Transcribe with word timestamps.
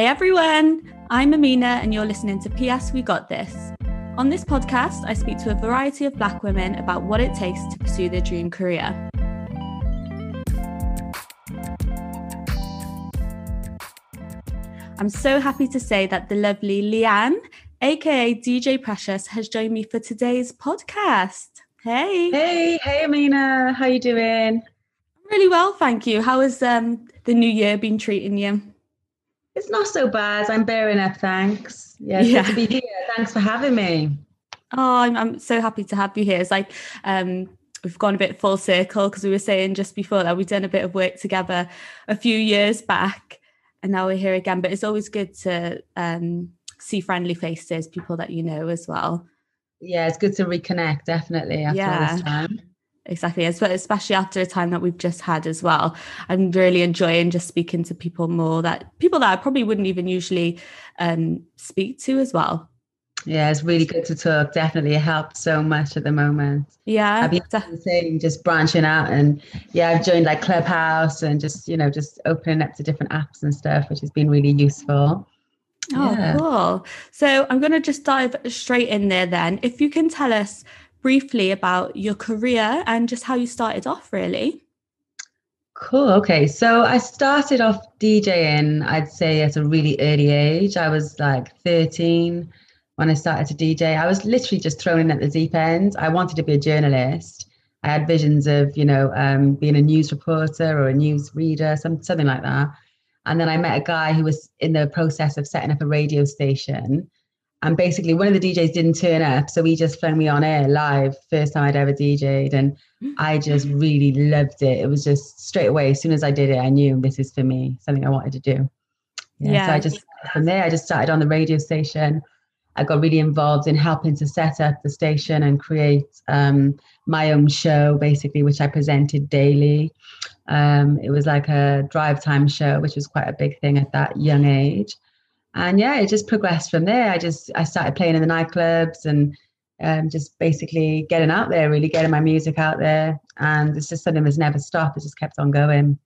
Hey 0.00 0.06
everyone, 0.06 0.90
I'm 1.10 1.34
Amina 1.34 1.78
and 1.82 1.92
you're 1.92 2.06
listening 2.06 2.40
to 2.40 2.48
PS 2.48 2.90
We 2.90 3.02
Got 3.02 3.28
This. 3.28 3.54
On 4.16 4.30
this 4.30 4.42
podcast, 4.46 5.04
I 5.06 5.12
speak 5.12 5.36
to 5.44 5.50
a 5.50 5.54
variety 5.54 6.06
of 6.06 6.14
Black 6.14 6.42
women 6.42 6.76
about 6.76 7.02
what 7.02 7.20
it 7.20 7.34
takes 7.34 7.60
to 7.66 7.76
pursue 7.78 8.08
their 8.08 8.22
dream 8.22 8.50
career. 8.50 9.10
I'm 14.98 15.10
so 15.10 15.38
happy 15.38 15.68
to 15.68 15.78
say 15.78 16.06
that 16.06 16.30
the 16.30 16.36
lovely 16.36 16.80
Leanne, 16.80 17.36
aka 17.82 18.34
DJ 18.34 18.82
Precious, 18.82 19.26
has 19.26 19.50
joined 19.50 19.74
me 19.74 19.82
for 19.82 19.98
today's 19.98 20.50
podcast. 20.50 21.48
Hey. 21.84 22.30
Hey, 22.30 22.78
hey 22.82 23.04
Amina, 23.04 23.74
how 23.74 23.84
you 23.84 24.00
doing? 24.00 24.62
Really 25.30 25.48
well, 25.48 25.74
thank 25.74 26.06
you. 26.06 26.22
How 26.22 26.40
has 26.40 26.62
um, 26.62 27.06
the 27.24 27.34
new 27.34 27.50
year 27.50 27.76
been 27.76 27.98
treating 27.98 28.38
you? 28.38 28.62
It's 29.54 29.70
not 29.70 29.86
so 29.86 30.08
bad. 30.08 30.48
I'm 30.48 30.64
bearing 30.64 30.98
up, 30.98 31.16
thanks. 31.16 31.96
Yeah, 31.98 32.20
yeah. 32.20 32.42
good 32.42 32.50
to 32.50 32.54
be 32.54 32.66
here. 32.66 32.82
Thanks 33.16 33.32
for 33.32 33.40
having 33.40 33.74
me. 33.74 34.16
Oh, 34.76 34.96
I'm, 34.96 35.16
I'm 35.16 35.38
so 35.38 35.60
happy 35.60 35.84
to 35.84 35.96
have 35.96 36.16
you 36.16 36.24
here. 36.24 36.40
It's 36.40 36.50
like 36.50 36.72
um, 37.04 37.48
we've 37.82 37.98
gone 37.98 38.14
a 38.14 38.18
bit 38.18 38.38
full 38.38 38.56
circle 38.56 39.08
because 39.08 39.24
we 39.24 39.30
were 39.30 39.38
saying 39.38 39.74
just 39.74 39.94
before 39.96 40.22
that 40.22 40.36
we've 40.36 40.46
done 40.46 40.64
a 40.64 40.68
bit 40.68 40.84
of 40.84 40.94
work 40.94 41.16
together 41.16 41.68
a 42.06 42.16
few 42.16 42.38
years 42.38 42.80
back, 42.80 43.40
and 43.82 43.90
now 43.90 44.06
we're 44.06 44.16
here 44.16 44.34
again. 44.34 44.60
But 44.60 44.72
it's 44.72 44.84
always 44.84 45.08
good 45.08 45.34
to 45.38 45.82
um, 45.96 46.50
see 46.78 47.00
friendly 47.00 47.34
faces, 47.34 47.88
people 47.88 48.16
that 48.18 48.30
you 48.30 48.44
know 48.44 48.68
as 48.68 48.86
well. 48.86 49.26
Yeah, 49.80 50.06
it's 50.06 50.18
good 50.18 50.36
to 50.36 50.44
reconnect, 50.44 51.04
definitely. 51.06 51.64
After 51.64 51.78
yeah. 51.78 52.06
all 52.08 52.16
this 52.16 52.22
time 52.22 52.60
exactly 53.06 53.44
especially 53.44 54.14
after 54.14 54.40
a 54.40 54.46
time 54.46 54.70
that 54.70 54.82
we've 54.82 54.98
just 54.98 55.22
had 55.22 55.46
as 55.46 55.62
well 55.62 55.96
i'm 56.28 56.50
really 56.50 56.82
enjoying 56.82 57.30
just 57.30 57.48
speaking 57.48 57.82
to 57.82 57.94
people 57.94 58.28
more 58.28 58.62
that 58.62 58.96
people 58.98 59.18
that 59.18 59.30
i 59.30 59.36
probably 59.40 59.64
wouldn't 59.64 59.86
even 59.86 60.06
usually 60.06 60.58
um, 60.98 61.42
speak 61.56 61.98
to 61.98 62.18
as 62.18 62.32
well 62.32 62.68
yeah 63.26 63.50
it's 63.50 63.62
really 63.62 63.84
good 63.86 64.04
to 64.04 64.14
talk 64.14 64.52
definitely 64.52 64.94
it 64.94 65.00
helps 65.00 65.40
so 65.40 65.62
much 65.62 65.96
at 65.96 66.04
the 66.04 66.12
moment 66.12 66.66
yeah 66.84 67.20
i've 67.24 67.30
been 67.30 67.80
saying 67.80 68.18
just 68.18 68.44
branching 68.44 68.84
out 68.84 69.10
and 69.10 69.42
yeah 69.72 69.90
i've 69.90 70.04
joined 70.04 70.26
like 70.26 70.42
clubhouse 70.42 71.22
and 71.22 71.40
just 71.40 71.68
you 71.68 71.76
know 71.76 71.90
just 71.90 72.20
opening 72.26 72.62
up 72.62 72.74
to 72.74 72.82
different 72.82 73.10
apps 73.12 73.42
and 73.42 73.54
stuff 73.54 73.88
which 73.88 74.00
has 74.00 74.10
been 74.10 74.28
really 74.28 74.52
useful 74.52 75.26
Oh, 75.94 76.12
yeah. 76.12 76.36
cool. 76.36 76.86
So 77.10 77.46
I'm 77.50 77.58
going 77.58 77.72
to 77.72 77.80
just 77.80 78.04
dive 78.04 78.36
straight 78.48 78.88
in 78.88 79.08
there 79.08 79.26
then. 79.26 79.58
If 79.62 79.80
you 79.80 79.90
can 79.90 80.08
tell 80.08 80.32
us 80.32 80.64
briefly 81.02 81.50
about 81.50 81.96
your 81.96 82.14
career 82.14 82.82
and 82.86 83.08
just 83.08 83.24
how 83.24 83.34
you 83.34 83.46
started 83.46 83.86
off, 83.86 84.12
really. 84.12 84.62
Cool. 85.74 86.10
Okay. 86.10 86.46
So 86.46 86.82
I 86.82 86.98
started 86.98 87.60
off 87.60 87.80
DJing, 87.98 88.86
I'd 88.86 89.10
say 89.10 89.42
at 89.42 89.56
a 89.56 89.64
really 89.64 89.96
early 89.98 90.28
age. 90.28 90.76
I 90.76 90.90
was 90.90 91.18
like 91.18 91.56
13 91.64 92.52
when 92.96 93.08
I 93.08 93.14
started 93.14 93.46
to 93.48 93.54
DJ. 93.54 93.96
I 93.98 94.06
was 94.06 94.26
literally 94.26 94.60
just 94.60 94.78
thrown 94.78 95.00
in 95.00 95.10
at 95.10 95.20
the 95.20 95.28
deep 95.28 95.54
end. 95.54 95.96
I 95.98 96.10
wanted 96.10 96.36
to 96.36 96.42
be 96.42 96.52
a 96.52 96.58
journalist. 96.58 97.48
I 97.82 97.88
had 97.88 98.06
visions 98.06 98.46
of, 98.46 98.76
you 98.76 98.84
know, 98.84 99.10
um, 99.16 99.54
being 99.54 99.74
a 99.74 99.80
news 99.80 100.12
reporter 100.12 100.78
or 100.78 100.88
a 100.88 100.94
news 100.94 101.30
reader, 101.34 101.76
some, 101.80 102.02
something 102.02 102.26
like 102.26 102.42
that. 102.42 102.68
And 103.24 103.40
then 103.40 103.48
I 103.48 103.56
met 103.56 103.80
a 103.80 103.84
guy 103.84 104.12
who 104.12 104.24
was 104.24 104.50
in 104.60 104.74
the 104.74 104.86
process 104.86 105.38
of 105.38 105.46
setting 105.46 105.70
up 105.70 105.80
a 105.80 105.86
radio 105.86 106.26
station. 106.26 107.10
And 107.62 107.76
basically, 107.76 108.14
one 108.14 108.26
of 108.26 108.32
the 108.32 108.40
DJs 108.40 108.72
didn't 108.72 108.94
turn 108.94 109.20
up, 109.20 109.50
so 109.50 109.62
he 109.62 109.76
just 109.76 110.00
flung 110.00 110.16
me 110.16 110.28
on 110.28 110.42
air 110.42 110.66
live. 110.66 111.14
First 111.28 111.52
time 111.52 111.64
I'd 111.64 111.76
ever 111.76 111.92
DJed, 111.92 112.54
and 112.54 112.76
I 113.18 113.36
just 113.36 113.68
really 113.68 114.12
loved 114.12 114.62
it. 114.62 114.78
It 114.78 114.88
was 114.88 115.04
just 115.04 115.40
straight 115.40 115.66
away. 115.66 115.90
As 115.90 116.00
soon 116.00 116.12
as 116.12 116.24
I 116.24 116.30
did 116.30 116.48
it, 116.48 116.56
I 116.56 116.70
knew 116.70 116.98
this 116.98 117.18
is 117.18 117.32
for 117.32 117.44
me, 117.44 117.76
something 117.80 118.06
I 118.06 118.10
wanted 118.10 118.32
to 118.32 118.40
do. 118.40 118.70
Yeah. 119.40 119.52
yeah. 119.52 119.66
So 119.66 119.72
I 119.72 119.80
just 119.80 120.04
from 120.32 120.44
there, 120.46 120.64
I 120.64 120.70
just 120.70 120.86
started 120.86 121.10
on 121.10 121.20
the 121.20 121.26
radio 121.26 121.58
station. 121.58 122.22
I 122.76 122.84
got 122.84 123.00
really 123.00 123.18
involved 123.18 123.66
in 123.66 123.76
helping 123.76 124.16
to 124.16 124.26
set 124.26 124.58
up 124.60 124.76
the 124.82 124.88
station 124.88 125.42
and 125.42 125.60
create 125.60 126.06
um, 126.28 126.78
my 127.06 127.32
own 127.32 127.48
show, 127.48 127.98
basically, 127.98 128.42
which 128.42 128.60
I 128.62 128.68
presented 128.68 129.28
daily. 129.28 129.92
Um, 130.48 130.98
it 131.02 131.10
was 131.10 131.26
like 131.26 131.48
a 131.48 131.86
drive 131.90 132.22
time 132.22 132.48
show, 132.48 132.80
which 132.80 132.94
was 132.94 133.06
quite 133.06 133.28
a 133.28 133.34
big 133.38 133.60
thing 133.60 133.76
at 133.76 133.92
that 133.92 134.16
young 134.16 134.46
age 134.46 134.96
and 135.54 135.80
yeah, 135.80 135.96
it 136.00 136.08
just 136.08 136.28
progressed 136.28 136.70
from 136.70 136.84
there. 136.84 137.10
I 137.10 137.18
just 137.18 137.50
I 137.54 137.64
started 137.64 137.96
playing 137.96 138.14
in 138.14 138.22
the 138.22 138.28
nightclubs 138.28 139.04
and 139.04 139.36
um, 139.80 140.10
just 140.10 140.38
basically 140.38 141.06
getting 141.08 141.30
out 141.30 141.48
there, 141.48 141.70
really 141.70 141.88
getting 141.88 142.10
my 142.10 142.20
music 142.20 142.58
out 142.58 142.78
there, 142.78 143.20
and 143.38 143.76
it's 143.76 143.88
just 143.88 144.04
something 144.04 144.24
that's 144.24 144.38
never 144.38 144.58
stopped. 144.58 144.96
It 144.96 145.02
just 145.02 145.18
kept 145.18 145.38
on 145.38 145.50
going. 145.50 145.98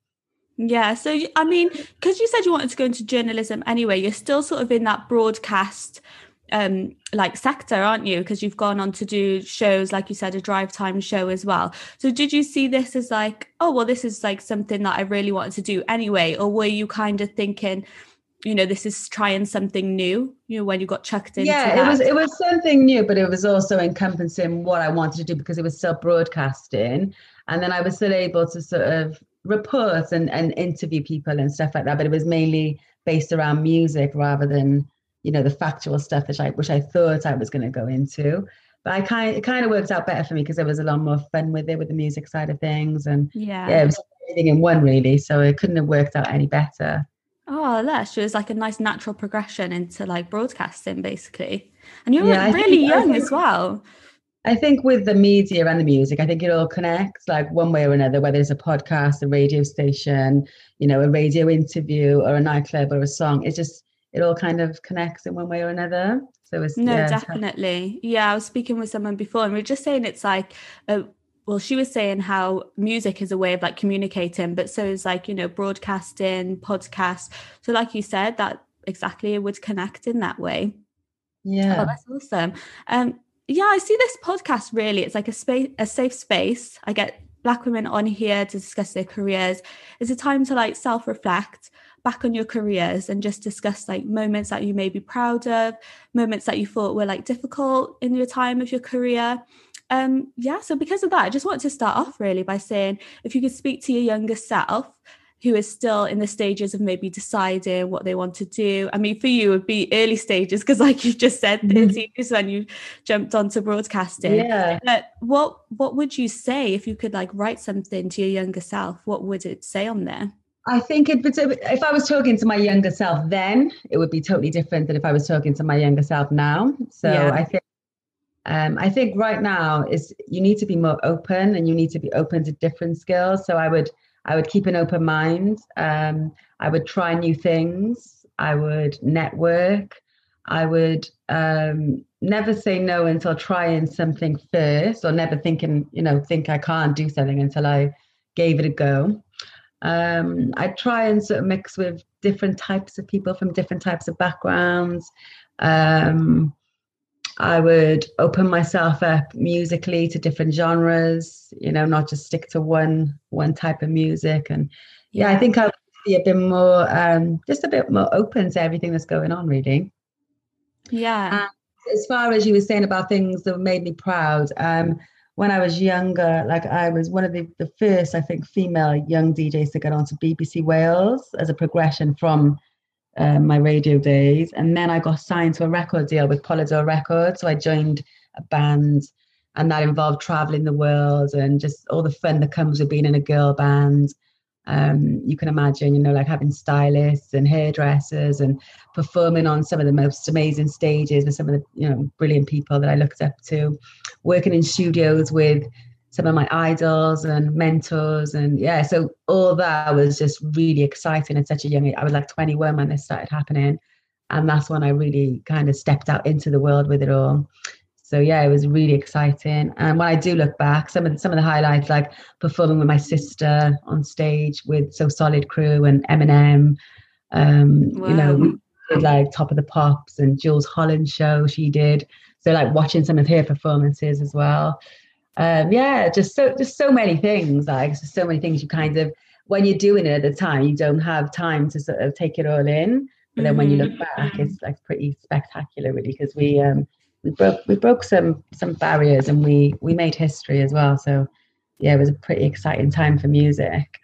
Yeah. 0.57 0.95
So 0.95 1.19
I 1.37 1.45
mean, 1.45 1.69
because 1.69 2.21
you 2.21 2.29
said 2.29 2.45
you 2.45 2.53
wanted 2.53 2.71
to 2.71 2.77
go 2.77 2.85
into 2.85 3.05
journalism 3.05 3.63
anyway, 3.67 4.01
you're 4.01 4.13
still 4.13 4.43
sort 4.43 4.63
of 4.63 4.71
in 4.73 4.85
that 4.85 5.09
broadcast 5.09 6.01
um 6.53 6.95
like 7.13 7.37
sector 7.37 7.77
aren't 7.77 8.07
you 8.07 8.19
because 8.19 8.43
you've 8.43 8.57
gone 8.57 8.79
on 8.79 8.93
to 8.93 9.05
do 9.05 9.41
shows 9.41 9.93
like 9.93 10.11
you 10.11 10.15
said 10.15 10.35
a 10.35 10.41
drive 10.41 10.71
time 10.71 11.01
show 11.01 11.29
as 11.29 11.45
well 11.45 11.73
so 11.99 12.11
did 12.11 12.33
you 12.33 12.43
see 12.43 12.69
this 12.69 12.95
as 12.95 13.11
like 13.11 13.49
oh 13.61 13.73
well 13.73 13.87
this 13.87 14.05
is 14.05 14.23
like 14.23 14.43
something 14.43 14.83
that 14.83 14.99
i 14.99 15.01
really 15.01 15.33
wanted 15.33 15.53
to 15.53 15.63
do 15.63 15.83
anyway 15.89 16.37
or 16.37 16.51
were 16.53 16.67
you 16.67 16.87
kind 16.87 17.23
of 17.23 17.33
thinking 17.33 17.85
you 18.45 18.55
know 18.55 18.67
this 18.67 18.85
is 18.85 19.09
trying 19.09 19.45
something 19.45 19.97
new 19.97 20.35
you 20.47 20.59
know 20.59 20.65
when 20.65 20.81
you 20.81 20.87
got 20.87 21.03
chucked 21.03 21.39
into 21.39 21.47
yeah 21.47 21.75
that. 21.75 21.87
it 21.87 21.89
was 21.89 22.01
it 22.01 22.15
was 22.15 22.37
something 22.39 22.85
new 22.85 23.03
but 23.03 23.19
it 23.19 23.29
was 23.29 23.45
also 23.45 23.79
encompassing 23.79 24.63
what 24.65 24.83
i 24.83 24.89
wanted 24.89 25.17
to 25.17 25.25
do 25.25 25.35
because 25.35 25.59
it 25.59 25.63
was 25.63 25.77
still 25.77 25.95
broadcasting. 25.95 27.15
And 27.49 27.63
then 27.63 27.73
i 27.73 27.81
was 27.81 27.97
still 27.97 28.13
able 28.13 28.47
to 28.49 28.63
sort 28.63 28.83
of 28.83 29.19
report 29.45 30.13
and, 30.13 30.31
and 30.31 30.57
interview 30.57 31.03
people 31.03 31.39
and 31.39 31.53
stuff 31.53 31.75
like 31.75 31.85
that 31.85 31.97
but 31.97 32.07
it 32.07 32.13
was 32.13 32.25
mainly 32.25 32.81
based 33.05 33.33
around 33.33 33.63
music 33.63 34.13
rather 34.15 34.47
than 34.47 34.89
you 35.23 35.33
know 35.33 35.43
the 35.43 35.51
factual 35.51 35.99
stuff 35.99 36.29
which 36.29 36.41
i 36.41 36.51
which 36.51 36.71
i 36.71 36.81
thought 36.81 37.27
i 37.27 37.35
was 37.35 37.51
going 37.51 37.63
to 37.63 37.71
go 37.71 37.87
into. 37.87 38.47
But 38.85 38.93
i 38.93 39.01
kind 39.01 39.37
it 39.37 39.43
kind 39.43 39.65
of 39.65 39.71
worked 39.71 39.91
out 39.91 40.07
better 40.07 40.25
for 40.25 40.35
me 40.35 40.43
because 40.43 40.57
there 40.57 40.67
was 40.67 40.79
a 40.79 40.85
lot 40.85 41.01
more 41.01 41.19
fun 41.33 41.53
with 41.53 41.69
it 41.69 41.79
with 41.79 41.89
the 41.89 41.95
music 41.95 42.29
side 42.29 42.51
of 42.51 42.61
things 42.61 43.07
and 43.07 43.31
yeah. 43.35 43.69
yeah 43.69 43.83
it 43.83 43.87
was 43.87 44.01
everything 44.29 44.49
in 44.49 44.61
one 44.61 44.83
really 44.83 45.17
so 45.17 45.41
it 45.41 45.57
couldn't 45.57 45.77
have 45.77 45.87
worked 45.87 46.17
out 46.17 46.29
any 46.29 46.47
better 46.47 47.07
Oh, 47.47 47.85
that's 47.85 48.15
just 48.15 48.35
like 48.35 48.51
a 48.51 48.55
nice 48.55 48.81
natural 48.81 49.15
progression 49.15 49.73
into 49.73 50.07
like 50.07 50.31
broadcasting, 50.31 51.03
basically. 51.03 51.73
And 52.07 52.15
you're 52.15 52.27
yeah, 52.27 52.51
really 52.53 52.79
think, 52.79 52.89
young 52.89 53.13
think, 53.13 53.23
as 53.23 53.31
well. 53.31 53.85
I 54.47 54.55
think 54.55 54.85
with 54.85 55.05
the 55.05 55.15
media 55.15 55.67
and 55.67 55.79
the 55.79 55.85
music, 55.85 56.21
I 56.21 56.27
think 56.27 56.43
it 56.43 56.51
all 56.51 56.67
connects 56.67 57.29
like 57.29 57.51
one 57.51 57.73
way 57.73 57.85
or 57.85 57.93
another, 57.93 58.21
whether 58.21 58.39
it's 58.39 58.51
a 58.51 58.57
podcast, 58.57 59.23
a 59.23 59.29
radio 59.29 59.63
station, 59.63 60.47
you 60.79 60.87
know, 60.87 61.01
a 61.01 61.11
radio 61.11 61.49
interview 61.49 62.21
or 62.21 62.37
a 62.37 62.41
nightclub 62.41 62.93
or 62.93 63.01
a 63.01 63.07
song. 63.07 63.45
It's 63.45 63.57
just, 63.57 63.85
it 64.13 64.23
all 64.23 64.35
kind 64.35 64.61
of 64.61 64.81
connects 64.83 65.27
in 65.27 65.35
one 65.35 65.49
way 65.49 65.63
or 65.63 65.69
another. 65.69 66.23
So 66.45 66.63
it's 66.63 66.77
no, 66.77 66.93
yeah, 66.93 67.09
definitely. 67.09 68.01
Yeah, 68.03 68.31
I 68.31 68.35
was 68.35 68.47
speaking 68.47 68.79
with 68.79 68.91
someone 68.91 69.17
before, 69.17 69.45
and 69.45 69.53
we 69.53 69.61
are 69.61 69.63
just 69.63 69.83
saying 69.83 70.05
it's 70.05 70.25
like 70.25 70.53
a 70.89 71.05
well 71.47 71.59
she 71.59 71.77
was 71.77 71.91
saying 71.93 72.21
how 72.21 72.63
music 72.77 73.21
is 73.21 73.33
a 73.33 73.39
way 73.39 73.53
of 73.53 73.63
like 73.63 73.77
communicating 73.77 74.55
but 74.55 74.71
so 74.71 74.85
is 74.85 75.05
like 75.05 75.29
you 75.29 75.35
know 75.35 75.49
broadcasting 75.49 76.57
podcast 76.57 77.31
so 77.63 77.73
like 77.73 77.95
you 77.95 78.03
said 78.03 78.37
that 78.37 78.65
exactly 78.87 79.39
would 79.39 79.61
connect 79.63 80.07
in 80.07 80.21
that 80.21 80.39
way. 80.39 80.73
Yeah. 81.43 81.83
Oh, 81.83 81.87
that's 81.87 82.05
awesome. 82.11 82.53
Um 82.87 83.21
yeah 83.47 83.65
i 83.65 83.79
see 83.79 83.97
this 83.97 84.17
podcast 84.23 84.71
really. 84.73 85.03
It's 85.03 85.15
like 85.15 85.29
a 85.29 85.33
space 85.33 85.71
a 85.79 85.87
safe 85.87 86.15
space. 86.15 86.79
I 86.85 86.93
get 86.93 87.21
black 87.43 87.65
women 87.67 87.87
on 87.87 88.07
here 88.07 88.47
to 88.47 88.59
discuss 88.59 88.95
their 88.95 89.05
careers. 89.05 89.61
It's 90.01 90.11
a 90.11 90.17
time 90.17 90.45
to 90.47 90.55
like 90.55 90.77
self-reflect 90.77 91.71
back 92.05 92.25
on 92.25 92.35
your 92.35 92.45
careers 92.45 93.09
and 93.09 93.23
just 93.23 93.43
discuss 93.43 93.89
like 93.89 94.05
moments 94.05 94.51
that 94.51 94.63
you 94.63 94.75
may 94.75 94.89
be 94.89 95.01
proud 95.01 95.47
of 95.47 95.75
moments 96.13 96.47
that 96.47 96.59
you 96.59 96.67
thought 96.67 96.95
were 96.95 97.07
like 97.07 97.25
difficult 97.25 97.97
in 98.01 98.15
your 98.15 98.27
time 98.27 98.61
of 98.61 98.71
your 98.71 98.81
career 98.81 99.43
um, 99.91 100.33
yeah, 100.37 100.61
so 100.61 100.77
because 100.77 101.03
of 101.03 101.11
that, 101.11 101.25
I 101.25 101.29
just 101.29 101.45
want 101.45 101.61
to 101.61 101.71
start 101.71 101.97
off 101.97 102.19
really 102.19 102.43
by 102.43 102.59
saying 102.59 102.99
if 103.23 103.35
you 103.35 103.41
could 103.41 103.53
speak 103.53 103.83
to 103.85 103.93
your 103.93 104.03
younger 104.03 104.35
self 104.35 104.91
who 105.43 105.55
is 105.55 105.71
still 105.71 106.07
in 106.07 106.21
the 106.21 106.27
stages 106.27 106.73
of 106.73 106.81
maybe 106.81 107.11
deciding 107.11 107.91
what 107.91 108.05
they 108.05 108.15
want 108.15 108.35
to 108.35 108.47
do. 108.47 108.89
I 108.95 108.99
mean, 108.99 109.21
for 109.21 109.27
you, 109.27 109.49
it 109.49 109.51
would 109.51 109.67
be 109.67 109.89
early 109.93 110.17
stages 110.17 110.61
because, 110.61 110.81
like 110.81 111.05
you 111.05 111.13
just 111.13 111.39
said, 111.39 111.61
mm-hmm. 111.61 112.01
is 112.17 112.31
when 112.31 112.49
you 112.49 112.65
jumped 113.05 113.35
onto 113.35 113.61
broadcasting. 113.61 114.37
Yeah. 114.37 114.79
But 114.83 115.13
what 115.21 115.61
what 115.69 115.97
would 115.97 116.17
you 116.17 116.29
say 116.29 116.73
if 116.73 116.87
you 116.87 116.97
could 116.97 117.13
like 117.13 117.29
write 117.35 117.61
something 117.61 118.09
to 118.09 118.23
your 118.23 118.31
younger 118.31 118.63
self? 118.63 119.01
What 119.05 119.23
would 119.25 119.45
it 119.45 119.65
say 119.65 119.87
on 119.87 120.05
there? 120.05 120.33
I 120.67 120.81
think 120.81 121.09
it. 121.09 121.21
If 121.25 121.83
I 121.83 121.93
was 121.93 122.09
talking 122.09 122.37
to 122.39 122.47
my 122.47 122.57
younger 122.57 122.91
self 122.91 123.29
then, 123.29 123.71
it 123.91 123.99
would 123.99 124.11
be 124.11 124.21
totally 124.21 124.51
different 124.51 124.87
than 124.87 124.97
if 124.97 125.05
I 125.05 125.13
was 125.13 125.29
talking 125.29 125.53
to 125.55 125.65
my 125.65 125.77
younger 125.77 126.03
self 126.03 126.31
now. 126.31 126.75
So 126.91 127.13
yeah. 127.13 127.31
I 127.33 127.45
think 127.45 127.63
um, 128.47 128.79
I 128.79 128.91
think 128.91 129.17
right 129.17 129.41
now 129.41 129.85
is 129.85 130.15
you 130.29 130.41
need 130.41 130.59
to 130.59 130.67
be 130.67 130.77
more 130.77 130.99
open 131.05 131.55
and 131.55 131.69
you 131.69 131.75
need 131.75 131.91
to 131.91 131.99
be 131.99 132.13
open 132.13 132.45
to 132.45 132.53
different 132.53 132.99
skills. 132.99 133.45
So 133.47 133.57
I 133.57 133.69
would 133.69 133.91
I 134.27 134.37
would 134.37 134.49
keep 134.49 134.67
an 134.67 134.77
open 134.77 135.05
mind. 135.05 135.59
Um, 135.77 136.33
I 136.61 136.69
would 136.69 136.87
try 136.87 137.15
new 137.15 137.35
things. 137.35 138.25
I 138.39 138.55
would 138.55 138.99
network. 139.03 140.01
I 140.47 140.67
would 140.67 141.09
um, 141.29 142.05
never 142.21 142.53
say 142.53 142.79
no 142.79 143.07
until 143.07 143.35
trying 143.35 143.87
something 143.87 144.39
first, 144.53 145.05
or 145.05 145.13
never 145.13 145.37
thinking 145.37 145.87
you 145.93 146.03
know 146.03 146.21
think 146.21 146.49
I 146.49 146.59
can't 146.59 146.97
do 146.97 147.09
something 147.09 147.41
until 147.41 147.67
I 147.67 147.93
gave 148.35 148.59
it 148.59 148.67
a 148.67 148.71
go. 148.71 149.23
Um, 149.85 150.53
I 150.57 150.69
try 150.69 151.09
and 151.09 151.23
sort 151.23 151.41
of 151.41 151.47
mix 151.47 151.77
with 151.77 152.03
different 152.23 152.59
types 152.59 152.99
of 152.99 153.07
people 153.07 153.35
from 153.35 153.53
different 153.53 153.83
types 153.83 154.09
of 154.09 154.19
backgrounds. 154.19 155.11
Um, 155.59 156.55
I 157.39 157.61
would 157.61 158.07
open 158.19 158.49
myself 158.49 159.03
up 159.03 159.35
musically 159.35 160.09
to 160.09 160.19
different 160.19 160.55
genres, 160.55 161.53
you 161.61 161.71
know, 161.71 161.85
not 161.85 162.09
just 162.09 162.27
stick 162.27 162.49
to 162.51 162.61
one 162.61 163.19
one 163.31 163.55
type 163.55 163.83
of 163.83 163.91
music. 163.91 164.49
And 164.51 164.71
yeah, 165.13 165.31
I 165.31 165.37
think 165.37 165.59
I 165.59 165.67
would 165.67 165.75
be 166.07 166.15
a 166.15 166.25
bit 166.25 166.37
more, 166.37 166.89
um, 166.91 167.41
just 167.47 167.65
a 167.65 167.69
bit 167.69 167.91
more 167.91 168.13
open 168.15 168.51
to 168.53 168.61
everything 168.61 168.93
that's 168.93 169.05
going 169.05 169.33
on, 169.33 169.47
really. 169.47 169.91
Yeah. 170.91 171.49
as 171.93 172.07
far 172.07 172.33
as 172.33 172.47
you 172.47 172.55
were 172.55 172.61
saying 172.61 172.85
about 172.85 173.09
things 173.09 173.43
that 173.43 173.59
made 173.59 173.83
me 173.83 173.93
proud, 173.93 174.49
um, 174.57 174.99
when 175.37 175.51
I 175.51 175.59
was 175.59 175.83
younger, 175.83 176.45
like 176.47 176.65
I 176.67 176.91
was 176.91 177.11
one 177.11 177.25
of 177.25 177.33
the, 177.33 177.49
the 177.59 177.71
first, 177.79 178.15
I 178.15 178.21
think, 178.21 178.47
female 178.47 178.95
young 179.09 179.35
DJs 179.35 179.73
to 179.73 179.81
get 179.81 179.93
onto 179.93 180.17
BBC 180.17 180.63
Wales 180.63 181.35
as 181.39 181.49
a 181.49 181.55
progression 181.55 182.15
from 182.15 182.59
um, 183.17 183.47
my 183.47 183.57
radio 183.57 183.99
days. 183.99 184.53
And 184.53 184.77
then 184.77 184.91
I 184.91 185.01
got 185.01 185.21
signed 185.21 185.55
to 185.55 185.65
a 185.65 185.69
record 185.69 186.07
deal 186.07 186.29
with 186.29 186.43
Polydor 186.43 186.87
Records. 186.87 187.41
So 187.41 187.49
I 187.49 187.55
joined 187.55 188.05
a 188.37 188.43
band 188.43 189.03
and 189.57 189.71
that 189.71 189.83
involved 189.83 190.21
traveling 190.21 190.65
the 190.65 190.73
world 190.73 191.33
and 191.35 191.61
just 191.61 191.87
all 191.89 192.03
the 192.03 192.11
fun 192.11 192.41
that 192.41 192.53
comes 192.53 192.81
with 192.81 192.91
being 192.91 193.07
in 193.07 193.15
a 193.15 193.21
girl 193.21 193.55
band. 193.55 194.15
Um, 194.67 195.21
you 195.25 195.37
can 195.37 195.49
imagine, 195.49 195.95
you 195.95 196.01
know, 196.01 196.13
like 196.13 196.27
having 196.27 196.51
stylists 196.51 197.35
and 197.35 197.47
hairdressers 197.47 198.41
and 198.41 198.61
performing 198.95 199.47
on 199.47 199.63
some 199.63 199.81
of 199.81 199.87
the 199.87 199.93
most 199.93 200.29
amazing 200.29 200.69
stages 200.69 201.25
with 201.25 201.35
some 201.35 201.49
of 201.49 201.55
the, 201.55 201.63
you 201.75 201.89
know, 201.89 202.11
brilliant 202.19 202.49
people 202.49 202.81
that 202.81 202.89
I 202.89 202.95
looked 202.95 203.21
up 203.21 203.41
to, 203.49 203.79
working 204.23 204.55
in 204.55 204.63
studios 204.63 205.31
with 205.31 205.65
some 206.15 206.27
of 206.29 206.35
my 206.35 206.47
idols 206.53 207.25
and 207.25 207.53
mentors 207.57 208.35
and 208.35 208.61
yeah 208.61 208.83
so 208.83 209.11
all 209.27 209.57
that 209.57 209.93
was 209.93 210.17
just 210.17 210.41
really 210.55 210.85
exciting 210.85 211.37
at 211.37 211.49
such 211.49 211.65
a 211.65 211.69
young 211.69 211.87
age. 211.87 211.95
I 211.99 212.05
was 212.05 212.13
like 212.13 212.29
21 212.29 212.77
when 212.77 212.89
this 212.89 213.05
started 213.05 213.29
happening 213.31 213.81
and 214.31 214.49
that's 214.49 214.71
when 214.71 214.85
i 214.85 214.91
really 214.91 215.43
kind 215.45 215.69
of 215.69 215.75
stepped 215.75 216.09
out 216.09 216.25
into 216.25 216.51
the 216.51 216.61
world 216.61 216.89
with 216.89 217.03
it 217.03 217.11
all 217.11 217.49
so 218.15 218.21
yeah 218.21 218.43
it 218.43 218.49
was 218.49 218.65
really 218.69 218.95
exciting 218.95 219.73
and 219.77 219.99
when 219.99 220.07
i 220.07 220.15
do 220.15 220.37
look 220.37 220.57
back 220.57 220.89
some 220.89 221.05
of 221.05 221.13
the, 221.13 221.19
some 221.19 221.33
of 221.33 221.37
the 221.37 221.43
highlights 221.43 221.91
like 221.91 222.13
performing 222.41 222.79
with 222.79 222.87
my 222.87 222.97
sister 222.97 223.77
on 223.85 224.05
stage 224.05 224.63
with 224.67 224.95
so 224.95 225.09
solid 225.09 225.49
crew 225.49 225.85
and 225.85 226.07
eminem 226.09 226.77
um 227.33 227.91
wow. 227.95 228.09
you 228.09 228.15
know 228.15 228.37
we 228.37 228.55
did 228.91 229.03
like 229.03 229.33
top 229.33 229.51
of 229.51 229.57
the 229.57 229.63
pops 229.65 230.21
and 230.21 230.41
Jools 230.41 230.67
Holland 230.67 231.09
show 231.09 231.47
she 231.49 231.71
did 231.71 232.07
so 232.39 232.53
like 232.53 232.73
watching 232.73 233.05
some 233.05 233.19
of 233.19 233.27
her 233.27 233.43
performances 233.43 234.21
as 234.21 234.33
well 234.33 234.79
um, 235.37 235.73
yeah, 235.73 236.09
just 236.11 236.37
so 236.37 236.55
just 236.57 236.77
so 236.77 236.93
many 236.93 237.17
things. 237.17 237.67
Like 237.67 237.97
so 237.97 238.25
many 238.25 238.39
things 238.41 238.63
you 238.63 238.69
kind 238.69 238.97
of 238.97 239.13
when 239.47 239.65
you're 239.65 239.79
doing 239.79 240.07
it 240.07 240.11
at 240.11 240.23
the 240.23 240.33
time, 240.33 240.63
you 240.63 240.77
don't 240.77 241.01
have 241.01 241.33
time 241.33 241.69
to 241.71 241.81
sort 241.81 242.01
of 242.01 242.15
take 242.15 242.39
it 242.39 242.47
all 242.47 242.67
in. 242.67 243.09
But 243.35 243.43
then 243.43 243.57
when 243.57 243.69
you 243.69 243.77
look 243.77 243.91
mm-hmm. 243.91 244.23
back, 244.23 244.39
it's 244.39 244.63
like 244.63 244.83
pretty 244.85 245.19
spectacular, 245.21 245.93
really, 245.93 246.13
because 246.13 246.37
we 246.37 246.61
um 246.61 246.87
we 247.25 247.31
broke 247.31 247.61
we 247.67 247.77
broke 247.77 248.05
some 248.05 248.45
some 248.53 248.75
barriers 248.75 249.29
and 249.29 249.45
we 249.45 249.75
we 249.81 249.95
made 249.95 250.15
history 250.15 250.61
as 250.63 250.73
well. 250.73 250.97
So 250.97 251.27
yeah, 251.79 251.95
it 251.95 251.99
was 251.99 252.11
a 252.11 252.15
pretty 252.15 252.45
exciting 252.45 252.91
time 252.91 253.19
for 253.19 253.29
music. 253.29 254.01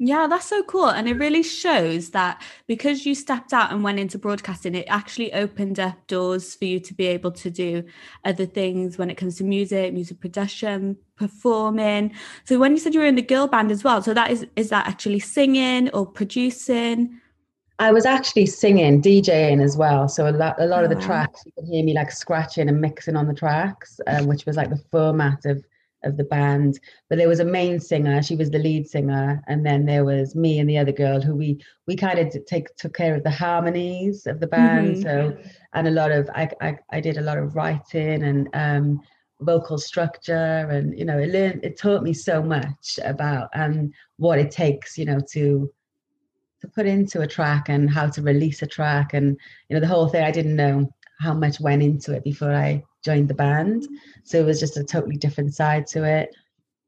Yeah, 0.00 0.28
that's 0.28 0.46
so 0.46 0.62
cool. 0.62 0.86
And 0.86 1.08
it 1.08 1.14
really 1.14 1.42
shows 1.42 2.10
that 2.10 2.40
because 2.68 3.04
you 3.04 3.16
stepped 3.16 3.52
out 3.52 3.72
and 3.72 3.82
went 3.82 3.98
into 3.98 4.16
broadcasting, 4.16 4.76
it 4.76 4.86
actually 4.88 5.32
opened 5.32 5.80
up 5.80 6.06
doors 6.06 6.54
for 6.54 6.66
you 6.66 6.78
to 6.78 6.94
be 6.94 7.06
able 7.06 7.32
to 7.32 7.50
do 7.50 7.82
other 8.24 8.46
things 8.46 8.96
when 8.96 9.10
it 9.10 9.16
comes 9.16 9.36
to 9.38 9.44
music, 9.44 9.92
music 9.92 10.20
production, 10.20 10.96
performing. 11.16 12.14
So 12.44 12.60
when 12.60 12.72
you 12.72 12.78
said 12.78 12.94
you 12.94 13.00
were 13.00 13.06
in 13.06 13.16
the 13.16 13.22
girl 13.22 13.48
band 13.48 13.72
as 13.72 13.82
well, 13.82 14.00
so 14.00 14.14
that 14.14 14.30
is 14.30 14.46
is 14.54 14.68
that 14.68 14.86
actually 14.86 15.18
singing 15.18 15.90
or 15.90 16.06
producing? 16.06 17.20
I 17.80 17.92
was 17.92 18.04
actually 18.04 18.46
singing, 18.46 19.00
DJing 19.00 19.62
as 19.62 19.76
well. 19.76 20.08
So 20.08 20.28
a 20.28 20.32
lot, 20.32 20.60
a 20.60 20.66
lot 20.66 20.80
oh, 20.80 20.84
of 20.84 20.90
the 20.90 21.00
tracks, 21.00 21.42
you 21.46 21.52
can 21.52 21.66
hear 21.66 21.84
me 21.84 21.94
like 21.94 22.10
scratching 22.10 22.68
and 22.68 22.80
mixing 22.80 23.14
on 23.14 23.28
the 23.28 23.34
tracks, 23.34 24.00
um, 24.08 24.26
which 24.26 24.46
was 24.46 24.56
like 24.56 24.70
the 24.70 24.82
format 24.90 25.44
of 25.44 25.64
of 26.04 26.16
the 26.16 26.24
band 26.24 26.78
but 27.08 27.18
there 27.18 27.28
was 27.28 27.40
a 27.40 27.44
main 27.44 27.80
singer 27.80 28.22
she 28.22 28.36
was 28.36 28.50
the 28.50 28.58
lead 28.58 28.88
singer 28.88 29.42
and 29.48 29.66
then 29.66 29.84
there 29.84 30.04
was 30.04 30.34
me 30.34 30.58
and 30.58 30.70
the 30.70 30.78
other 30.78 30.92
girl 30.92 31.20
who 31.20 31.34
we 31.34 31.60
we 31.86 31.96
kind 31.96 32.18
of 32.18 32.32
take 32.46 32.74
took 32.76 32.94
care 32.94 33.14
of 33.14 33.24
the 33.24 33.30
harmonies 33.30 34.26
of 34.26 34.38
the 34.38 34.46
band 34.46 34.94
mm-hmm. 34.94 35.02
so 35.02 35.36
and 35.72 35.88
a 35.88 35.90
lot 35.90 36.12
of 36.12 36.30
I, 36.34 36.48
I 36.60 36.78
i 36.92 37.00
did 37.00 37.16
a 37.16 37.22
lot 37.22 37.38
of 37.38 37.56
writing 37.56 38.22
and 38.22 38.48
um 38.54 39.00
vocal 39.40 39.78
structure 39.78 40.68
and 40.70 40.96
you 40.96 41.04
know 41.04 41.18
it 41.18 41.30
learned 41.30 41.64
it 41.64 41.78
taught 41.78 42.02
me 42.02 42.12
so 42.12 42.42
much 42.42 42.98
about 43.04 43.48
um 43.54 43.90
what 44.18 44.38
it 44.38 44.50
takes 44.50 44.96
you 44.96 45.04
know 45.04 45.20
to 45.32 45.68
to 46.60 46.68
put 46.68 46.86
into 46.86 47.20
a 47.20 47.26
track 47.26 47.68
and 47.68 47.88
how 47.90 48.08
to 48.08 48.22
release 48.22 48.62
a 48.62 48.66
track 48.66 49.14
and 49.14 49.36
you 49.68 49.74
know 49.74 49.80
the 49.80 49.86
whole 49.86 50.08
thing 50.08 50.24
i 50.24 50.30
didn't 50.30 50.56
know 50.56 50.92
how 51.20 51.34
much 51.34 51.60
went 51.60 51.82
into 51.82 52.12
it 52.12 52.24
before 52.24 52.52
i 52.52 52.82
joined 53.04 53.28
the 53.28 53.34
band. 53.34 53.86
So 54.24 54.38
it 54.38 54.44
was 54.44 54.60
just 54.60 54.76
a 54.76 54.84
totally 54.84 55.16
different 55.16 55.54
side 55.54 55.86
to 55.88 56.04
it, 56.04 56.34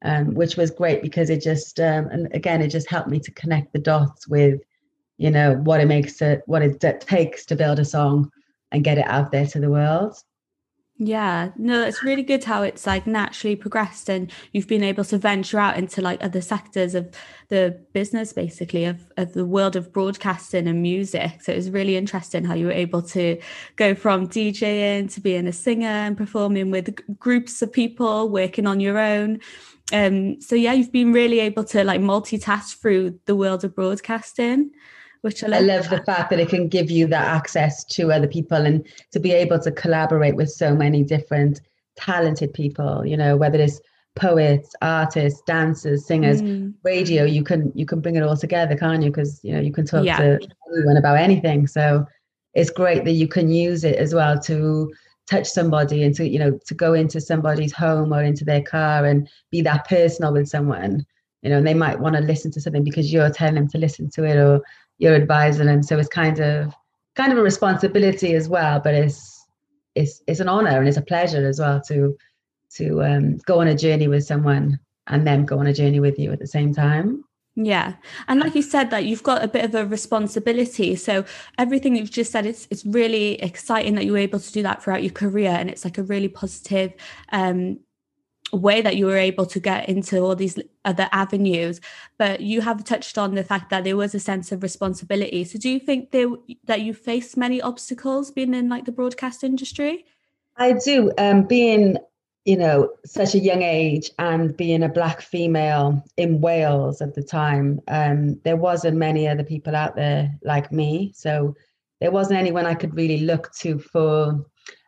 um, 0.03 0.33
which 0.33 0.55
was 0.57 0.71
great 0.71 1.01
because 1.01 1.29
it 1.29 1.41
just, 1.41 1.79
um, 1.79 2.07
and 2.07 2.27
again, 2.33 2.61
it 2.61 2.69
just 2.69 2.89
helped 2.89 3.09
me 3.09 3.19
to 3.19 3.31
connect 3.31 3.73
the 3.73 3.79
dots 3.79 4.27
with, 4.27 4.61
you 5.17 5.31
know, 5.31 5.55
what 5.55 5.81
it 5.81 5.87
makes 5.87 6.21
it, 6.21 6.41
what 6.45 6.61
it 6.61 6.79
takes 7.01 7.45
to 7.45 7.55
build 7.55 7.79
a 7.79 7.85
song 7.85 8.31
and 8.71 8.83
get 8.83 8.97
it 8.97 9.07
out 9.07 9.31
there 9.31 9.45
to 9.47 9.59
the 9.59 9.69
world. 9.69 10.15
Yeah, 11.03 11.49
no, 11.57 11.81
it's 11.81 12.03
really 12.03 12.21
good 12.21 12.43
how 12.43 12.61
it's 12.61 12.85
like 12.85 13.07
naturally 13.07 13.55
progressed 13.55 14.07
and 14.07 14.31
you've 14.51 14.67
been 14.67 14.83
able 14.83 15.03
to 15.05 15.17
venture 15.17 15.57
out 15.57 15.75
into 15.75 15.99
like 15.99 16.23
other 16.23 16.41
sectors 16.41 16.93
of 16.93 17.09
the 17.47 17.83
business, 17.91 18.33
basically, 18.33 18.85
of, 18.85 19.11
of 19.17 19.33
the 19.33 19.43
world 19.43 19.75
of 19.75 19.91
broadcasting 19.91 20.67
and 20.67 20.83
music. 20.83 21.41
So 21.41 21.53
it 21.53 21.55
was 21.55 21.71
really 21.71 21.97
interesting 21.97 22.43
how 22.43 22.53
you 22.53 22.67
were 22.67 22.71
able 22.71 23.01
to 23.01 23.41
go 23.77 23.95
from 23.95 24.27
DJing 24.27 25.11
to 25.15 25.21
being 25.21 25.47
a 25.47 25.51
singer 25.51 25.87
and 25.87 26.15
performing 26.15 26.69
with 26.69 26.95
groups 27.17 27.63
of 27.63 27.73
people, 27.73 28.29
working 28.29 28.67
on 28.67 28.79
your 28.79 28.99
own. 28.99 29.39
Um, 29.91 30.39
so 30.39 30.55
yeah, 30.55 30.73
you've 30.73 30.91
been 30.91 31.13
really 31.13 31.39
able 31.39 31.63
to 31.63 31.83
like 31.83 31.99
multitask 31.99 32.79
through 32.79 33.19
the 33.25 33.35
world 33.35 33.63
of 33.63 33.73
broadcasting 33.73 34.69
which 35.21 35.43
I 35.43 35.47
love. 35.47 35.61
I 35.61 35.65
love 35.65 35.89
the 35.89 36.03
fact 36.03 36.29
that 36.29 36.39
it 36.39 36.49
can 36.49 36.67
give 36.67 36.89
you 36.89 37.07
that 37.07 37.27
access 37.27 37.83
to 37.85 38.11
other 38.11 38.27
people 38.27 38.57
and 38.57 38.85
to 39.11 39.19
be 39.19 39.31
able 39.31 39.59
to 39.59 39.71
collaborate 39.71 40.35
with 40.35 40.49
so 40.49 40.75
many 40.75 41.03
different 41.03 41.61
talented 41.95 42.53
people, 42.53 43.05
you 43.05 43.17
know, 43.17 43.37
whether 43.37 43.59
it's 43.59 43.79
poets, 44.15 44.75
artists, 44.81 45.41
dancers, 45.45 46.05
singers, 46.05 46.41
mm. 46.41 46.73
radio, 46.83 47.23
you 47.23 47.43
can 47.43 47.71
you 47.75 47.85
can 47.85 48.01
bring 48.01 48.15
it 48.15 48.23
all 48.23 48.37
together, 48.37 48.75
can't 48.75 49.03
you? 49.03 49.09
Because 49.09 49.39
you 49.43 49.53
know 49.53 49.59
you 49.59 49.71
can 49.71 49.85
talk 49.85 50.05
yeah. 50.05 50.17
to 50.17 50.39
anyone 50.75 50.97
about 50.97 51.17
anything. 51.17 51.67
So 51.67 52.05
it's 52.53 52.69
great 52.69 53.05
that 53.05 53.11
you 53.11 53.27
can 53.27 53.49
use 53.49 53.83
it 53.83 53.95
as 53.95 54.13
well 54.13 54.39
to 54.41 54.91
touch 55.29 55.47
somebody 55.47 56.03
and 56.03 56.15
to 56.15 56.27
you 56.27 56.39
know 56.39 56.59
to 56.65 56.73
go 56.73 56.93
into 56.93 57.21
somebody's 57.21 57.71
home 57.71 58.13
or 58.13 58.21
into 58.21 58.43
their 58.43 58.61
car 58.61 59.05
and 59.05 59.29
be 59.49 59.61
that 59.61 59.87
personal 59.87 60.33
with 60.33 60.49
someone 60.49 61.05
you 61.41 61.49
know 61.49 61.57
and 61.57 61.67
they 61.67 61.73
might 61.73 61.99
want 61.99 62.15
to 62.15 62.21
listen 62.21 62.51
to 62.51 62.59
something 62.59 62.83
because 62.83 63.13
you're 63.13 63.29
telling 63.29 63.55
them 63.55 63.67
to 63.67 63.77
listen 63.77 64.09
to 64.09 64.23
it 64.23 64.35
or 64.35 64.61
you're 65.01 65.15
advising 65.15 65.65
them. 65.65 65.81
So 65.83 65.97
it's 65.97 66.07
kind 66.07 66.39
of 66.39 66.73
kind 67.15 67.33
of 67.33 67.39
a 67.39 67.41
responsibility 67.41 68.35
as 68.35 68.47
well, 68.47 68.79
but 68.79 68.93
it's 68.93 69.45
it's 69.95 70.21
it's 70.27 70.39
an 70.39 70.47
honor 70.47 70.79
and 70.79 70.87
it's 70.87 70.97
a 70.97 71.01
pleasure 71.01 71.45
as 71.45 71.59
well 71.59 71.81
to 71.87 72.15
to 72.75 73.03
um, 73.03 73.37
go 73.39 73.59
on 73.59 73.67
a 73.67 73.75
journey 73.75 74.07
with 74.07 74.23
someone 74.23 74.79
and 75.07 75.27
then 75.27 75.43
go 75.43 75.59
on 75.59 75.67
a 75.67 75.73
journey 75.73 75.99
with 75.99 76.17
you 76.19 76.31
at 76.31 76.39
the 76.39 76.47
same 76.47 76.73
time. 76.73 77.25
Yeah. 77.55 77.95
And 78.29 78.39
like 78.39 78.55
you 78.55 78.61
said, 78.61 78.91
that 78.91 79.03
you've 79.03 79.23
got 79.23 79.43
a 79.43 79.47
bit 79.47 79.65
of 79.65 79.75
a 79.75 79.85
responsibility. 79.85 80.95
So 80.95 81.25
everything 81.57 81.97
you've 81.97 82.11
just 82.11 82.31
said, 82.31 82.45
it's 82.45 82.67
it's 82.69 82.85
really 82.85 83.41
exciting 83.41 83.95
that 83.95 84.05
you 84.05 84.11
were 84.11 84.19
able 84.19 84.39
to 84.39 84.51
do 84.53 84.61
that 84.61 84.83
throughout 84.83 85.03
your 85.03 85.11
career. 85.11 85.49
And 85.49 85.69
it's 85.69 85.83
like 85.83 85.97
a 85.97 86.03
really 86.03 86.29
positive 86.29 86.93
um 87.31 87.79
way 88.51 88.81
that 88.81 88.97
you 88.97 89.05
were 89.05 89.17
able 89.17 89.45
to 89.45 89.59
get 89.59 89.87
into 89.87 90.19
all 90.19 90.35
these 90.35 90.59
other 90.83 91.07
avenues 91.11 91.79
but 92.17 92.41
you 92.41 92.61
have 92.61 92.83
touched 92.83 93.17
on 93.17 93.35
the 93.35 93.43
fact 93.43 93.69
that 93.69 93.83
there 93.83 93.97
was 93.97 94.13
a 94.13 94.19
sense 94.19 94.51
of 94.51 94.61
responsibility. 94.61 95.43
So 95.43 95.57
do 95.57 95.69
you 95.69 95.79
think 95.79 96.11
there, 96.11 96.27
that 96.65 96.81
you 96.81 96.93
faced 96.93 97.35
many 97.37 97.61
obstacles 97.61 98.29
being 98.29 98.53
in 98.53 98.69
like 98.69 98.85
the 98.85 98.91
broadcast 98.91 99.43
industry? 99.43 100.05
I 100.57 100.73
do 100.73 101.11
um 101.17 101.43
being 101.43 101.97
you 102.45 102.57
know 102.57 102.89
such 103.05 103.35
a 103.35 103.39
young 103.39 103.61
age 103.61 104.11
and 104.19 104.55
being 104.55 104.83
a 104.83 104.89
black 104.89 105.21
female 105.21 106.03
in 106.17 106.41
wales 106.41 107.01
at 107.01 107.15
the 107.15 107.23
time 107.23 107.79
um 107.87 108.39
there 108.43 108.57
wasn't 108.57 108.97
many 108.97 109.27
other 109.27 109.43
people 109.43 109.75
out 109.75 109.95
there 109.95 110.31
like 110.43 110.71
me. 110.71 111.11
So 111.15 111.55
there 111.99 112.11
wasn't 112.11 112.39
anyone 112.39 112.65
i 112.65 112.73
could 112.73 112.95
really 112.95 113.21
look 113.21 113.53
to 113.53 113.79
for 113.79 114.45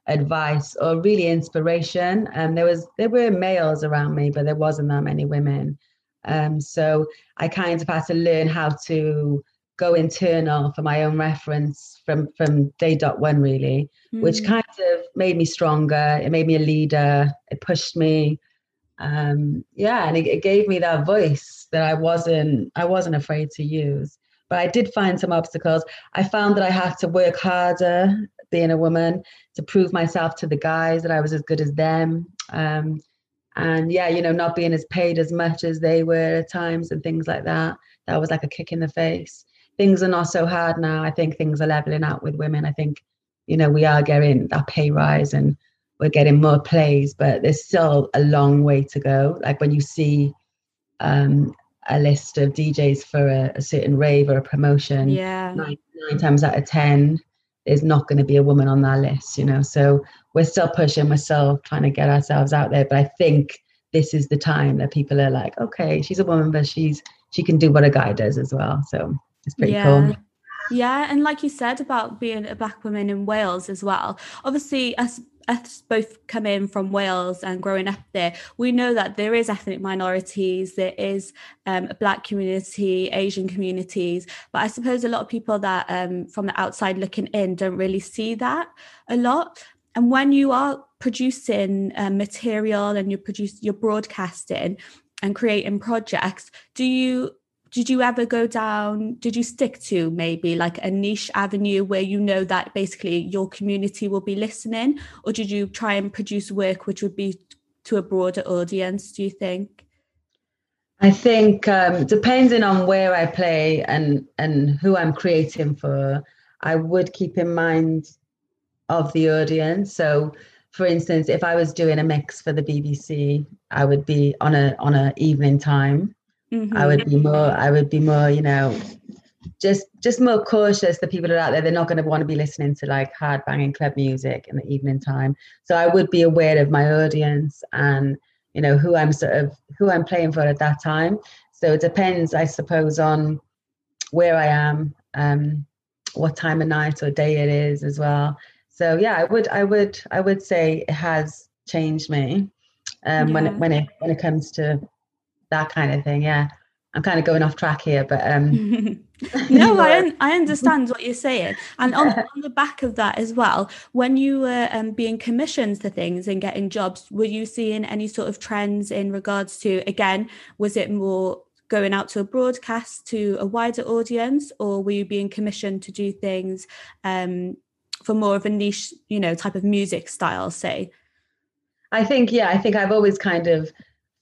advice 0.08 0.76
or 0.76 1.02
really 1.02 1.28
inspiration. 1.28 2.28
And 2.34 2.50
um, 2.50 2.56
there 2.56 2.66
was 2.66 2.88
there 2.98 3.10
were 3.10 3.32
males 3.32 3.84
around 3.84 4.16
me, 4.16 4.30
but 4.30 4.46
there 4.46 4.56
wasn't 4.56 4.90
that 4.90 5.04
many 5.04 5.26
women. 5.26 5.78
Um, 6.26 6.62
so 6.62 7.06
I 7.38 7.48
kind 7.48 7.82
of 7.82 7.88
had 7.88 8.06
to 8.08 8.14
learn 8.14 8.48
how 8.48 8.70
to 8.88 9.44
go 9.78 9.96
internal 9.96 10.72
for 10.74 10.82
my 10.84 11.04
own 11.04 11.18
reference 11.18 12.02
from 12.06 12.28
from 12.38 12.70
day 12.80 12.96
dot 12.96 13.20
one 13.20 13.42
really, 13.42 13.90
mm. 14.14 14.22
which 14.22 14.40
hmm. 14.40 14.46
kind 14.46 14.64
of 14.94 15.02
made 15.16 15.38
me 15.38 15.46
stronger. 15.46 16.20
It 16.22 16.32
made 16.32 16.48
me 16.48 16.56
a 16.56 16.60
leader. 16.60 17.32
It 17.52 17.62
pushed 17.62 17.96
me. 17.96 18.40
um, 19.00 19.66
yeah, 19.74 20.08
and 20.08 20.16
it, 20.16 20.28
it 20.28 20.44
gave 20.44 20.68
me 20.68 20.80
that 20.80 21.06
voice 21.06 21.68
that 21.72 21.84
I 21.84 21.94
wasn't 21.94 22.72
I 22.76 22.86
wasn't 22.86 23.16
afraid 23.16 23.50
to 23.52 23.64
use. 23.64 24.18
But 24.50 24.60
I 24.60 24.68
did 24.68 24.94
find 24.94 25.20
some 25.20 25.32
obstacles. 25.32 25.84
I 26.14 26.24
found 26.24 26.56
that 26.56 26.64
I 26.64 26.70
had 26.70 26.98
to 27.00 27.08
work 27.08 27.38
harder 27.40 28.16
being 28.54 28.72
a 28.72 28.78
woman 28.78 29.24
to 29.56 29.64
prove 29.64 29.92
myself 29.92 30.36
to 30.36 30.48
the 30.48 30.56
guys 30.56 31.02
that 31.02 31.12
I 31.12 31.20
was 31.20 31.34
as 31.34 31.42
good 31.42 31.60
as 31.60 31.74
them. 31.74 32.28
Um, 32.50 33.02
and 33.56 33.92
yeah, 33.92 34.10
you 34.10 34.22
know, 34.22 34.32
not 34.32 34.56
being 34.56 34.74
as 34.74 34.86
paid 34.86 35.18
as 35.18 35.32
much 35.32 35.64
as 35.64 35.80
they 35.80 36.04
were 36.04 36.38
at 36.42 36.52
times 36.52 36.92
and 36.92 37.02
things 37.02 37.28
like 37.28 37.46
that. 37.46 37.78
That 38.06 38.22
was 38.22 38.30
like 38.30 38.44
a 38.44 38.48
kick 38.48 38.72
in 38.72 38.80
the 38.80 38.88
face. 38.88 39.44
Things 39.76 40.04
are 40.04 40.08
not 40.08 40.30
so 40.30 40.46
hard 40.46 40.78
now. 40.78 41.04
I 41.04 41.10
think 41.10 41.36
things 41.36 41.62
are 41.62 41.68
leveling 41.68 42.04
out 42.04 42.22
with 42.22 42.36
women. 42.36 42.64
I 42.64 42.72
think, 42.74 43.04
you 43.48 43.58
know, 43.58 43.72
we 43.72 43.86
are 43.86 44.04
getting 44.04 44.48
that 44.50 44.68
pay 44.68 44.92
rise 44.92 45.34
and 45.34 45.58
we're 46.00 46.10
getting 46.10 46.40
more 46.40 46.60
plays, 46.60 47.16
but 47.16 47.42
there's 47.42 47.66
still 47.66 48.10
a 48.14 48.22
long 48.22 48.64
way 48.64 48.84
to 48.84 49.00
go. 49.00 49.40
Like 49.42 49.60
when 49.60 49.72
you 49.72 49.82
see 49.82 50.32
um, 51.00 51.56
a 51.90 52.00
list 52.00 52.38
of 52.38 52.54
DJs 52.54 53.04
for 53.04 53.28
a, 53.28 53.52
a, 53.56 53.62
certain 53.64 53.98
rave 53.98 54.30
or 54.30 54.38
a 54.38 54.44
promotion, 54.44 55.10
yeah, 55.10 55.54
nine, 55.56 55.78
nine 56.10 56.20
times 56.20 56.44
out 56.44 56.58
of 56.58 56.66
ten, 56.66 57.20
there's 57.65 57.84
not 57.84 58.08
going 58.08 58.17
to 58.17 58.25
be 58.25 58.36
a 58.36 58.43
woman 58.43 58.67
on 58.67 58.82
that 58.82 59.00
list, 59.00 59.38
you 59.38 59.46
know. 59.46 59.62
So 59.62 60.03
we're 60.34 60.43
still 60.43 60.70
pushing, 60.70 61.10
we're 61.10 61.17
still 61.17 61.60
trying 61.60 61.84
to 61.84 61.89
get 61.89 62.10
ourselves 62.10 62.53
out 62.53 62.72
there. 62.72 62.86
But 62.86 62.98
I 62.98 63.03
think 63.17 63.60
this 63.93 64.13
is 64.13 64.27
the 64.27 64.38
time 64.38 64.77
that 64.77 64.91
people 64.91 65.22
are 65.22 65.29
like, 65.29 65.58
okay, 65.60 66.01
she's 66.01 66.20
a 66.20 66.25
woman, 66.25 66.51
but 66.51 66.67
she's 66.67 67.01
she 67.29 67.43
can 67.43 67.58
do 67.58 67.72
what 67.72 67.84
a 67.84 67.89
guy 67.89 68.13
does 68.13 68.38
as 68.38 68.53
well. 68.53 68.84
So 68.88 69.15
it's 69.46 69.55
pretty 69.55 69.74
yeah. 69.74 69.84
cool. 69.84 70.15
Yeah, 70.72 71.08
and 71.10 71.24
like 71.24 71.43
you 71.43 71.50
said 71.50 71.82
about 71.82 72.20
being 72.20 72.48
a 72.48 72.55
black 72.55 72.84
woman 72.84 73.10
in 73.10 73.25
Wales 73.25 73.70
as 73.70 73.84
well. 73.84 74.17
Obviously, 74.46 74.98
as 74.98 75.22
us 75.48 75.82
both 75.82 76.26
come 76.28 76.46
in 76.46 76.68
from 76.68 76.92
Wales 76.92 77.44
and 77.44 77.62
growing 77.62 77.88
up 77.88 78.00
there, 78.14 78.34
we 78.58 78.72
know 78.72 78.94
that 78.94 79.18
there 79.18 79.34
is 79.34 79.50
ethnic 79.50 79.82
minorities, 79.82 80.76
there 80.76 80.94
is 80.98 81.34
um, 81.66 81.88
a 81.90 81.96
black 81.96 82.24
community, 82.24 83.10
Asian 83.10 83.48
communities, 83.48 84.28
but 84.52 84.62
I 84.62 84.68
suppose 84.68 85.04
a 85.04 85.10
lot 85.10 85.22
of 85.22 85.30
people 85.30 85.60
that 85.60 85.86
um, 85.90 86.28
from 86.28 86.48
the 86.48 86.60
outside 86.60 86.98
looking 86.98 87.28
in 87.28 87.56
don't 87.56 87.78
really 87.78 88.00
see 88.00 88.36
that 88.36 88.68
a 89.10 89.18
lot. 89.18 89.64
And 89.96 90.10
when 90.10 90.32
you 90.32 90.52
are 90.52 90.84
producing 91.00 91.92
uh, 91.96 92.10
material 92.10 92.90
and 92.90 93.12
you 93.12 93.18
produce, 93.18 93.62
you're 93.62 93.74
broadcasting 93.74 94.78
and 95.22 95.36
creating 95.36 95.80
projects, 95.80 96.52
do 96.76 96.84
you 96.84 97.32
did 97.74 97.89
you 97.89 98.03
ever 98.03 98.24
go 98.24 98.46
down 98.46 99.15
did 99.15 99.36
you 99.36 99.42
stick 99.42 99.80
to 99.80 100.12
maybe 100.12 100.56
like 100.56 100.77
a 100.86 100.92
niche 100.92 101.32
avenue 101.34 101.84
where 101.84 102.01
you 102.01 102.20
know 102.20 102.44
that 102.44 102.72
basically 102.75 103.18
your 103.18 103.50
community 103.50 104.08
will 104.08 104.22
be 104.22 104.36
listening? 104.36 105.00
Or 105.24 105.34
did 105.34 105.50
you 105.50 105.65
try 105.65 105.94
and 105.94 106.13
produce 106.13 106.51
work 106.51 106.86
which 106.86 107.01
would 107.01 107.15
be 107.15 107.39
to 107.86 107.98
a 107.98 108.03
broader 108.03 108.42
audience 108.42 109.12
do 109.12 109.24
you 109.24 109.32
think? 109.32 109.86
I 111.01 111.10
think 111.10 111.68
um, 111.68 112.06
depending 112.06 112.63
on 112.63 112.86
where 112.86 113.13
i 113.15 113.25
play 113.25 113.84
and 113.84 114.25
and 114.38 114.80
who 114.80 114.96
i'm 114.96 115.12
creating 115.12 115.75
for 115.75 116.24
i 116.62 116.75
would 116.75 117.12
keep 117.13 117.38
in 117.38 117.53
mind 117.53 118.06
of 118.88 119.12
the 119.13 119.30
audience. 119.30 119.96
So 119.96 120.34
for 120.70 120.86
instance 120.86 121.27
if 121.27 121.44
i 121.44 121.56
was 121.56 121.74
doing 121.74 122.00
a 122.00 122.03
mix 122.03 122.42
for 122.42 122.51
the 122.51 122.63
bbc 122.63 123.46
i 123.72 123.86
would 123.86 124.06
be 124.06 124.36
on 124.42 124.56
a 124.56 124.75
on 124.80 124.94
a 124.96 125.13
evening 125.18 125.60
time 125.60 126.15
Mm-hmm. 126.54 126.78
I 126.78 126.86
would 126.86 127.06
be 127.06 127.18
more, 127.18 127.52
I 127.52 127.72
would 127.72 127.90
be 127.90 128.00
more, 128.00 128.30
you 128.30 128.44
know, 128.44 128.80
just 129.60 129.88
just 130.02 130.22
more 130.22 130.44
cautious. 130.44 131.00
The 131.00 131.08
people 131.08 131.30
that 131.30 131.36
are 131.36 131.40
out 131.40 131.52
there, 131.52 131.62
they're 131.62 131.72
not 131.72 131.88
going 131.88 131.98
to 131.98 132.08
want 132.08 132.22
to 132.22 132.28
be 132.28 132.36
listening 132.36 132.76
to 132.76 132.86
like 132.86 133.14
hard 133.16 133.44
banging 133.46 133.74
club 133.74 133.94
music 133.96 134.48
in 134.48 134.58
the 134.58 134.68
evening 134.68 135.00
time. 135.00 135.36
So 135.64 135.76
I 135.76 135.88
would 135.88 136.10
be 136.12 136.22
aware 136.22 136.62
of 136.62 136.70
my 136.70 136.92
audience 136.92 137.64
and 137.74 138.18
you 138.54 138.62
know 138.62 138.78
who 138.78 138.96
I'm 138.96 139.12
sort 139.12 139.34
of 139.34 139.52
who 139.80 139.90
I'm 139.90 140.06
playing 140.06 140.32
for 140.32 140.42
at 140.42 140.60
that 140.60 140.82
time. 140.84 141.18
So 141.52 141.74
it 141.74 141.82
depends, 141.82 142.34
I 142.34 142.46
suppose, 142.46 143.00
on 143.00 143.40
where 144.12 144.36
I 144.36 144.46
am, 144.46 144.94
um, 145.16 145.66
what 146.14 146.36
time 146.36 146.62
of 146.62 146.68
night 146.68 147.02
or 147.02 147.10
day 147.10 147.38
it 147.38 147.50
is 147.50 147.84
as 147.84 147.98
well. 147.98 148.38
So 148.70 148.98
yeah, 148.98 149.16
I 149.16 149.24
would 149.24 149.48
I 149.48 149.64
would 149.64 150.00
I 150.12 150.20
would 150.20 150.44
say 150.44 150.86
it 150.88 150.94
has 150.94 151.50
changed 151.68 152.10
me 152.12 152.50
um, 153.06 153.30
yeah. 153.30 153.34
when 153.34 153.48
it 153.48 153.56
when 153.56 153.72
it 153.72 153.88
when 154.00 154.12
it 154.12 154.20
comes 154.20 154.52
to 154.52 154.80
that 155.54 155.70
kind 155.70 155.94
of 155.94 156.04
thing. 156.04 156.22
Yeah. 156.22 156.50
I'm 156.96 157.02
kind 157.02 157.18
of 157.18 157.26
going 157.26 157.42
off 157.42 157.56
track 157.56 157.82
here, 157.82 158.04
but 158.04 158.22
um 158.30 159.00
no, 159.50 159.80
I 159.80 160.14
I 160.20 160.36
understand 160.36 160.90
what 160.90 161.04
you're 161.04 161.14
saying, 161.14 161.56
and 161.80 161.96
on, 161.96 162.08
on, 162.36 162.42
the 162.42 162.50
back 162.50 162.84
of 162.84 162.96
that 162.96 163.18
as 163.18 163.34
well. 163.34 163.70
When 163.92 164.18
you 164.18 164.42
were 164.42 164.70
um, 164.72 164.92
being 164.92 165.18
commissioned 165.18 165.82
to 165.82 165.90
things 165.90 166.28
and 166.28 166.42
getting 166.42 166.70
jobs, 166.70 167.08
were 167.12 167.26
you 167.26 167.46
seeing 167.46 167.86
any 167.86 168.08
sort 168.08 168.30
of 168.30 168.40
trends 168.40 168.92
in 168.92 169.12
regards 169.12 169.58
to 169.60 169.84
again? 169.88 170.30
Was 170.58 170.78
it 170.78 170.92
more 170.92 171.42
going 171.70 171.94
out 171.94 172.10
to 172.10 172.20
a 172.20 172.24
broadcast 172.24 173.08
to 173.08 173.38
a 173.40 173.46
wider 173.46 173.84
audience, 173.84 174.52
or 174.60 174.84
were 174.84 174.92
you 174.92 175.06
being 175.06 175.30
commissioned 175.30 175.82
to 175.84 175.92
do 175.92 176.12
things 176.12 176.68
um, 177.04 177.58
for 178.04 178.14
more 178.14 178.36
of 178.36 178.46
a 178.46 178.50
niche, 178.50 178.94
you 179.10 179.20
know, 179.20 179.34
type 179.34 179.56
of 179.56 179.64
music 179.64 180.10
style? 180.10 180.52
Say, 180.52 180.92
I 181.92 182.04
think 182.04 182.32
yeah, 182.32 182.50
I 182.50 182.58
think 182.58 182.76
I've 182.76 182.92
always 182.92 183.18
kind 183.18 183.48
of 183.48 183.72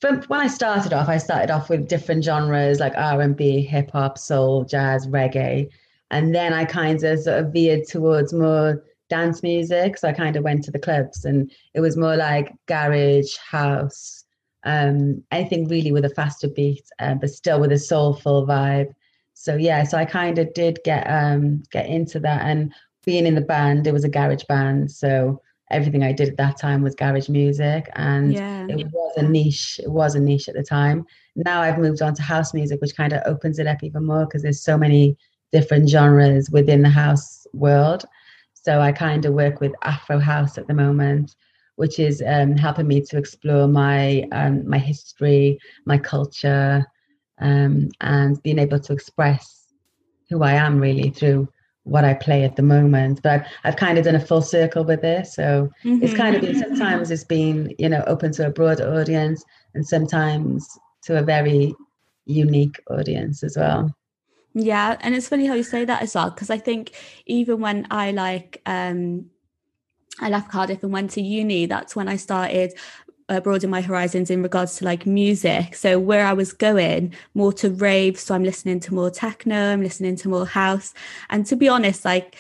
from 0.01 0.24
when 0.24 0.39
I 0.39 0.48
started 0.48 0.93
off, 0.93 1.08
I 1.08 1.17
started 1.17 1.51
off 1.51 1.70
with 1.70 1.88
different 1.88 2.24
genres 2.24 2.79
like 2.79 2.93
R 2.98 3.22
and 3.22 3.36
B, 3.36 3.62
hip 3.62 3.91
hop, 3.91 4.17
soul, 4.17 4.65
jazz, 4.65 5.08
reggae, 5.08 5.70
and 6.10 6.34
then 6.34 6.53
I 6.53 6.65
kind 6.65 7.01
of 7.03 7.20
sort 7.20 7.38
of 7.38 7.53
veered 7.53 7.88
towards 7.88 8.34
more 8.34 8.84
dance 9.10 9.43
music. 9.43 9.98
So 9.98 10.10
I 10.10 10.13
kind 10.13 10.36
of 10.36 10.43
went 10.43 10.63
to 10.63 10.72
the 10.72 10.79
clubs, 10.79 11.24
and 11.24 11.51
it 11.75 11.81
was 11.81 11.98
more 11.98 12.15
like 12.15 12.51
garage, 12.65 13.38
house, 13.38 14.25
um, 14.63 15.24
anything 15.31 15.67
really 15.67 15.91
with 15.91 16.05
a 16.05 16.10
faster 16.10 16.50
beat, 16.50 16.84
uh, 16.98 17.13
but 17.13 17.29
still 17.29 17.60
with 17.60 17.72
a 17.72 17.77
soulful 17.77 18.48
vibe. 18.48 18.93
So 19.36 19.55
yeah, 19.55 19.84
so 19.84 19.98
I 20.00 20.05
kind 20.05 20.39
of 20.39 20.51
did 20.53 20.79
get 20.84 21.03
um, 21.03 21.62
get 21.72 21.86
into 21.86 22.20
that, 22.22 22.41
and 22.41 22.74
being 23.05 23.27
in 23.27 23.36
the 23.36 23.41
band, 23.41 23.86
it 23.86 23.93
was 23.93 24.03
a 24.03 24.10
garage 24.10 24.46
band, 24.46 24.91
so 24.91 25.41
everything 25.72 26.04
I 26.04 26.12
did 26.12 26.30
at 26.30 26.38
that 26.38 26.58
time 26.58 26.82
was 26.82 26.96
garage 26.96 27.30
music 27.30 27.90
and 27.96 28.34
yeah. 28.34 28.66
it 28.70 28.88
was 28.92 29.13
a 29.18 29.24
niche 29.24 29.80
it 29.84 29.90
was 29.90 30.16
a 30.16 30.20
niche 30.20 30.48
at 30.48 30.56
the 30.56 30.63
time 30.63 31.06
now 31.36 31.62
I've 31.62 31.80
moved 31.80 32.01
on 32.01 32.13
to 32.16 32.22
house 32.22 32.54
music 32.54 32.82
which 32.82 32.96
kind 32.96 33.13
of 33.13 33.22
opens 33.25 33.60
it 33.60 33.68
up 33.68 33.84
even 33.84 34.06
more 34.06 34.25
because 34.25 34.44
there's 34.44 34.62
so 34.62 34.78
many 34.78 35.18
different 35.51 35.90
genres 35.90 36.50
within 36.50 36.82
the 36.82 36.90
house 36.90 37.46
world 37.54 38.06
so 38.54 38.80
I 38.80 38.92
kind 38.92 39.25
of 39.25 39.34
work 39.34 39.60
with 39.60 39.74
Afro 39.84 40.20
house 40.20 40.58
at 40.58 40.68
the 40.68 40.74
moment 40.74 41.36
which 41.75 42.00
is 42.00 42.22
um, 42.28 42.56
helping 42.56 42.88
me 42.88 43.01
to 43.01 43.18
explore 43.18 43.68
my 43.68 44.28
um, 44.32 44.68
my 44.68 44.78
history 44.78 45.60
my 45.86 45.98
culture 45.98 46.86
um, 47.40 47.90
and 48.01 48.42
being 48.44 48.60
able 48.60 48.80
to 48.80 48.94
express 48.94 49.68
who 50.30 50.44
I 50.44 50.54
am 50.54 50.80
really 50.80 51.10
through 51.10 51.50
what 51.84 52.06
I 52.06 52.14
play 52.14 52.44
at 52.44 52.56
the 52.56 52.62
moment. 52.62 53.22
But 53.22 53.46
I've 53.64 53.76
kind 53.76 53.98
of 53.98 54.06
done 54.06 54.16
a 54.16 54.20
full 54.20 54.42
circle 54.42 54.84
with 54.84 55.02
this. 55.02 55.34
So 55.34 55.70
mm-hmm. 55.84 56.04
it's 56.04 56.14
kind 56.14 56.36
of 56.36 56.42
been 56.42 56.58
sometimes 56.58 57.12
it's 57.12 57.24
been, 57.24 57.74
you 57.78 57.90
know, 57.90 58.04
open 58.08 58.32
to 58.34 58.48
a 58.48 58.52
broader 58.52 58.94
audience 58.94 59.44
and 59.74 59.86
sometimes 59.86 60.68
to 61.04 61.18
a 61.18 61.24
very 61.24 61.74
unique 62.26 62.80
audience 62.90 63.44
as 63.44 63.58
well. 63.58 63.96
Yeah, 64.54 64.98
and 65.00 65.16
it's 65.16 65.30
funny 65.30 65.48
how 65.48 65.54
you 65.54 65.64
say 65.64 65.86
that 65.86 66.02
as 66.02 66.14
well, 66.14 66.30
because 66.30 66.50
I 66.50 66.58
think 66.58 66.92
even 67.26 67.62
when 67.62 67.88
I 67.90 68.12
like 68.12 68.62
um 68.66 69.28
I 70.20 70.30
left 70.30 70.52
Cardiff 70.52 70.84
and 70.84 70.92
went 70.92 71.12
to 71.12 71.22
uni, 71.22 71.66
that's 71.66 71.96
when 71.96 72.10
I 72.10 72.18
started 72.18 72.74
uh, 73.32 73.40
broaden 73.40 73.70
my 73.70 73.82
horizons 73.82 74.30
in 74.30 74.44
regards 74.44 74.76
to 74.76 74.86
like 74.86 75.06
music. 75.06 75.74
So 75.74 75.98
where 75.98 76.26
I 76.26 76.34
was 76.34 76.52
going 76.52 77.14
more 77.34 77.54
to 77.54 77.70
rave, 77.70 78.20
so 78.20 78.36
I'm 78.36 78.44
listening 78.44 78.82
to 78.82 78.94
more 78.94 79.10
techno, 79.10 79.72
I'm 79.72 79.82
listening 79.82 80.18
to 80.18 80.30
more 80.30 80.46
house. 80.46 80.94
And 81.30 81.46
to 81.46 81.56
be 81.56 81.70
honest, 81.70 82.04
like 82.04 82.36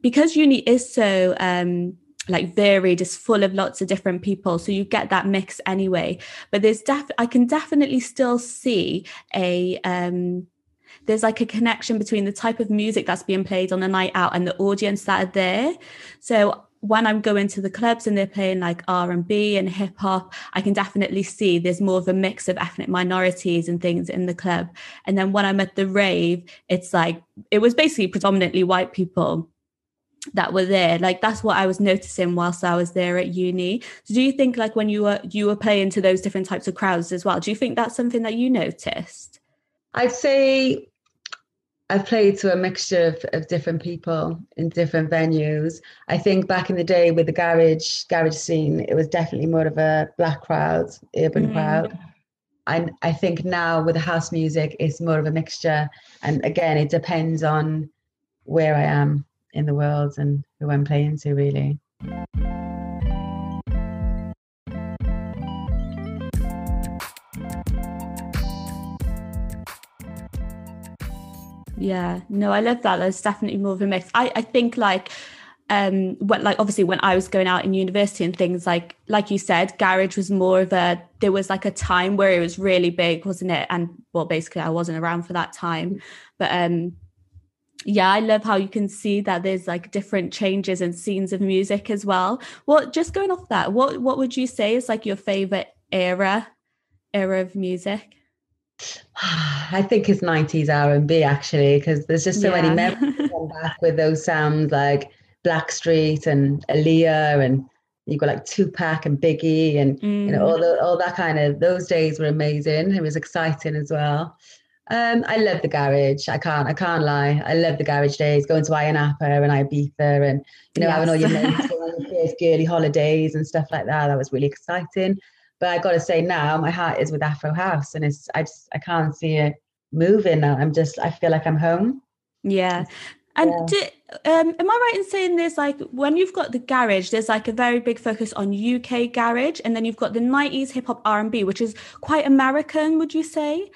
because 0.00 0.36
uni 0.36 0.58
is 0.60 0.92
so 0.92 1.34
um 1.40 1.94
like 2.28 2.54
varied 2.54 3.02
is 3.02 3.16
full 3.16 3.42
of 3.42 3.52
lots 3.52 3.82
of 3.82 3.88
different 3.88 4.22
people 4.22 4.56
so 4.56 4.70
you 4.70 4.84
get 4.84 5.10
that 5.10 5.26
mix 5.26 5.60
anyway 5.66 6.16
but 6.52 6.62
there's 6.62 6.80
def 6.80 7.10
i 7.18 7.26
can 7.26 7.44
definitely 7.44 7.98
still 7.98 8.38
see 8.38 9.04
a 9.34 9.78
um 9.82 10.46
there's 11.06 11.24
like 11.24 11.40
a 11.40 11.46
connection 11.46 11.98
between 11.98 12.24
the 12.24 12.32
type 12.32 12.60
of 12.60 12.70
music 12.70 13.04
that's 13.04 13.24
being 13.24 13.42
played 13.42 13.72
on 13.72 13.82
a 13.82 13.88
night 13.88 14.12
out 14.14 14.34
and 14.34 14.46
the 14.46 14.56
audience 14.58 15.04
that 15.04 15.26
are 15.26 15.32
there 15.32 15.74
so 16.20 16.64
when 16.84 17.06
I'm 17.06 17.22
going 17.22 17.48
to 17.48 17.62
the 17.62 17.70
clubs 17.70 18.06
and 18.06 18.16
they're 18.16 18.26
playing 18.26 18.60
like 18.60 18.82
R&B 18.86 19.56
and 19.56 19.70
hip 19.70 19.96
hop, 19.96 20.34
I 20.52 20.60
can 20.60 20.74
definitely 20.74 21.22
see 21.22 21.58
there's 21.58 21.80
more 21.80 21.96
of 21.96 22.08
a 22.08 22.12
mix 22.12 22.46
of 22.46 22.58
ethnic 22.58 22.88
minorities 22.88 23.70
and 23.70 23.80
things 23.80 24.10
in 24.10 24.26
the 24.26 24.34
club. 24.34 24.68
And 25.06 25.16
then 25.16 25.32
when 25.32 25.46
I'm 25.46 25.60
at 25.60 25.76
the 25.76 25.86
rave, 25.86 26.44
it's 26.68 26.92
like 26.92 27.22
it 27.50 27.60
was 27.60 27.72
basically 27.72 28.08
predominantly 28.08 28.64
white 28.64 28.92
people 28.92 29.48
that 30.34 30.52
were 30.52 30.66
there. 30.66 30.98
Like 30.98 31.22
that's 31.22 31.42
what 31.42 31.56
I 31.56 31.66
was 31.66 31.80
noticing 31.80 32.34
whilst 32.34 32.62
I 32.62 32.76
was 32.76 32.92
there 32.92 33.16
at 33.16 33.28
uni. 33.28 33.80
So 34.04 34.12
do 34.12 34.20
you 34.20 34.32
think 34.32 34.58
like 34.58 34.76
when 34.76 34.90
you 34.90 35.04
were 35.04 35.20
you 35.30 35.46
were 35.46 35.56
playing 35.56 35.88
to 35.90 36.02
those 36.02 36.20
different 36.20 36.46
types 36.46 36.68
of 36.68 36.74
crowds 36.74 37.12
as 37.12 37.24
well? 37.24 37.40
Do 37.40 37.50
you 37.50 37.56
think 37.56 37.76
that's 37.76 37.96
something 37.96 38.24
that 38.24 38.34
you 38.34 38.50
noticed? 38.50 39.40
I'd 39.94 40.12
say 40.12 40.88
I've 41.90 42.06
played 42.06 42.38
to 42.38 42.52
a 42.52 42.56
mixture 42.56 43.08
of, 43.08 43.24
of 43.34 43.46
different 43.46 43.82
people 43.82 44.40
in 44.56 44.70
different 44.70 45.10
venues. 45.10 45.80
I 46.08 46.16
think 46.16 46.48
back 46.48 46.70
in 46.70 46.76
the 46.76 46.84
day 46.84 47.10
with 47.10 47.26
the 47.26 47.32
garage 47.32 48.04
garage 48.04 48.36
scene, 48.36 48.80
it 48.80 48.94
was 48.94 49.06
definitely 49.08 49.48
more 49.48 49.66
of 49.66 49.76
a 49.76 50.08
black 50.16 50.40
crowd, 50.40 50.90
urban 51.16 51.48
mm. 51.48 51.52
crowd. 51.52 51.98
And 52.66 52.92
I 53.02 53.12
think 53.12 53.44
now 53.44 53.82
with 53.82 53.94
the 53.94 54.00
house 54.00 54.32
music, 54.32 54.74
it's 54.80 55.00
more 55.00 55.18
of 55.18 55.26
a 55.26 55.30
mixture. 55.30 55.90
And 56.22 56.42
again, 56.44 56.78
it 56.78 56.88
depends 56.88 57.42
on 57.42 57.90
where 58.44 58.74
I 58.74 58.84
am 58.84 59.26
in 59.52 59.66
the 59.66 59.74
world 59.74 60.14
and 60.16 60.42
who 60.60 60.70
I'm 60.70 60.84
playing 60.84 61.18
to, 61.18 61.34
really. 61.34 61.78
Yeah. 71.84 72.20
No 72.30 72.50
i 72.50 72.60
love 72.60 72.80
that. 72.82 72.96
There's 72.96 73.20
definitely 73.20 73.58
more 73.58 73.72
of 73.72 73.82
a 73.82 73.86
mix. 73.86 74.08
I 74.14 74.32
i 74.34 74.40
think 74.40 74.76
like 74.76 75.10
um 75.70 76.16
what 76.16 76.42
like 76.42 76.58
obviously 76.58 76.84
when 76.84 77.00
i 77.02 77.14
was 77.14 77.26
going 77.26 77.46
out 77.46 77.64
in 77.64 77.72
university 77.72 78.22
and 78.22 78.36
things 78.36 78.66
like 78.66 78.96
like 79.08 79.30
you 79.30 79.38
said 79.38 79.72
garage 79.78 80.14
was 80.14 80.30
more 80.30 80.60
of 80.60 80.74
a 80.74 81.02
there 81.20 81.32
was 81.32 81.48
like 81.48 81.64
a 81.64 81.70
time 81.70 82.18
where 82.18 82.30
it 82.32 82.40
was 82.40 82.58
really 82.58 82.90
big 82.90 83.24
wasn't 83.24 83.50
it? 83.50 83.66
And 83.70 83.88
well 84.12 84.26
basically 84.26 84.62
i 84.62 84.68
wasn't 84.68 84.98
around 84.98 85.22
for 85.22 85.32
that 85.34 85.52
time. 85.52 86.00
But 86.38 86.50
um 86.52 86.92
yeah 87.86 88.10
i 88.10 88.20
love 88.20 88.44
how 88.44 88.56
you 88.56 88.68
can 88.68 88.88
see 88.88 89.20
that 89.20 89.42
there's 89.42 89.66
like 89.66 89.90
different 89.90 90.32
changes 90.32 90.80
and 90.80 90.94
scenes 90.94 91.32
of 91.34 91.40
music 91.40 91.90
as 91.90 92.04
well. 92.06 92.40
What 92.64 92.92
just 92.94 93.12
going 93.12 93.30
off 93.30 93.48
that 93.50 93.72
what 93.74 93.98
what 93.98 94.18
would 94.18 94.36
you 94.36 94.46
say 94.46 94.74
is 94.74 94.88
like 94.88 95.06
your 95.06 95.16
favorite 95.16 95.68
era 95.92 96.48
era 97.12 97.40
of 97.40 97.54
music 97.54 98.14
I 99.72 99.82
think 99.88 100.08
it's 100.08 100.20
90s 100.20 100.68
R&B 100.68 101.22
actually 101.22 101.78
because 101.78 102.06
there's 102.06 102.24
just 102.24 102.40
so 102.40 102.54
yeah. 102.54 102.62
many 102.62 102.74
memories 102.74 103.30
come 103.30 103.48
back 103.62 103.80
with 103.80 103.96
those 103.96 104.24
sounds 104.24 104.72
like 104.72 105.10
Blackstreet 105.44 106.26
and 106.26 106.66
Aaliyah 106.68 107.44
and 107.44 107.64
you 108.06 108.18
got 108.18 108.28
like 108.28 108.44
Tupac 108.44 109.06
and 109.06 109.18
Biggie 109.18 109.78
and 109.78 110.00
mm. 110.00 110.26
you 110.26 110.32
know 110.32 110.46
all 110.46 110.58
mm. 110.58 110.60
the, 110.60 110.82
all 110.82 110.98
that 110.98 111.16
kind 111.16 111.38
of 111.38 111.60
those 111.60 111.86
days 111.86 112.18
were 112.18 112.26
amazing. 112.26 112.94
It 112.94 113.02
was 113.02 113.16
exciting 113.16 113.76
as 113.76 113.90
well. 113.90 114.36
Um, 114.90 115.24
I 115.26 115.38
love 115.38 115.62
the 115.62 115.68
garage. 115.68 116.28
I 116.28 116.36
can't 116.36 116.68
I 116.68 116.74
can't 116.74 117.02
lie. 117.02 117.42
I 117.46 117.54
love 117.54 117.78
the 117.78 117.84
garage 117.84 118.16
days, 118.16 118.44
going 118.44 118.64
to 118.64 118.72
Ayia 118.72 118.92
Napa 118.92 119.24
and 119.24 119.50
Ibiza 119.50 119.94
and 119.98 120.44
you 120.74 120.80
know 120.80 120.88
yes. 120.88 120.94
having 120.94 121.08
all 121.08 121.16
your 121.16 121.30
mates 121.30 121.72
on 121.72 122.02
your 122.02 122.10
first 122.26 122.36
girly 122.38 122.64
holidays 122.64 123.34
and 123.34 123.46
stuff 123.46 123.66
like 123.70 123.86
that. 123.86 124.08
That 124.08 124.18
was 124.18 124.32
really 124.32 124.46
exciting. 124.46 125.18
But 125.60 125.68
I 125.70 125.78
got 125.78 125.92
to 125.92 126.00
say 126.00 126.20
now, 126.20 126.56
my 126.58 126.70
heart 126.70 127.00
is 127.00 127.12
with 127.12 127.22
Afro 127.22 127.52
House, 127.52 127.94
and 127.94 128.04
it's 128.04 128.28
I 128.34 128.42
just 128.42 128.68
I 128.74 128.78
can't 128.78 129.14
see 129.14 129.36
it 129.36 129.54
moving 129.92 130.40
now. 130.40 130.56
I'm 130.56 130.72
just 130.72 130.98
I 130.98 131.10
feel 131.10 131.30
like 131.30 131.46
I'm 131.46 131.56
home. 131.56 132.02
Yeah. 132.42 132.84
And 133.36 133.50
yeah. 133.50 133.66
do, 133.66 134.30
um, 134.30 134.54
am 134.58 134.70
I 134.70 134.74
right 134.74 134.92
in 134.96 135.10
saying 135.10 135.36
there's 135.36 135.58
like 135.58 135.80
when 135.90 136.16
you've 136.16 136.32
got 136.32 136.52
the 136.52 136.58
garage, 136.58 137.10
there's 137.10 137.28
like 137.28 137.48
a 137.48 137.52
very 137.52 137.80
big 137.80 137.98
focus 137.98 138.32
on 138.34 138.54
UK 138.54 139.12
garage, 139.12 139.60
and 139.64 139.74
then 139.74 139.84
you've 139.84 139.96
got 139.96 140.12
the 140.12 140.20
'90s 140.20 140.70
hip 140.70 140.86
hop 140.86 141.00
R&B, 141.04 141.42
which 141.44 141.60
is 141.60 141.74
quite 142.00 142.26
American, 142.26 142.98
would 142.98 143.12
you 143.12 143.24
say? 143.24 143.70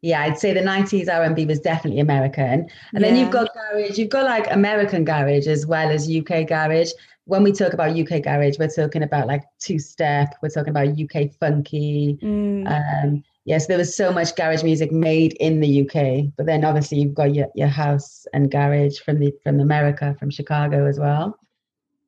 Yeah, 0.00 0.22
I'd 0.22 0.38
say 0.38 0.52
the 0.52 0.60
'90s 0.60 1.08
R&B 1.12 1.46
was 1.46 1.60
definitely 1.60 2.00
American, 2.00 2.44
and 2.44 2.70
yeah. 2.94 3.00
then 3.00 3.16
you've 3.16 3.30
got 3.30 3.48
garage, 3.54 3.98
you've 3.98 4.10
got 4.10 4.24
like 4.24 4.50
American 4.50 5.04
garage 5.04 5.46
as 5.46 5.66
well 5.66 5.90
as 5.90 6.10
UK 6.10 6.46
garage, 6.46 6.92
when 7.24 7.42
we 7.42 7.52
talk 7.52 7.72
about 7.72 7.96
UK 7.96 8.22
garage, 8.22 8.58
we're 8.58 8.68
talking 8.68 9.02
about 9.02 9.26
like 9.26 9.44
two 9.58 9.78
step, 9.78 10.34
we're 10.42 10.48
talking 10.48 10.70
about 10.70 10.88
UK 10.88 11.32
funky. 11.38 12.18
Mm. 12.20 12.66
Um, 12.68 13.24
yes, 13.44 13.66
there 13.66 13.78
was 13.78 13.96
so 13.96 14.12
much 14.12 14.34
garage 14.34 14.62
music 14.62 14.90
made 14.90 15.34
in 15.34 15.60
the 15.60 15.82
UK, 15.82 16.32
but 16.36 16.46
then 16.46 16.64
obviously 16.64 16.98
you've 16.98 17.14
got 17.14 17.34
your, 17.34 17.46
your 17.54 17.68
house 17.68 18.26
and 18.32 18.50
garage 18.50 18.98
from 18.98 19.20
the 19.20 19.32
from 19.42 19.60
America, 19.60 20.16
from 20.18 20.30
Chicago 20.30 20.86
as 20.86 20.98
well. 20.98 21.38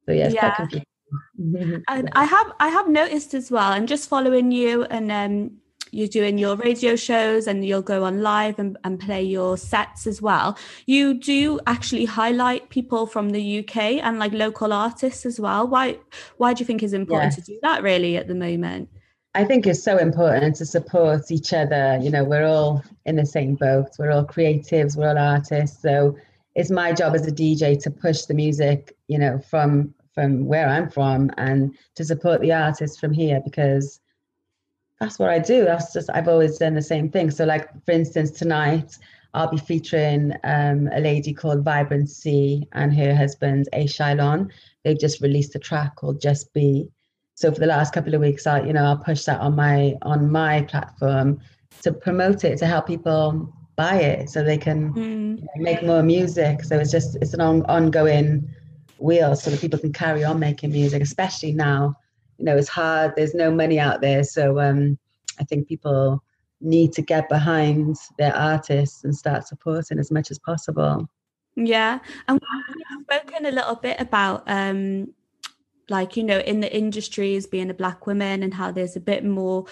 So 0.07 0.13
yeah, 0.13 0.27
it's 0.27 0.35
yeah. 0.35 0.55
quite 0.55 0.57
confusing. 0.57 1.83
and 1.89 2.11
I 2.13 2.25
have 2.25 2.53
I 2.59 2.69
have 2.69 2.89
noticed 2.89 3.35
as 3.35 3.51
well, 3.51 3.73
and 3.73 3.87
just 3.87 4.09
following 4.09 4.51
you 4.51 4.85
and 4.85 5.13
um 5.13 5.59
you're 5.95 6.09
doing 6.09 6.39
your 6.39 6.57
radio 6.57 6.97
shows 6.97 7.47
and 7.47 7.65
you'll 7.65 7.83
go 7.83 8.05
on 8.05 8.23
live 8.23 8.59
and, 8.59 8.77
and 8.85 8.99
play 8.99 9.23
your 9.23 9.57
sets 9.57 10.07
as 10.07 10.21
well. 10.21 10.59
You 10.87 11.15
do 11.15 11.61
actually 11.67 12.05
highlight 12.05 12.69
people 12.69 13.07
from 13.07 13.31
the 13.31 13.61
UK 13.61 13.77
and 14.03 14.19
like 14.19 14.33
local 14.33 14.73
artists 14.73 15.25
as 15.25 15.39
well. 15.39 15.67
Why 15.67 15.99
why 16.37 16.53
do 16.53 16.61
you 16.61 16.67
think 16.67 16.83
it's 16.83 16.93
important 16.93 17.33
yeah. 17.33 17.45
to 17.45 17.53
do 17.53 17.59
that 17.63 17.83
really 17.83 18.17
at 18.17 18.29
the 18.29 18.35
moment? 18.35 18.89
I 19.37 19.45
think 19.45 19.67
it's 19.67 19.83
so 19.83 19.99
important 19.99 20.57
to 20.57 20.67
support 20.67 21.31
each 21.31 21.53
other. 21.53 21.99
You 22.01 22.11
know, 22.11 22.25
we're 22.25 22.47
all 22.47 22.85
in 23.05 23.17
the 23.17 23.27
same 23.27 23.57
boat. 23.57 23.89
We're 23.99 24.13
all 24.13 24.25
creatives, 24.25 24.97
we're 24.97 25.09
all 25.09 25.19
artists. 25.19 25.81
So 25.83 26.17
it's 26.55 26.71
my 26.71 26.93
job 26.93 27.15
as 27.15 27.27
a 27.27 27.33
DJ 27.33 27.81
to 27.83 27.91
push 27.91 28.23
the 28.23 28.35
music, 28.35 28.97
you 29.09 29.19
know, 29.19 29.39
from 29.39 29.95
from 30.15 30.47
where 30.47 30.69
I'm 30.69 30.89
from 30.89 31.31
and 31.37 31.77
to 31.97 32.05
support 32.05 32.41
the 32.41 32.53
artists 32.53 33.01
from 33.01 33.13
here 33.13 33.41
because 33.45 34.01
that's 35.01 35.19
what 35.19 35.31
I 35.31 35.39
do. 35.39 35.65
That's 35.65 35.93
just 35.93 36.11
I've 36.13 36.29
always 36.29 36.59
done 36.59 36.75
the 36.75 36.83
same 36.83 37.11
thing. 37.11 37.31
So 37.31 37.45
like 37.45 37.69
for 37.85 37.93
instance, 37.93 38.31
tonight 38.31 38.99
I'll 39.35 39.51
be 39.51 39.59
featuring 39.59 40.33
um, 40.45 40.89
a 40.93 41.01
lady 41.01 41.35
called 41.35 41.65
Vibrancy 41.65 42.69
and 42.73 42.95
her 42.97 43.15
husband 43.15 43.69
A 43.73 43.87
Shylon. 43.87 44.51
They've 44.85 44.99
just 44.99 45.21
released 45.21 45.55
a 45.57 45.59
track 45.59 45.97
called 45.97 46.21
Just 46.21 46.53
Be. 46.55 46.89
So 47.35 47.53
for 47.53 47.59
the 47.59 47.67
last 47.67 47.93
couple 47.93 48.15
of 48.15 48.21
weeks, 48.21 48.47
I 48.47 48.63
you 48.63 48.73
know 48.73 48.85
I'll 48.85 48.97
push 48.99 49.25
that 49.25 49.41
on 49.41 49.57
my 49.57 49.97
on 50.03 50.31
my 50.31 50.63
platform 50.63 51.41
to 51.83 51.93
promote 51.93 52.45
it 52.45 52.59
to 52.59 52.67
help 52.67 52.87
people 52.87 53.53
buy 53.77 53.97
it 53.97 54.31
so 54.31 54.45
they 54.45 54.57
can 54.57 54.95
mm. 54.95 55.39
you 55.39 55.43
know, 55.43 55.49
make 55.57 55.83
more 55.83 56.03
music. 56.03 56.63
So 56.63 56.79
it's 56.79 56.93
just 56.93 57.17
it's 57.17 57.35
an 57.35 57.41
on, 57.41 57.65
ongoing 57.67 58.49
wheel 58.99 59.35
so 59.35 59.51
that 59.51 59.61
people 59.61 59.81
can 59.81 59.93
carry 59.93 60.23
on 60.23 60.39
making 60.39 60.71
music, 60.71 61.03
especially 61.03 61.53
now 61.53 61.97
you 62.39 62.45
know 62.45 62.57
it's 62.57 62.69
hard. 62.69 63.13
There's 63.17 63.35
no 63.35 63.51
money 63.51 63.79
out 63.79 64.01
there. 64.01 64.25
So 64.25 64.61
um, 64.61 64.99
i 65.41 65.45
think 65.45 65.69
people 65.69 66.23
need 66.61 66.93
to 66.93 67.03
get 67.03 67.29
behind 67.29 67.97
their 68.19 68.35
artists 68.35 69.05
and 69.05 69.15
start 69.15 69.47
supporting 69.47 69.99
as 69.99 70.11
much 70.11 70.31
as 70.31 70.39
possible. 70.39 71.09
Yeah. 71.57 71.99
And 72.27 72.41
we've 72.41 73.03
spoken 73.03 73.47
a 73.47 73.53
little 73.53 73.77
bit 73.77 74.01
about 74.01 74.45
um 74.47 75.13
like 75.89 76.17
you 76.17 76.25
know 76.25 76.39
in 76.39 76.61
the 76.61 76.75
industry 76.75 77.37
as 77.37 77.47
being 77.47 77.71
a 77.71 77.75
black 77.75 78.07
woman 78.07 78.43
and 78.43 78.55
how 78.55 78.73
there's 78.73 78.97
a 78.97 79.01
bit 79.01 79.23
more 79.23 79.67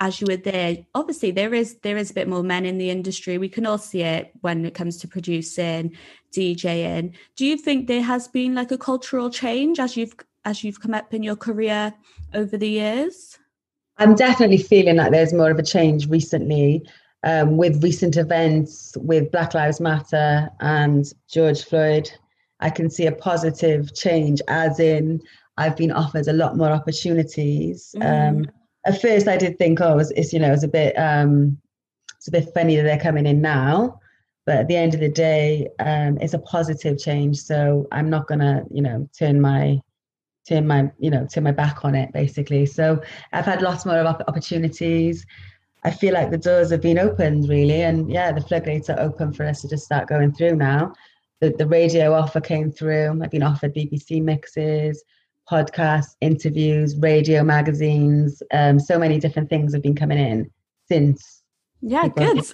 as 0.00 0.20
you 0.20 0.26
were 0.28 0.36
there 0.36 0.76
obviously 0.94 1.30
there 1.30 1.54
is 1.54 1.76
there 1.76 1.96
is 1.96 2.10
a 2.10 2.14
bit 2.14 2.28
more 2.28 2.42
men 2.42 2.66
in 2.66 2.78
the 2.78 2.90
industry. 2.90 3.38
We 3.38 3.48
can 3.48 3.64
all 3.64 3.78
see 3.78 4.02
it 4.02 4.32
when 4.42 4.64
it 4.66 4.74
comes 4.74 4.98
to 4.98 5.08
producing 5.08 5.96
djing 6.32 7.14
do 7.36 7.46
you 7.46 7.56
think 7.56 7.86
there 7.86 8.02
has 8.02 8.28
been 8.28 8.54
like 8.54 8.70
a 8.70 8.78
cultural 8.78 9.30
change 9.30 9.78
as 9.78 9.96
you've 9.96 10.14
as 10.44 10.62
you've 10.62 10.80
come 10.80 10.94
up 10.94 11.14
in 11.14 11.22
your 11.22 11.36
career 11.36 11.94
over 12.34 12.56
the 12.56 12.68
years? 12.68 13.38
I'm 13.98 14.14
definitely 14.14 14.58
feeling 14.58 14.96
like 14.96 15.12
there's 15.12 15.32
more 15.32 15.50
of 15.50 15.58
a 15.58 15.62
change 15.62 16.08
recently 16.08 16.82
um, 17.22 17.56
with 17.56 17.82
recent 17.82 18.16
events 18.16 18.96
with 19.00 19.30
Black 19.30 19.54
Lives 19.54 19.80
Matter 19.80 20.50
and 20.60 21.04
George 21.30 21.64
Floyd. 21.64 22.10
I 22.60 22.70
can 22.70 22.90
see 22.90 23.06
a 23.06 23.12
positive 23.12 23.94
change, 23.94 24.40
as 24.48 24.80
in 24.80 25.20
I've 25.56 25.76
been 25.76 25.92
offered 25.92 26.28
a 26.28 26.32
lot 26.32 26.56
more 26.56 26.70
opportunities. 26.70 27.94
Mm. 27.96 28.28
Um, 28.28 28.46
at 28.86 29.00
first, 29.00 29.28
I 29.28 29.36
did 29.36 29.58
think, 29.58 29.80
oh, 29.80 29.98
it's, 29.98 30.10
it's 30.12 30.32
you 30.32 30.38
know, 30.38 30.52
it's 30.52 30.64
a 30.64 30.68
bit, 30.68 30.94
um, 30.98 31.58
it's 32.16 32.28
a 32.28 32.32
bit 32.32 32.52
funny 32.52 32.76
that 32.76 32.82
they're 32.82 32.98
coming 32.98 33.26
in 33.26 33.40
now, 33.40 34.00
but 34.44 34.56
at 34.56 34.68
the 34.68 34.76
end 34.76 34.94
of 34.94 35.00
the 35.00 35.08
day, 35.08 35.68
um, 35.78 36.18
it's 36.20 36.34
a 36.34 36.38
positive 36.38 36.98
change. 36.98 37.38
So 37.38 37.86
I'm 37.92 38.10
not 38.10 38.26
gonna, 38.26 38.64
you 38.70 38.82
know, 38.82 39.08
turn 39.18 39.40
my 39.40 39.80
turn 40.48 40.66
my 40.66 40.90
you 40.98 41.10
know 41.10 41.26
turn 41.26 41.44
my 41.44 41.52
back 41.52 41.84
on 41.84 41.94
it 41.94 42.12
basically. 42.12 42.66
So 42.66 43.00
i've 43.32 43.46
had 43.46 43.62
lots 43.62 43.84
more 43.86 43.98
of 43.98 44.06
opportunities. 44.28 45.26
I 45.86 45.90
feel 45.90 46.14
like 46.14 46.30
the 46.30 46.38
doors 46.38 46.70
have 46.70 46.80
been 46.80 46.98
opened 46.98 47.48
really 47.48 47.82
and 47.82 48.10
yeah 48.10 48.32
the 48.32 48.40
floodgates 48.40 48.90
are 48.90 49.00
open 49.00 49.32
for 49.32 49.44
us 49.44 49.60
to 49.62 49.68
just 49.68 49.84
start 49.84 50.08
going 50.08 50.32
through 50.32 50.56
now. 50.56 50.94
The, 51.40 51.50
the 51.50 51.66
radio 51.66 52.14
offer 52.14 52.40
came 52.40 52.70
through. 52.70 53.20
I've 53.22 53.30
been 53.30 53.42
offered 53.42 53.74
bbc 53.74 54.22
mixes 54.22 55.04
podcasts 55.50 56.16
interviews 56.20 56.96
radio 56.96 57.42
magazines 57.42 58.42
um, 58.52 58.80
so 58.80 58.98
many 58.98 59.18
different 59.18 59.50
things 59.50 59.74
have 59.74 59.82
been 59.82 59.94
coming 59.94 60.18
in 60.18 60.50
since 60.88 61.42
yeah 61.82 62.08
good. 62.08 62.44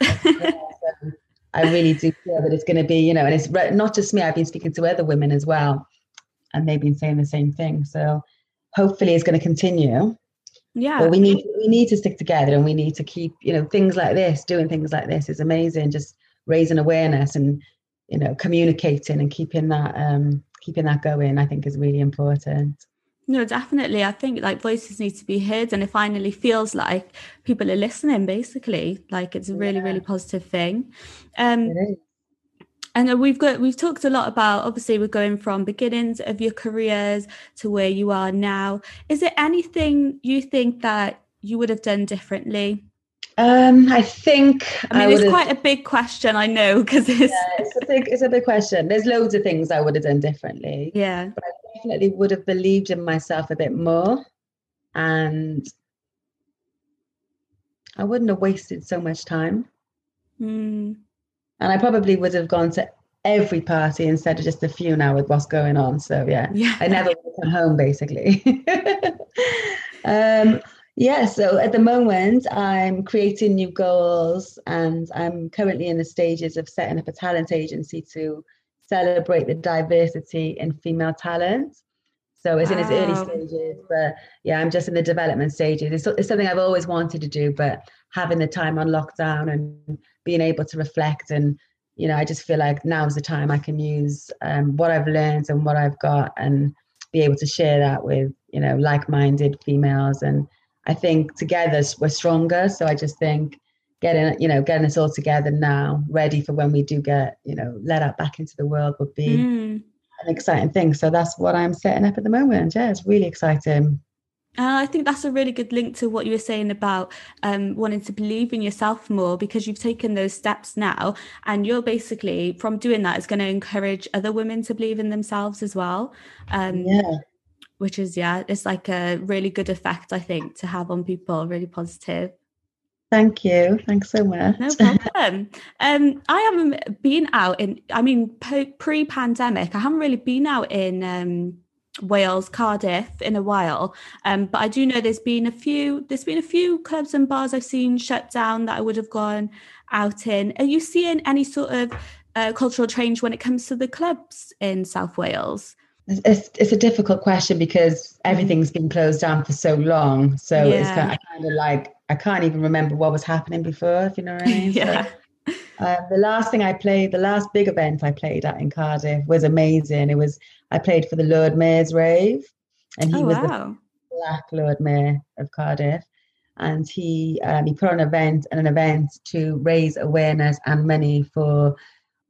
i 1.54 1.62
really 1.62 1.94
do 1.94 2.12
feel 2.24 2.42
that 2.42 2.52
it's 2.52 2.64
going 2.64 2.76
to 2.76 2.84
be 2.84 2.98
you 2.98 3.14
know 3.14 3.24
and 3.24 3.34
it's 3.34 3.48
not 3.48 3.94
just 3.94 4.12
me 4.12 4.22
i've 4.22 4.34
been 4.34 4.44
speaking 4.44 4.72
to 4.72 4.84
other 4.84 5.04
women 5.04 5.30
as 5.30 5.46
well 5.46 5.86
and 6.52 6.68
they've 6.68 6.80
been 6.80 6.96
saying 6.96 7.16
the 7.16 7.26
same 7.26 7.52
thing. 7.52 7.84
So 7.84 8.22
hopefully 8.74 9.14
it's 9.14 9.24
going 9.24 9.38
to 9.38 9.42
continue. 9.42 10.16
Yeah. 10.74 11.00
But 11.00 11.10
we 11.10 11.18
need 11.18 11.44
we 11.58 11.68
need 11.68 11.88
to 11.88 11.96
stick 11.96 12.16
together 12.16 12.54
and 12.54 12.64
we 12.64 12.74
need 12.74 12.94
to 12.94 13.04
keep, 13.04 13.32
you 13.42 13.52
know, 13.52 13.64
things 13.64 13.96
like 13.96 14.14
this, 14.14 14.44
doing 14.44 14.68
things 14.68 14.92
like 14.92 15.08
this 15.08 15.28
is 15.28 15.40
amazing. 15.40 15.90
Just 15.90 16.14
raising 16.46 16.78
awareness 16.78 17.34
and, 17.34 17.60
you 18.08 18.18
know, 18.18 18.34
communicating 18.36 19.20
and 19.20 19.30
keeping 19.30 19.68
that 19.68 19.94
um 19.96 20.44
keeping 20.60 20.84
that 20.84 21.02
going, 21.02 21.38
I 21.38 21.46
think 21.46 21.66
is 21.66 21.78
really 21.78 22.00
important. 22.00 22.86
No, 23.26 23.44
definitely. 23.44 24.04
I 24.04 24.12
think 24.12 24.40
like 24.42 24.60
voices 24.60 25.00
need 25.00 25.16
to 25.16 25.24
be 25.24 25.38
heard 25.38 25.72
and 25.72 25.82
it 25.82 25.90
finally 25.90 26.30
feels 26.30 26.74
like 26.74 27.14
people 27.44 27.70
are 27.70 27.76
listening 27.76 28.26
basically. 28.26 29.04
Like 29.10 29.34
it's 29.34 29.48
a 29.48 29.54
really, 29.54 29.78
yeah. 29.78 29.84
really 29.84 30.00
positive 30.00 30.44
thing. 30.44 30.92
Um 31.36 31.72
and 32.94 33.20
we've 33.20 33.38
got 33.38 33.60
we've 33.60 33.76
talked 33.76 34.04
a 34.04 34.10
lot 34.10 34.28
about 34.28 34.64
obviously 34.64 34.98
we're 34.98 35.08
going 35.08 35.36
from 35.36 35.64
beginnings 35.64 36.20
of 36.20 36.40
your 36.40 36.52
careers 36.52 37.26
to 37.56 37.70
where 37.70 37.88
you 37.88 38.10
are 38.10 38.32
now 38.32 38.80
is 39.08 39.20
there 39.20 39.32
anything 39.36 40.18
you 40.22 40.42
think 40.42 40.82
that 40.82 41.22
you 41.40 41.58
would 41.58 41.68
have 41.68 41.82
done 41.82 42.04
differently 42.04 42.84
um, 43.38 43.90
I 43.90 44.02
think 44.02 44.66
I 44.90 45.06
mean 45.06 45.08
I 45.08 45.20
it's 45.20 45.30
quite 45.30 45.50
a 45.50 45.54
big 45.54 45.84
question, 45.84 46.36
I 46.36 46.46
know, 46.46 46.82
because 46.82 47.08
it's 47.08 47.32
yeah, 47.32 47.46
it's 47.58 47.74
a 47.76 47.86
big 47.86 48.06
it's 48.08 48.20
a 48.20 48.28
big 48.28 48.44
question. 48.44 48.88
There's 48.88 49.06
loads 49.06 49.34
of 49.34 49.42
things 49.42 49.70
I 49.70 49.80
would 49.80 49.94
have 49.94 50.04
done 50.04 50.20
differently. 50.20 50.92
Yeah. 50.94 51.30
But 51.34 51.44
I 51.44 51.50
definitely 51.74 52.10
would 52.10 52.32
have 52.32 52.44
believed 52.44 52.90
in 52.90 53.02
myself 53.02 53.50
a 53.50 53.56
bit 53.56 53.72
more. 53.72 54.26
And 54.94 55.66
I 57.96 58.04
wouldn't 58.04 58.28
have 58.28 58.40
wasted 58.40 58.86
so 58.86 59.00
much 59.00 59.24
time. 59.24 59.66
Mm. 60.38 60.96
And 61.60 61.72
I 61.72 61.78
probably 61.78 62.16
would 62.16 62.34
have 62.34 62.48
gone 62.48 62.70
to 62.72 62.88
every 63.24 63.60
party 63.60 64.06
instead 64.06 64.38
of 64.38 64.44
just 64.44 64.62
a 64.62 64.68
few 64.68 64.96
now 64.96 65.14
with 65.14 65.28
what's 65.28 65.46
going 65.46 65.76
on. 65.76 66.00
So 66.00 66.26
yeah, 66.28 66.48
yeah. 66.52 66.76
I 66.80 66.88
never 66.88 67.12
come 67.40 67.50
home 67.50 67.76
basically. 67.76 68.42
um, 70.04 70.60
yeah, 70.96 71.24
so 71.24 71.58
at 71.58 71.72
the 71.72 71.78
moment, 71.78 72.46
I'm 72.52 73.04
creating 73.04 73.54
new 73.54 73.70
goals 73.70 74.58
and 74.66 75.08
I'm 75.14 75.48
currently 75.50 75.86
in 75.86 75.98
the 75.98 76.04
stages 76.04 76.56
of 76.56 76.68
setting 76.68 76.98
up 76.98 77.08
a 77.08 77.12
talent 77.12 77.52
agency 77.52 78.02
to 78.12 78.44
celebrate 78.86 79.46
the 79.46 79.54
diversity 79.54 80.56
in 80.58 80.72
female 80.72 81.14
talent. 81.14 81.76
So 82.42 82.58
it's 82.58 82.70
wow. 82.70 82.78
in 82.78 82.82
its 82.82 82.90
early 82.90 83.14
stages, 83.14 83.76
but 83.88 84.14
yeah, 84.44 84.60
I'm 84.60 84.70
just 84.70 84.88
in 84.88 84.94
the 84.94 85.02
development 85.02 85.52
stages. 85.52 85.92
It's, 85.92 86.18
it's 86.18 86.28
something 86.28 86.46
I've 86.46 86.58
always 86.58 86.86
wanted 86.86 87.20
to 87.20 87.28
do, 87.28 87.52
but 87.52 87.88
having 88.12 88.38
the 88.38 88.46
time 88.46 88.78
on 88.78 88.88
lockdown 88.88 89.52
and 89.52 89.98
being 90.24 90.40
able 90.40 90.64
to 90.64 90.76
reflect 90.76 91.30
and 91.30 91.58
you 92.00 92.08
know, 92.08 92.16
I 92.16 92.24
just 92.24 92.44
feel 92.44 92.58
like 92.58 92.82
now's 92.82 93.14
the 93.14 93.20
time 93.20 93.50
I 93.50 93.58
can 93.58 93.78
use 93.78 94.30
um, 94.40 94.74
what 94.76 94.90
I've 94.90 95.06
learned 95.06 95.50
and 95.50 95.66
what 95.66 95.76
I've 95.76 95.98
got 95.98 96.32
and 96.38 96.74
be 97.12 97.20
able 97.20 97.36
to 97.36 97.46
share 97.46 97.78
that 97.78 98.04
with, 98.04 98.32
you 98.52 98.60
know, 98.60 98.76
like-minded 98.76 99.58
females 99.62 100.22
and 100.22 100.46
I 100.86 100.94
think 100.94 101.36
together 101.36 101.82
we're 101.98 102.08
stronger. 102.08 102.70
So 102.70 102.86
I 102.86 102.94
just 102.94 103.18
think 103.18 103.60
getting, 104.00 104.40
you 104.40 104.48
know, 104.48 104.62
getting 104.62 104.86
us 104.86 104.96
all 104.96 105.12
together 105.12 105.50
now, 105.50 106.02
ready 106.08 106.40
for 106.40 106.54
when 106.54 106.72
we 106.72 106.82
do 106.82 107.02
get, 107.02 107.36
you 107.44 107.54
know, 107.54 107.78
let 107.82 108.02
out 108.02 108.16
back 108.16 108.38
into 108.38 108.56
the 108.56 108.66
world 108.66 108.94
would 108.98 109.14
be 109.14 109.36
mm. 109.36 109.82
an 110.24 110.28
exciting 110.28 110.70
thing. 110.70 110.94
So 110.94 111.10
that's 111.10 111.38
what 111.38 111.54
I'm 111.54 111.74
setting 111.74 112.06
up 112.06 112.16
at 112.16 112.24
the 112.24 112.30
moment. 112.30 112.74
Yeah, 112.74 112.90
it's 112.90 113.04
really 113.04 113.26
exciting. 113.26 114.00
Uh, 114.58 114.82
I 114.82 114.86
think 114.86 115.04
that's 115.04 115.24
a 115.24 115.30
really 115.30 115.52
good 115.52 115.72
link 115.72 115.96
to 115.98 116.10
what 116.10 116.26
you 116.26 116.32
were 116.32 116.38
saying 116.38 116.72
about 116.72 117.12
um, 117.44 117.76
wanting 117.76 118.00
to 118.02 118.12
believe 118.12 118.52
in 118.52 118.62
yourself 118.62 119.08
more 119.08 119.38
because 119.38 119.66
you've 119.66 119.78
taken 119.78 120.14
those 120.14 120.32
steps 120.32 120.76
now, 120.76 121.14
and 121.46 121.66
you're 121.66 121.82
basically 121.82 122.54
from 122.58 122.76
doing 122.76 123.02
that 123.02 123.16
is 123.16 123.28
going 123.28 123.38
to 123.38 123.46
encourage 123.46 124.08
other 124.12 124.32
women 124.32 124.62
to 124.62 124.74
believe 124.74 124.98
in 124.98 125.08
themselves 125.08 125.62
as 125.62 125.76
well. 125.76 126.12
Um, 126.50 126.84
yeah. 126.84 127.18
which 127.78 127.98
is 127.98 128.16
yeah 128.16 128.42
it's 128.46 128.66
like 128.66 128.88
a 128.88 129.16
really 129.18 129.48
good 129.48 129.70
effect 129.70 130.12
i 130.12 130.18
think 130.18 130.54
to 130.54 130.66
have 130.66 130.90
on 130.90 131.02
people 131.04 131.46
really 131.46 131.66
positive. 131.66 132.32
Thank 133.10 133.44
you. 133.44 133.78
Thanks 133.88 134.10
so 134.10 134.22
much. 134.22 134.60
No 134.60 134.68
problem. 134.98 135.50
Um 135.80 136.22
i 136.28 136.40
haven't 136.40 137.02
been 137.02 137.28
out 137.32 137.60
in 137.60 137.80
i 137.92 138.02
mean 138.02 138.36
pre-pandemic 138.78 139.74
i 139.74 139.78
haven't 139.78 139.98
really 139.98 140.16
been 140.16 140.46
out 140.46 140.70
in 140.70 141.02
um 141.02 141.58
Wales, 142.02 142.48
Cardiff 142.48 143.20
in 143.20 143.36
a 143.36 143.42
while. 143.42 143.94
Um, 144.24 144.46
but 144.46 144.60
I 144.60 144.68
do 144.68 144.86
know 144.86 145.00
there's 145.00 145.18
been 145.18 145.46
a 145.46 145.52
few 145.52 146.06
there's 146.08 146.24
been 146.24 146.38
a 146.38 146.42
few 146.42 146.78
clubs 146.80 147.14
and 147.14 147.28
bars 147.28 147.52
I've 147.52 147.64
seen 147.64 147.98
shut 147.98 148.30
down 148.30 148.66
that 148.66 148.78
I 148.78 148.80
would 148.80 148.96
have 148.96 149.10
gone 149.10 149.50
out 149.92 150.26
in. 150.26 150.52
Are 150.58 150.64
you 150.64 150.80
seeing 150.80 151.20
any 151.26 151.44
sort 151.44 151.70
of 151.70 151.92
uh, 152.36 152.52
cultural 152.52 152.86
change 152.86 153.22
when 153.22 153.32
it 153.32 153.40
comes 153.40 153.66
to 153.66 153.76
the 153.76 153.88
clubs 153.88 154.52
in 154.60 154.84
South 154.84 155.18
Wales? 155.18 155.76
It's, 156.06 156.50
it's 156.58 156.72
a 156.72 156.76
difficult 156.76 157.20
question 157.20 157.58
because 157.58 158.18
everything's 158.24 158.70
been 158.70 158.88
closed 158.88 159.20
down 159.20 159.44
for 159.44 159.52
so 159.52 159.74
long. 159.74 160.36
So 160.38 160.64
yeah. 160.64 160.74
it's 160.74 160.90
kind 160.90 161.12
of, 161.12 161.18
kind 161.28 161.44
of, 161.44 161.52
like 161.52 161.94
I 162.08 162.16
can't 162.16 162.42
even 162.42 162.62
remember 162.62 162.96
what 162.96 163.12
was 163.12 163.22
happening 163.22 163.62
before, 163.62 164.06
if 164.06 164.16
you 164.16 164.24
know 164.24 164.34
what 164.34 164.42
I 164.42 164.46
mean. 164.46 164.72
yeah. 164.72 165.04
So, 165.04 165.10
uh, 165.80 165.96
the 166.10 166.18
last 166.18 166.50
thing 166.50 166.62
I 166.62 166.74
played, 166.74 167.12
the 167.12 167.18
last 167.18 167.48
big 167.54 167.66
event 167.66 168.04
I 168.04 168.12
played 168.12 168.44
at 168.44 168.60
in 168.60 168.70
Cardiff 168.70 169.26
was 169.26 169.44
amazing. 169.44 170.10
It 170.10 170.18
was 170.18 170.38
I 170.70 170.78
played 170.78 171.08
for 171.08 171.16
the 171.16 171.24
Lord 171.24 171.56
Mayor's 171.56 171.94
rave, 171.94 172.44
and 172.98 173.14
he 173.14 173.22
oh, 173.22 173.26
was 173.26 173.36
wow. 173.38 173.76
the 174.10 174.16
Black 174.16 174.44
Lord 174.52 174.78
Mayor 174.78 175.20
of 175.38 175.50
Cardiff, 175.52 176.04
and 176.58 176.88
he 176.88 177.40
um, 177.44 177.66
he 177.66 177.72
put 177.72 177.88
on 177.88 178.00
an 178.00 178.06
event 178.06 178.46
and 178.50 178.60
an 178.60 178.66
event 178.66 179.10
to 179.24 179.56
raise 179.62 179.96
awareness 179.96 180.58
and 180.66 180.86
money 180.86 181.22
for 181.22 181.74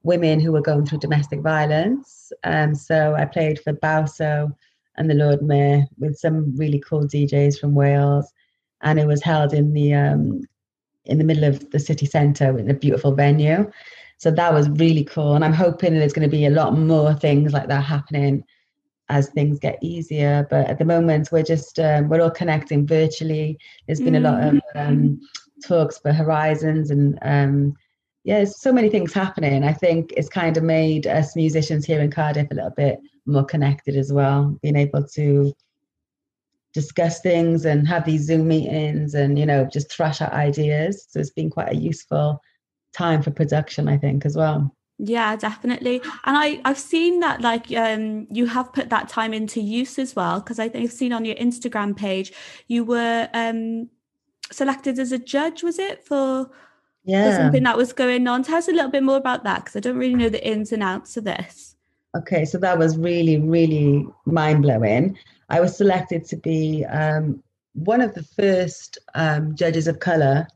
women 0.05 0.39
who 0.39 0.53
were 0.53 0.63
going 0.63 0.87
through 0.87 0.99
domestic 0.99 1.41
violence. 1.41 2.33
Um, 2.45 2.75
so 2.75 3.15
I 3.15 3.25
played 3.25 3.61
for 3.61 3.73
Bawso 3.73 4.55
and 4.97 5.11
the 5.11 5.15
Lord 5.15 5.43
Mayor 5.43 5.87
with 5.99 6.17
some 6.17 6.57
really 6.57 6.79
cool 6.79 7.03
DJs 7.03 7.59
from 7.59 7.75
Wales, 7.75 8.33
and 8.83 9.01
it 9.01 9.09
was 9.09 9.23
held 9.25 9.53
in 9.53 9.73
the 9.73 9.93
um, 9.95 10.43
in 11.05 11.19
the 11.19 11.25
middle 11.25 11.45
of 11.45 11.71
the 11.71 11.79
city 11.79 12.07
centre 12.07 12.59
in 12.59 12.71
a 12.71 12.75
beautiful 12.75 13.15
venue. 13.15 13.71
So 14.19 14.31
that 14.31 14.53
was 14.53 14.69
really 14.69 15.05
cool, 15.05 15.35
and 15.35 15.45
I'm 15.45 15.53
hoping 15.53 15.95
there's 15.95 16.13
going 16.13 16.29
to 16.29 16.37
be 16.37 16.45
a 16.45 16.51
lot 16.51 16.77
more 16.77 17.15
things 17.15 17.53
like 17.53 17.69
that 17.69 17.85
happening 17.85 18.45
as 19.09 19.29
things 19.31 19.59
get 19.59 19.79
easier. 19.83 20.47
But 20.51 20.69
at 20.69 20.79
the 20.79 20.85
moment, 20.85 21.33
we're 21.33 21.43
just 21.43 21.79
um, 21.79 22.09
we're 22.09 22.23
all 22.23 22.31
connecting 22.31 22.87
virtually. 22.87 23.59
There's 23.87 24.01
been 24.01 24.17
a 24.17 24.21
lot 24.21 24.43
of 24.43 24.55
mm. 24.55 24.61
um, 24.75 25.21
talks 25.67 25.99
for 25.99 26.13
Horizons 26.13 26.91
and 26.91 27.19
um, 27.23 27.75
yeah, 28.25 28.45
so 28.45 28.73
many 28.73 28.91
things 28.91 29.13
happening. 29.13 29.65
I 29.65 29.73
think 29.73 30.13
it's 30.17 30.29
kind 30.29 30.57
of 30.57 30.63
made 30.63 31.07
us 31.07 31.35
musicians 31.35 31.87
here 31.87 32.01
in 32.01 32.11
Cardiff 32.11 32.51
a 32.51 32.55
little 32.55 32.75
bit 32.77 32.99
more 33.27 33.45
connected 33.45 33.97
as 33.97 34.13
well, 34.13 34.59
being 34.63 34.77
able 34.77 35.07
to 35.15 35.55
discuss 36.73 37.21
things 37.21 37.65
and 37.65 37.89
have 37.89 38.05
these 38.05 38.27
Zoom 38.27 38.49
meetings 38.49 39.15
and, 39.15 39.39
you 39.39 39.47
know, 39.47 39.65
just 39.65 39.93
thrash 39.93 40.21
out 40.21 40.33
ideas. 40.33 41.07
So 41.11 41.21
it's 41.21 41.31
been 41.31 41.51
quite 41.51 41.73
a 41.73 41.77
useful 41.77 42.41
time 42.93 43.23
for 43.23 43.31
production, 43.31 43.89
I 43.89 43.99
think, 43.99 44.25
as 44.25 44.37
well. 44.37 44.75
Yeah, 45.03 45.35
definitely. 45.37 46.03
And 46.25 46.37
I, 46.37 46.61
I've 46.65 46.79
seen 46.79 47.21
that 47.21 47.41
like 47.41 47.73
um 47.73 48.27
you 48.31 48.47
have 48.47 48.73
put 48.75 48.91
that 48.91 49.09
time 49.09 49.33
into 49.33 49.61
use 49.61 49.99
as 49.99 50.15
well. 50.15 50.41
Cause 50.43 50.59
I 50.59 50.69
think 50.69 50.85
I've 50.85 50.93
seen 50.93 51.15
on 51.15 51.25
your 51.25 51.37
Instagram 51.37 51.97
page 51.97 52.35
you 52.69 52.85
were 52.85 53.29
um 53.33 53.89
selected 54.53 54.99
as 54.99 55.11
a 55.13 55.19
judge, 55.19 55.63
was 55.63 55.79
it, 55.79 56.05
for 56.07 56.51
yeah. 57.05 57.37
something 57.37 57.63
that 57.63 57.79
was 57.79 57.93
going 57.93 58.27
on. 58.27 58.43
Tell 58.43 58.57
us 58.57 58.69
a 58.69 58.73
little 58.73 58.91
bit 58.91 59.03
more 59.03 59.17
about 59.17 59.45
that 59.45 59.65
because 59.65 59.77
I 59.77 59.81
don't 59.81 59.97
really 59.97 60.15
know 60.15 60.29
the 60.29 60.47
ins 60.47 60.73
and 60.73 60.83
outs 60.83 61.17
of 61.17 61.25
this. 61.25 61.77
Okay, 62.17 62.45
so 62.45 62.59
that 62.59 62.77
was 62.77 62.99
really, 62.99 63.39
really 63.39 64.07
mind 64.27 64.63
blowing. 64.63 65.17
I 65.51 65.61
was 65.61 65.77
selected 65.77 66.25
to 66.27 66.37
be 66.37 66.85
um, 66.87 67.43
one 67.75 68.01
of 68.01 68.15
the 68.15 68.23
first 68.23 68.99
um, 69.15 69.55
judges 69.55 69.87
of 69.89 70.01
color 70.01 70.47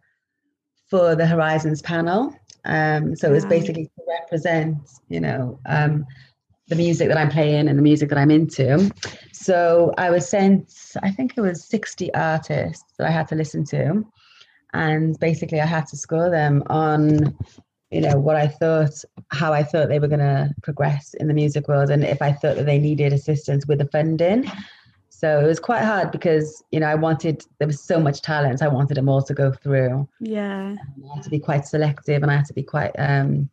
for 0.89 1.15
the 1.15 1.27
Horizons 1.27 1.83
panel. 1.83 2.35
Um, 2.65 3.15
so 3.15 3.29
it 3.29 3.33
was 3.33 3.45
basically 3.45 3.85
to 3.85 4.03
represent, 4.21 4.79
you 5.09 5.21
know, 5.21 5.59
um, 5.67 6.07
the 6.69 6.77
music 6.77 7.09
that 7.09 7.19
I'm 7.19 7.31
playing 7.31 7.69
and 7.69 7.79
the 7.79 7.83
music 7.83 8.09
that 8.09 8.19
I'm 8.19 8.31
into. 8.31 8.91
So 9.33 9.93
I 9.99 10.11
was 10.11 10.27
sent, 10.27 10.73
I 11.03 11.11
think 11.11 11.35
it 11.37 11.43
was 11.43 11.63
60 11.65 12.15
artists 12.15 12.95
that 12.99 13.07
I 13.07 13.11
had 13.11 13.29
to 13.29 13.35
listen 13.35 13.65
to 13.67 14.05
and 14.75 15.19
basically 15.21 15.61
I 15.61 15.67
had 15.67 15.87
to 15.87 15.97
score 15.97 16.29
them 16.29 16.63
on 16.67 17.37
you 17.91 18.01
know 18.01 18.19
what 18.19 18.37
I 18.37 18.49
thought 18.49 18.93
how 19.31 19.53
I 19.53 19.63
thought 19.63 19.89
they 19.89 20.01
were 20.01 20.09
going 20.09 20.19
to 20.19 20.53
progress 20.63 21.15
in 21.15 21.29
the 21.29 21.35
music 21.35 21.69
world 21.69 21.91
and 21.91 22.05
if 22.05 22.21
I 22.21 22.33
thought 22.33 22.57
that 22.57 22.67
they 22.67 22.79
needed 22.79 23.13
assistance 23.13 23.67
with 23.67 23.79
the 23.79 23.87
funding 23.87 24.51
so 25.25 25.41
it 25.41 25.47
was 25.47 25.61
quite 25.61 25.83
hard 25.83 26.11
because 26.11 26.63
you 26.71 26.81
know 26.81 26.87
I 26.87 26.95
wanted 26.95 27.45
there 27.59 27.67
was 27.67 27.81
so 27.81 27.99
much 27.99 28.21
talent 28.23 28.63
I 28.63 28.69
wanted 28.69 28.97
them 28.97 29.09
all 29.09 29.23
to 29.23 29.35
go 29.35 29.53
through 29.53 30.09
yeah 30.21 30.75
I 30.79 31.15
had 31.15 31.25
to 31.25 31.31
be 31.31 31.39
quite 31.39 31.67
selective 31.67 32.23
and 32.23 32.31
I 32.31 32.37
had 32.37 32.45
to 32.47 32.55
be 32.55 32.63
quite 32.63 32.93
um 32.99 33.49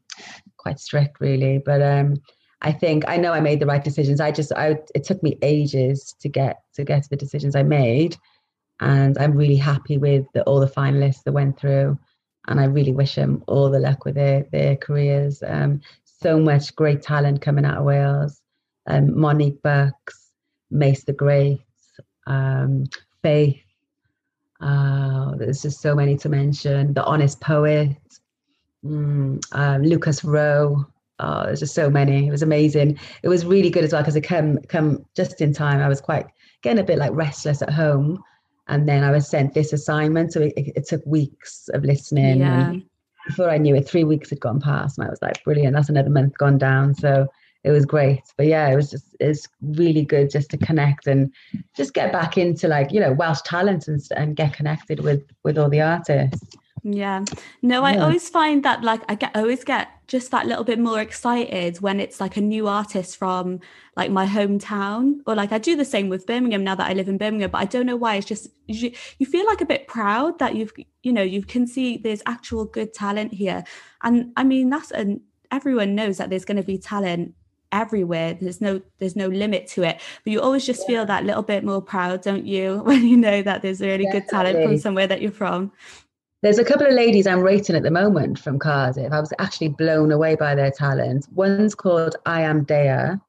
quite 0.57 0.79
strict 0.79 1.21
really 1.21 1.59
but 1.59 1.81
um 1.81 2.15
I 2.61 2.71
think 2.71 3.05
I 3.07 3.17
know 3.17 3.33
I 3.33 3.39
made 3.39 3.59
the 3.59 3.65
right 3.65 3.83
decisions 3.83 4.19
I 4.19 4.31
just 4.31 4.51
I 4.53 4.77
it 4.93 5.03
took 5.03 5.23
me 5.23 5.37
ages 5.41 6.15
to 6.19 6.29
get 6.29 6.61
to 6.73 6.83
get 6.83 7.03
to 7.03 7.09
the 7.09 7.15
decisions 7.15 7.55
I 7.55 7.63
made 7.63 8.17
and 8.81 9.15
I'm 9.19 9.37
really 9.37 9.55
happy 9.55 9.97
with 9.97 10.25
the, 10.33 10.43
all 10.43 10.59
the 10.59 10.65
finalists 10.65 11.23
that 11.23 11.31
went 11.31 11.57
through. 11.57 11.97
And 12.47 12.59
I 12.59 12.65
really 12.65 12.91
wish 12.91 13.13
them 13.15 13.43
all 13.47 13.69
the 13.69 13.79
luck 13.79 14.03
with 14.03 14.15
their, 14.15 14.47
their 14.51 14.75
careers. 14.75 15.43
Um, 15.45 15.81
so 16.03 16.39
much 16.39 16.75
great 16.75 17.03
talent 17.03 17.41
coming 17.41 17.63
out 17.63 17.77
of 17.77 17.83
Wales. 17.85 18.41
Um, 18.87 19.17
Monique 19.17 19.61
Bucks, 19.61 20.30
Mace 20.71 21.03
the 21.03 21.13
Great, 21.13 21.61
um, 22.27 22.85
Faith. 23.21 23.61
Uh, 24.61 25.35
there's 25.35 25.61
just 25.61 25.81
so 25.81 25.95
many 25.95 26.15
to 26.17 26.29
mention. 26.29 26.93
The 26.93 27.03
Honest 27.03 27.41
Poet, 27.41 27.97
mm, 28.85 29.41
um, 29.51 29.83
Lucas 29.83 30.23
Rowe. 30.23 30.85
Oh, 31.19 31.43
there's 31.45 31.59
just 31.59 31.75
so 31.75 31.89
many. 31.89 32.27
It 32.27 32.31
was 32.31 32.41
amazing. 32.41 32.97
It 33.21 33.29
was 33.29 33.45
really 33.45 33.69
good 33.69 33.83
as 33.83 33.93
well 33.93 34.01
because 34.01 34.15
it 34.15 34.21
come 34.21 34.59
come 34.69 35.05
just 35.15 35.41
in 35.41 35.53
time. 35.53 35.79
I 35.79 35.87
was 35.87 36.01
quite 36.01 36.25
getting 36.63 36.79
a 36.79 36.85
bit 36.85 36.97
like 36.97 37.11
restless 37.13 37.61
at 37.61 37.71
home, 37.71 38.23
and 38.67 38.87
then 38.87 39.03
I 39.03 39.11
was 39.11 39.27
sent 39.27 39.53
this 39.53 39.73
assignment. 39.73 40.33
So 40.33 40.41
it, 40.41 40.53
it 40.55 40.87
took 40.87 41.05
weeks 41.05 41.69
of 41.73 41.83
listening. 41.83 42.39
Yeah. 42.39 42.73
before 43.27 43.51
I 43.51 43.59
knew 43.59 43.75
it, 43.75 43.87
three 43.87 44.03
weeks 44.03 44.31
had 44.31 44.39
gone 44.39 44.59
past, 44.59 44.97
and 44.97 45.05
I 45.05 45.09
was 45.11 45.21
like, 45.21 45.43
brilliant, 45.43 45.75
that's 45.75 45.89
another 45.89 46.09
month 46.09 46.37
gone 46.37 46.57
down. 46.57 46.95
So 46.95 47.27
it 47.63 47.71
was 47.71 47.85
great. 47.85 48.21
But 48.37 48.47
yeah, 48.47 48.69
it 48.69 48.75
was 48.75 48.89
just 48.89 49.15
it's 49.19 49.47
really 49.61 50.03
good 50.03 50.29
just 50.29 50.49
to 50.51 50.57
connect 50.57 51.07
and 51.07 51.33
just 51.75 51.93
get 51.93 52.11
back 52.11 52.37
into 52.37 52.67
like 52.67 52.91
you 52.91 52.99
know 52.99 53.13
Welsh 53.13 53.41
talent 53.43 53.87
and 53.87 54.01
and 54.15 54.35
get 54.35 54.53
connected 54.53 55.01
with 55.01 55.23
with 55.43 55.57
all 55.57 55.69
the 55.69 55.81
artists. 55.81 56.57
Yeah. 56.83 57.23
No, 57.61 57.83
I 57.83 57.97
always 57.97 58.27
find 58.27 58.63
that 58.63 58.83
like 58.83 59.01
I 59.07 59.13
get 59.13 59.35
always 59.35 59.63
get 59.63 59.89
just 60.07 60.31
that 60.31 60.47
little 60.47 60.63
bit 60.63 60.79
more 60.79 60.99
excited 60.99 61.79
when 61.79 61.99
it's 61.99 62.19
like 62.19 62.37
a 62.37 62.41
new 62.41 62.67
artist 62.67 63.17
from 63.17 63.59
like 63.95 64.09
my 64.09 64.25
hometown 64.25 65.19
or 65.27 65.35
like 65.35 65.51
I 65.51 65.59
do 65.59 65.75
the 65.75 65.85
same 65.85 66.09
with 66.09 66.25
Birmingham 66.25 66.63
now 66.63 66.73
that 66.75 66.89
I 66.89 66.93
live 66.93 67.07
in 67.07 67.19
Birmingham 67.19 67.51
but 67.51 67.59
I 67.59 67.65
don't 67.65 67.85
know 67.85 67.95
why 67.95 68.15
it's 68.15 68.25
just 68.25 68.47
you, 68.65 68.91
you 69.19 69.25
feel 69.27 69.45
like 69.45 69.61
a 69.61 69.65
bit 69.65 69.87
proud 69.87 70.39
that 70.39 70.55
you've 70.55 70.73
you 71.03 71.13
know 71.13 71.21
you 71.21 71.43
can 71.43 71.67
see 71.67 71.97
there's 71.97 72.23
actual 72.25 72.65
good 72.65 72.93
talent 72.93 73.33
here 73.33 73.63
and 74.01 74.33
I 74.35 74.43
mean 74.43 74.69
that's 74.69 74.91
an 74.91 75.21
everyone 75.51 75.93
knows 75.93 76.17
that 76.17 76.29
there's 76.29 76.45
going 76.45 76.57
to 76.57 76.63
be 76.63 76.77
talent 76.77 77.35
everywhere 77.71 78.37
there's 78.39 78.61
no 78.61 78.81
there's 78.99 79.15
no 79.15 79.27
limit 79.27 79.67
to 79.67 79.83
it 79.83 79.99
but 80.23 80.31
you 80.31 80.41
always 80.41 80.65
just 80.65 80.81
yeah. 80.81 80.87
feel 80.87 81.05
that 81.05 81.25
little 81.25 81.43
bit 81.43 81.63
more 81.63 81.81
proud 81.81 82.21
don't 82.21 82.45
you 82.45 82.77
when 82.85 83.05
you 83.05 83.17
know 83.17 83.41
that 83.41 83.61
there's 83.61 83.81
really 83.81 84.03
Definitely. 84.05 84.19
good 84.19 84.29
talent 84.29 84.63
from 84.63 84.77
somewhere 84.77 85.07
that 85.07 85.21
you're 85.21 85.31
from 85.31 85.71
there's 86.41 86.57
a 86.57 86.65
couple 86.65 86.87
of 86.87 86.93
ladies 86.93 87.27
I'm 87.27 87.41
rating 87.41 87.75
at 87.75 87.83
the 87.83 87.91
moment 87.91 88.39
from 88.39 88.57
Cardiff. 88.57 89.13
I 89.13 89.19
was 89.19 89.31
actually 89.37 89.69
blown 89.69 90.11
away 90.11 90.35
by 90.35 90.55
their 90.55 90.71
talent. 90.71 91.27
One's 91.33 91.75
called 91.75 92.15
I 92.25 92.41
Am 92.41 92.65
Deyah, 92.65 93.21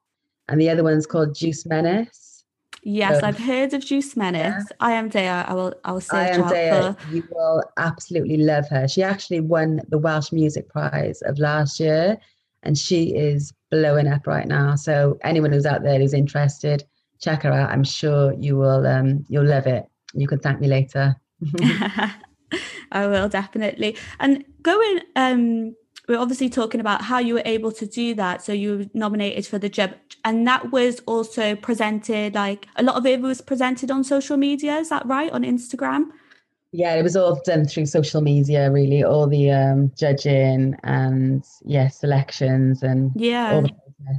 and 0.49 0.59
the 0.59 0.71
other 0.71 0.83
one's 0.83 1.07
called 1.07 1.35
Juice 1.35 1.67
Menace. 1.67 2.45
Yes, 2.85 3.21
so, 3.21 3.27
I've 3.27 3.39
heard 3.39 3.75
of 3.75 3.85
Juice 3.85 4.17
Menace. 4.17 4.65
Yeah. 4.71 4.77
I 4.81 4.93
am 4.93 5.11
Deyah. 5.11 5.47
I 5.47 5.53
will. 5.53 5.75
I 5.85 5.93
will 5.93 6.01
search 6.01 6.15
I 6.15 6.29
am 6.29 6.43
out 6.45 6.53
Deyah. 6.53 6.99
For... 6.99 7.15
You 7.15 7.29
will 7.31 7.63
absolutely 7.77 8.39
love 8.39 8.67
her. 8.71 8.89
She 8.89 9.03
actually 9.03 9.41
won 9.41 9.83
the 9.89 9.99
Welsh 9.99 10.33
Music 10.33 10.69
Prize 10.71 11.21
of 11.23 11.39
last 11.39 11.79
year, 11.79 12.19
and 12.63 12.77
she 12.77 13.15
is 13.15 13.53
blowing 13.71 14.07
up 14.07 14.27
right 14.27 14.47
now. 14.47 14.75
So 14.75 15.19
anyone 15.23 15.53
who's 15.53 15.67
out 15.67 15.83
there 15.83 15.99
who's 15.99 16.15
interested, 16.15 16.85
check 17.21 17.43
her 17.43 17.53
out. 17.53 17.71
I'm 17.71 17.85
sure 17.85 18.33
you 18.35 18.57
will. 18.57 18.87
Um, 18.87 19.25
you'll 19.29 19.47
love 19.47 19.67
it. 19.67 19.87
You 20.15 20.29
can 20.29 20.39
thank 20.39 20.61
me 20.61 20.69
later. 20.69 21.17
I 22.93 23.07
will 23.07 23.29
definitely. 23.29 23.97
And 24.21 24.45
going, 24.63 25.01
um, 25.17 25.75
we're 26.09 26.19
obviously 26.19 26.51
talking 26.51 26.81
about 26.81 27.03
how 27.03 27.19
you 27.19 27.35
were 27.35 27.43
able 27.45 27.73
to 27.73 27.87
do 27.87 28.15
that. 28.15 28.43
So 28.43 28.53
you 28.53 28.79
were 28.79 28.85
nominated 28.93 29.47
for 29.47 29.59
the 29.59 29.69
job, 29.69 29.93
and 30.25 30.47
that 30.47 30.71
was 30.71 31.01
also 31.07 31.57
presented. 31.57 32.35
Like 32.35 32.67
a 32.77 32.83
lot 32.83 32.97
of 32.97 33.07
it 33.07 33.21
was 33.21 33.41
presented 33.41 33.91
on 33.91 34.05
social 34.05 34.37
media. 34.37 34.77
Is 34.79 34.91
that 34.91 35.07
right 35.07 35.33
on 35.33 35.43
Instagram? 35.43 36.09
Yeah, 36.75 36.95
it 36.95 37.03
was 37.03 37.17
all 37.17 37.41
done 37.45 37.67
through 37.67 37.87
social 37.87 38.23
media, 38.23 38.71
really. 38.71 39.05
All 39.05 39.27
the 39.27 39.51
um, 39.51 39.93
judging 39.97 40.75
and 40.83 41.45
yeah, 41.65 41.89
selections 41.89 42.83
and 42.83 43.13
yeah, 43.15 43.53
all 43.53 43.63
the 43.63 43.71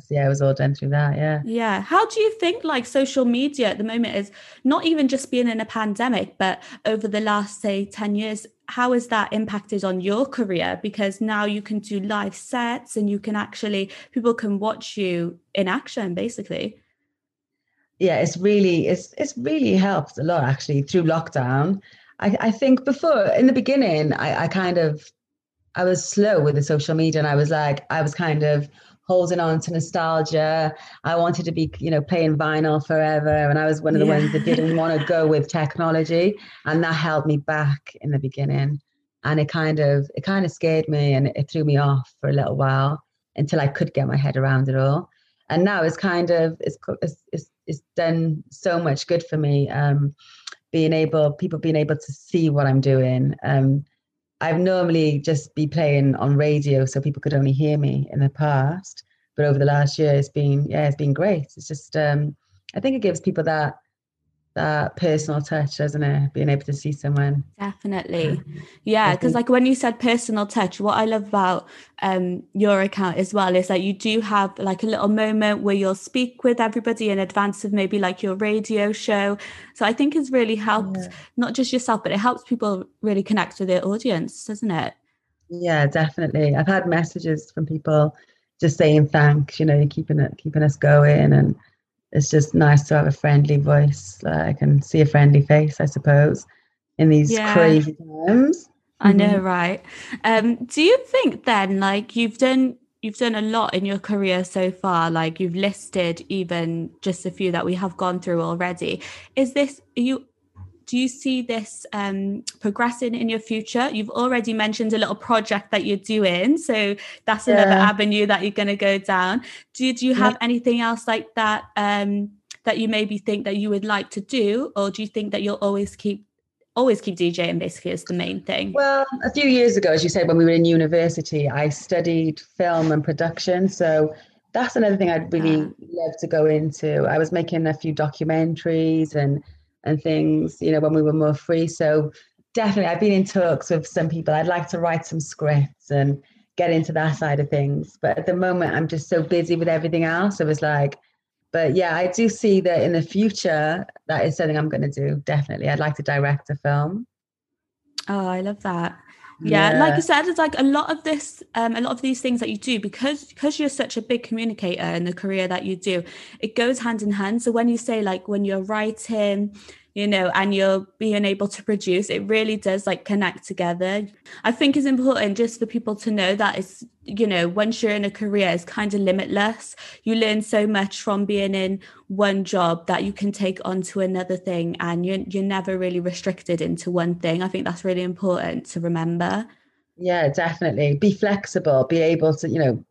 yeah, 0.09 0.25
it 0.25 0.29
was 0.29 0.41
all 0.41 0.53
done 0.53 0.75
through 0.75 0.89
that. 0.89 1.15
Yeah. 1.15 1.41
Yeah. 1.45 1.81
How 1.81 2.05
do 2.05 2.19
you 2.19 2.31
think 2.39 2.63
like 2.63 2.85
social 2.85 3.25
media 3.25 3.69
at 3.69 3.77
the 3.77 3.83
moment 3.83 4.15
is 4.15 4.31
not 4.63 4.85
even 4.85 5.07
just 5.07 5.31
being 5.31 5.47
in 5.47 5.59
a 5.59 5.65
pandemic, 5.65 6.37
but 6.37 6.61
over 6.85 7.07
the 7.07 7.19
last, 7.19 7.61
say, 7.61 7.85
10 7.85 8.15
years, 8.15 8.47
how 8.67 8.93
has 8.93 9.07
that 9.07 9.31
impacted 9.33 9.83
on 9.83 10.01
your 10.01 10.25
career? 10.25 10.79
Because 10.81 11.21
now 11.21 11.45
you 11.45 11.61
can 11.61 11.79
do 11.79 11.99
live 11.99 12.35
sets 12.35 12.95
and 12.95 13.09
you 13.09 13.19
can 13.19 13.35
actually, 13.35 13.91
people 14.11 14.33
can 14.33 14.59
watch 14.59 14.97
you 14.97 15.39
in 15.53 15.67
action, 15.67 16.13
basically. 16.13 16.79
Yeah, 17.99 18.17
it's 18.17 18.37
really, 18.37 18.87
it's 18.87 19.13
it's 19.17 19.37
really 19.37 19.75
helped 19.75 20.17
a 20.17 20.23
lot 20.23 20.43
actually 20.43 20.81
through 20.81 21.03
lockdown. 21.03 21.79
I, 22.19 22.37
I 22.39 22.51
think 22.51 22.85
before 22.85 23.25
in 23.37 23.47
the 23.47 23.53
beginning, 23.53 24.13
I, 24.13 24.43
I 24.43 24.47
kind 24.47 24.77
of 24.77 25.11
I 25.75 25.83
was 25.83 26.05
slow 26.05 26.39
with 26.39 26.55
the 26.55 26.63
social 26.63 26.95
media 26.95 27.19
and 27.19 27.27
I 27.27 27.35
was 27.35 27.49
like, 27.49 27.85
I 27.89 28.01
was 28.01 28.13
kind 28.13 28.43
of 28.43 28.69
holding 29.07 29.39
on 29.39 29.59
to 29.59 29.71
nostalgia. 29.71 30.73
I 31.03 31.15
wanted 31.15 31.45
to 31.45 31.51
be, 31.51 31.71
you 31.79 31.91
know, 31.91 32.01
playing 32.01 32.37
vinyl 32.37 32.85
forever. 32.85 33.49
And 33.49 33.59
I 33.59 33.65
was 33.65 33.81
one 33.81 33.95
of 33.95 33.99
the 33.99 34.05
yeah. 34.05 34.19
ones 34.19 34.31
that 34.31 34.45
didn't 34.45 34.75
want 34.75 34.99
to 34.99 35.05
go 35.05 35.27
with 35.27 35.47
technology. 35.47 36.35
And 36.65 36.83
that 36.83 36.93
held 36.93 37.25
me 37.25 37.37
back 37.37 37.95
in 38.01 38.11
the 38.11 38.19
beginning. 38.19 38.79
And 39.23 39.39
it 39.39 39.49
kind 39.49 39.79
of, 39.79 40.09
it 40.15 40.21
kind 40.21 40.45
of 40.45 40.51
scared 40.51 40.87
me 40.87 41.13
and 41.13 41.27
it 41.27 41.49
threw 41.49 41.63
me 41.63 41.77
off 41.77 42.13
for 42.21 42.29
a 42.29 42.33
little 42.33 42.55
while 42.55 43.01
until 43.35 43.59
I 43.59 43.67
could 43.67 43.93
get 43.93 44.07
my 44.07 44.17
head 44.17 44.37
around 44.37 44.69
it 44.69 44.75
all. 44.75 45.09
And 45.49 45.63
now 45.63 45.83
it's 45.83 45.97
kind 45.97 46.29
of, 46.29 46.57
it's, 46.59 46.77
it's, 47.31 47.49
it's 47.67 47.81
done 47.95 48.43
so 48.51 48.79
much 48.79 49.07
good 49.07 49.25
for 49.25 49.37
me. 49.37 49.69
Um, 49.69 50.13
being 50.73 50.91
able, 50.91 51.31
people 51.31 51.59
being 51.59 51.77
able 51.77 51.95
to 51.95 52.11
see 52.11 52.49
what 52.49 52.65
I'm 52.65 52.81
doing. 52.81 53.35
Um, 53.43 53.85
I've 54.41 54.59
normally 54.59 55.19
just 55.19 55.55
be 55.55 55.67
playing 55.67 56.15
on 56.15 56.35
radio 56.35 56.83
so 56.85 56.99
people 56.99 57.21
could 57.21 57.33
only 57.33 57.53
hear 57.53 57.77
me 57.77 58.09
in 58.11 58.19
the 58.19 58.29
past. 58.29 59.03
But 59.37 59.45
over 59.45 59.57
the 59.57 59.65
last 59.65 59.97
year, 59.97 60.13
it's 60.13 60.29
been 60.29 60.65
yeah, 60.65 60.87
it's 60.87 60.97
been 60.97 61.13
great. 61.13 61.45
It's 61.55 61.67
just 61.67 61.95
um, 61.95 62.35
I 62.75 62.81
think 62.81 62.95
it 62.95 63.01
gives 63.01 63.21
people 63.21 63.43
that 63.45 63.75
that 64.55 64.95
personal 64.95 65.41
touch, 65.41 65.77
doesn't 65.77 66.03
it? 66.03 66.33
Being 66.33 66.49
able 66.49 66.63
to 66.63 66.73
see 66.73 66.91
someone. 66.91 67.43
Definitely. 67.59 68.41
Yeah. 68.83 69.15
Because 69.15 69.33
like 69.33 69.49
when 69.49 69.65
you 69.65 69.73
said 69.73 69.99
personal 69.99 70.45
touch, 70.45 70.79
what 70.79 70.97
I 70.97 71.05
love 71.05 71.27
about 71.27 71.67
um 72.01 72.43
your 72.53 72.81
account 72.81 73.17
as 73.17 73.33
well 73.33 73.55
is 73.55 73.67
that 73.67 73.81
you 73.81 73.93
do 73.93 74.21
have 74.21 74.57
like 74.59 74.83
a 74.83 74.85
little 74.85 75.07
moment 75.07 75.61
where 75.61 75.75
you'll 75.75 75.95
speak 75.95 76.43
with 76.43 76.59
everybody 76.59 77.09
in 77.09 77.17
advance 77.17 77.65
of 77.65 77.73
maybe 77.73 77.97
like 77.97 78.21
your 78.21 78.35
radio 78.35 78.91
show. 78.91 79.37
So 79.73 79.85
I 79.85 79.93
think 79.93 80.15
it's 80.15 80.29
really 80.31 80.55
helped 80.55 80.97
yeah. 80.97 81.09
not 81.35 81.53
just 81.53 81.73
yourself, 81.73 82.03
but 82.03 82.11
it 82.11 82.19
helps 82.19 82.43
people 82.43 82.85
really 83.01 83.23
connect 83.23 83.59
with 83.59 83.69
their 83.69 83.85
audience, 83.85 84.45
doesn't 84.45 84.71
it? 84.71 84.93
Yeah, 85.49 85.87
definitely. 85.87 86.55
I've 86.55 86.67
had 86.67 86.87
messages 86.87 87.51
from 87.51 87.65
people 87.65 88.15
just 88.59 88.77
saying 88.77 89.07
thanks, 89.07 89.59
you 89.59 89.65
know, 89.65 89.87
keeping 89.89 90.19
it 90.19 90.37
keeping 90.37 90.61
us 90.61 90.75
going 90.75 91.33
and 91.33 91.55
it's 92.13 92.29
just 92.29 92.53
nice 92.53 92.83
to 92.83 92.93
have 92.95 93.07
a 93.07 93.11
friendly 93.11 93.57
voice 93.57 94.19
like 94.23 94.61
and 94.61 94.85
see 94.85 95.01
a 95.01 95.05
friendly 95.05 95.41
face 95.41 95.81
i 95.81 95.85
suppose 95.85 96.45
in 96.97 97.09
these 97.09 97.31
yeah. 97.31 97.53
crazy 97.53 97.95
times 98.27 98.69
i 99.01 99.11
know 99.11 99.25
mm-hmm. 99.25 99.45
right 99.45 99.83
um 100.23 100.55
do 100.65 100.81
you 100.81 100.97
think 101.05 101.43
then 101.45 101.79
like 101.79 102.15
you've 102.15 102.37
done 102.37 102.77
you've 103.01 103.17
done 103.17 103.35
a 103.35 103.41
lot 103.41 103.73
in 103.73 103.85
your 103.85 103.99
career 103.99 104.43
so 104.43 104.71
far 104.71 105.11
like 105.11 105.39
you've 105.39 105.55
listed 105.55 106.23
even 106.29 106.89
just 107.01 107.25
a 107.25 107.31
few 107.31 107.51
that 107.51 107.65
we 107.65 107.73
have 107.73 107.97
gone 107.97 108.19
through 108.19 108.41
already 108.41 109.01
is 109.35 109.53
this 109.53 109.81
you 109.95 110.25
do 110.85 110.97
you 110.97 111.07
see 111.07 111.41
this 111.41 111.85
um, 111.93 112.43
progressing 112.59 113.15
in 113.15 113.29
your 113.29 113.39
future? 113.39 113.89
You've 113.91 114.09
already 114.09 114.53
mentioned 114.53 114.93
a 114.93 114.97
little 114.97 115.15
project 115.15 115.71
that 115.71 115.85
you're 115.85 115.97
doing, 115.97 116.57
so 116.57 116.95
that's 117.25 117.47
yeah. 117.47 117.55
another 117.55 117.81
avenue 117.81 118.25
that 118.27 118.41
you're 118.41 118.51
going 118.51 118.67
to 118.67 118.75
go 118.75 118.97
down. 118.97 119.41
Do, 119.73 119.93
do 119.93 120.05
you 120.05 120.13
have 120.15 120.33
yeah. 120.33 120.37
anything 120.41 120.81
else 120.81 121.07
like 121.07 121.33
that 121.35 121.65
um, 121.75 122.31
that 122.63 122.79
you 122.79 122.87
maybe 122.87 123.17
think 123.17 123.45
that 123.45 123.57
you 123.57 123.69
would 123.69 123.85
like 123.85 124.09
to 124.11 124.21
do, 124.21 124.71
or 124.75 124.91
do 124.91 125.01
you 125.01 125.07
think 125.07 125.31
that 125.31 125.41
you'll 125.41 125.55
always 125.61 125.95
keep 125.95 126.25
always 126.75 127.01
keep 127.01 127.15
DJing 127.15 127.59
basically 127.59 127.91
is 127.91 128.03
the 128.05 128.15
main 128.15 128.41
thing? 128.41 128.73
Well, 128.73 129.05
a 129.23 129.31
few 129.31 129.47
years 129.47 129.77
ago, 129.77 129.91
as 129.91 130.03
you 130.03 130.09
said, 130.09 130.27
when 130.27 130.37
we 130.37 130.43
were 130.43 130.49
in 130.49 130.65
university, 130.65 131.47
I 131.47 131.69
studied 131.69 132.39
film 132.39 132.91
and 132.91 133.03
production, 133.03 133.69
so 133.69 134.13
that's 134.53 134.75
another 134.75 134.97
thing 134.97 135.09
I'd 135.09 135.31
really 135.33 135.61
uh, 135.61 135.67
love 135.79 136.13
to 136.19 136.27
go 136.27 136.45
into. 136.45 137.05
I 137.05 137.17
was 137.17 137.31
making 137.31 137.67
a 137.67 137.73
few 137.73 137.93
documentaries 137.93 139.15
and 139.15 139.43
and 139.83 140.01
things, 140.01 140.57
you 140.61 140.71
know, 140.71 140.79
when 140.79 140.93
we 140.93 141.01
were 141.01 141.13
more 141.13 141.33
free. 141.33 141.67
So 141.67 142.11
definitely, 142.53 142.91
I've 142.91 142.99
been 142.99 143.11
in 143.11 143.25
talks 143.25 143.69
with 143.69 143.87
some 143.87 144.09
people. 144.09 144.33
I'd 144.33 144.47
like 144.47 144.67
to 144.69 144.79
write 144.79 145.05
some 145.05 145.19
scripts 145.19 145.91
and 145.91 146.21
get 146.55 146.71
into 146.71 146.91
that 146.93 147.17
side 147.17 147.39
of 147.39 147.49
things. 147.49 147.97
But 148.01 148.17
at 148.17 148.25
the 148.25 148.35
moment, 148.35 148.75
I'm 148.75 148.87
just 148.87 149.09
so 149.09 149.23
busy 149.23 149.55
with 149.55 149.67
everything 149.67 150.03
else. 150.03 150.39
It 150.39 150.47
was 150.47 150.61
like, 150.61 150.97
but 151.51 151.75
yeah, 151.75 151.95
I 151.95 152.07
do 152.07 152.29
see 152.29 152.61
that 152.61 152.81
in 152.81 152.93
the 152.93 153.01
future, 153.01 153.85
that 154.07 154.25
is 154.25 154.37
something 154.37 154.57
I'm 154.57 154.69
going 154.69 154.81
to 154.81 154.89
do. 154.89 155.21
Definitely. 155.25 155.69
I'd 155.69 155.79
like 155.79 155.95
to 155.95 156.03
direct 156.03 156.49
a 156.49 156.55
film. 156.55 157.05
Oh, 158.07 158.27
I 158.27 158.41
love 158.41 158.61
that 158.63 158.97
yeah, 159.43 159.73
yeah, 159.73 159.79
like 159.79 159.95
you 159.95 160.01
said 160.01 160.25
it's 160.27 160.37
like 160.37 160.57
a 160.57 160.63
lot 160.63 160.91
of 160.91 161.03
this 161.03 161.43
um 161.55 161.75
a 161.75 161.81
lot 161.81 161.91
of 161.91 162.01
these 162.01 162.21
things 162.21 162.39
that 162.39 162.49
you 162.49 162.57
do 162.57 162.79
because 162.79 163.25
because 163.25 163.59
you're 163.59 163.69
such 163.69 163.97
a 163.97 164.01
big 164.01 164.23
communicator 164.23 164.83
in 164.83 165.03
the 165.03 165.13
career 165.13 165.47
that 165.47 165.65
you 165.65 165.75
do 165.75 166.03
it 166.39 166.55
goes 166.55 166.79
hand 166.79 167.01
in 167.01 167.11
hand. 167.11 167.41
So 167.41 167.51
when 167.51 167.67
you 167.67 167.77
say 167.77 168.01
like 168.01 168.27
when 168.27 168.45
you're 168.45 168.61
writing 168.61 169.55
you 169.93 170.07
know, 170.07 170.31
and 170.33 170.55
you're 170.55 170.87
being 170.97 171.23
able 171.23 171.47
to 171.47 171.63
produce, 171.63 172.09
it 172.09 172.27
really 172.27 172.57
does 172.57 172.87
like 172.87 173.05
connect 173.05 173.45
together. 173.45 174.07
I 174.43 174.51
think 174.51 174.75
it's 174.75 174.87
important 174.87 175.37
just 175.37 175.59
for 175.59 175.67
people 175.67 175.95
to 175.97 176.09
know 176.09 176.35
that 176.35 176.57
it's, 176.57 176.83
you 177.03 177.27
know, 177.27 177.47
once 177.47 177.83
you're 177.83 177.91
in 177.91 178.05
a 178.05 178.09
career, 178.09 178.49
it's 178.49 178.65
kind 178.65 178.91
of 178.93 179.01
limitless. 179.01 179.75
You 180.03 180.15
learn 180.15 180.41
so 180.41 180.65
much 180.65 181.01
from 181.01 181.25
being 181.25 181.53
in 181.53 181.79
one 182.07 182.43
job 182.43 182.87
that 182.87 183.03
you 183.03 183.13
can 183.13 183.31
take 183.31 183.59
on 183.65 183.83
to 183.83 183.99
another 183.99 184.35
thing 184.35 184.75
and 184.79 185.05
you're, 185.05 185.19
you're 185.27 185.43
never 185.43 185.77
really 185.77 185.99
restricted 185.99 186.59
into 186.59 186.89
one 186.89 187.15
thing. 187.15 187.43
I 187.43 187.47
think 187.47 187.65
that's 187.65 187.85
really 187.85 188.03
important 188.03 188.65
to 188.67 188.79
remember. 188.79 189.47
Yeah, 189.95 190.29
definitely. 190.29 190.95
Be 190.95 191.13
flexible, 191.13 191.83
be 191.83 191.99
able 191.99 192.33
to, 192.37 192.49
you 192.49 192.57
know, 192.57 192.83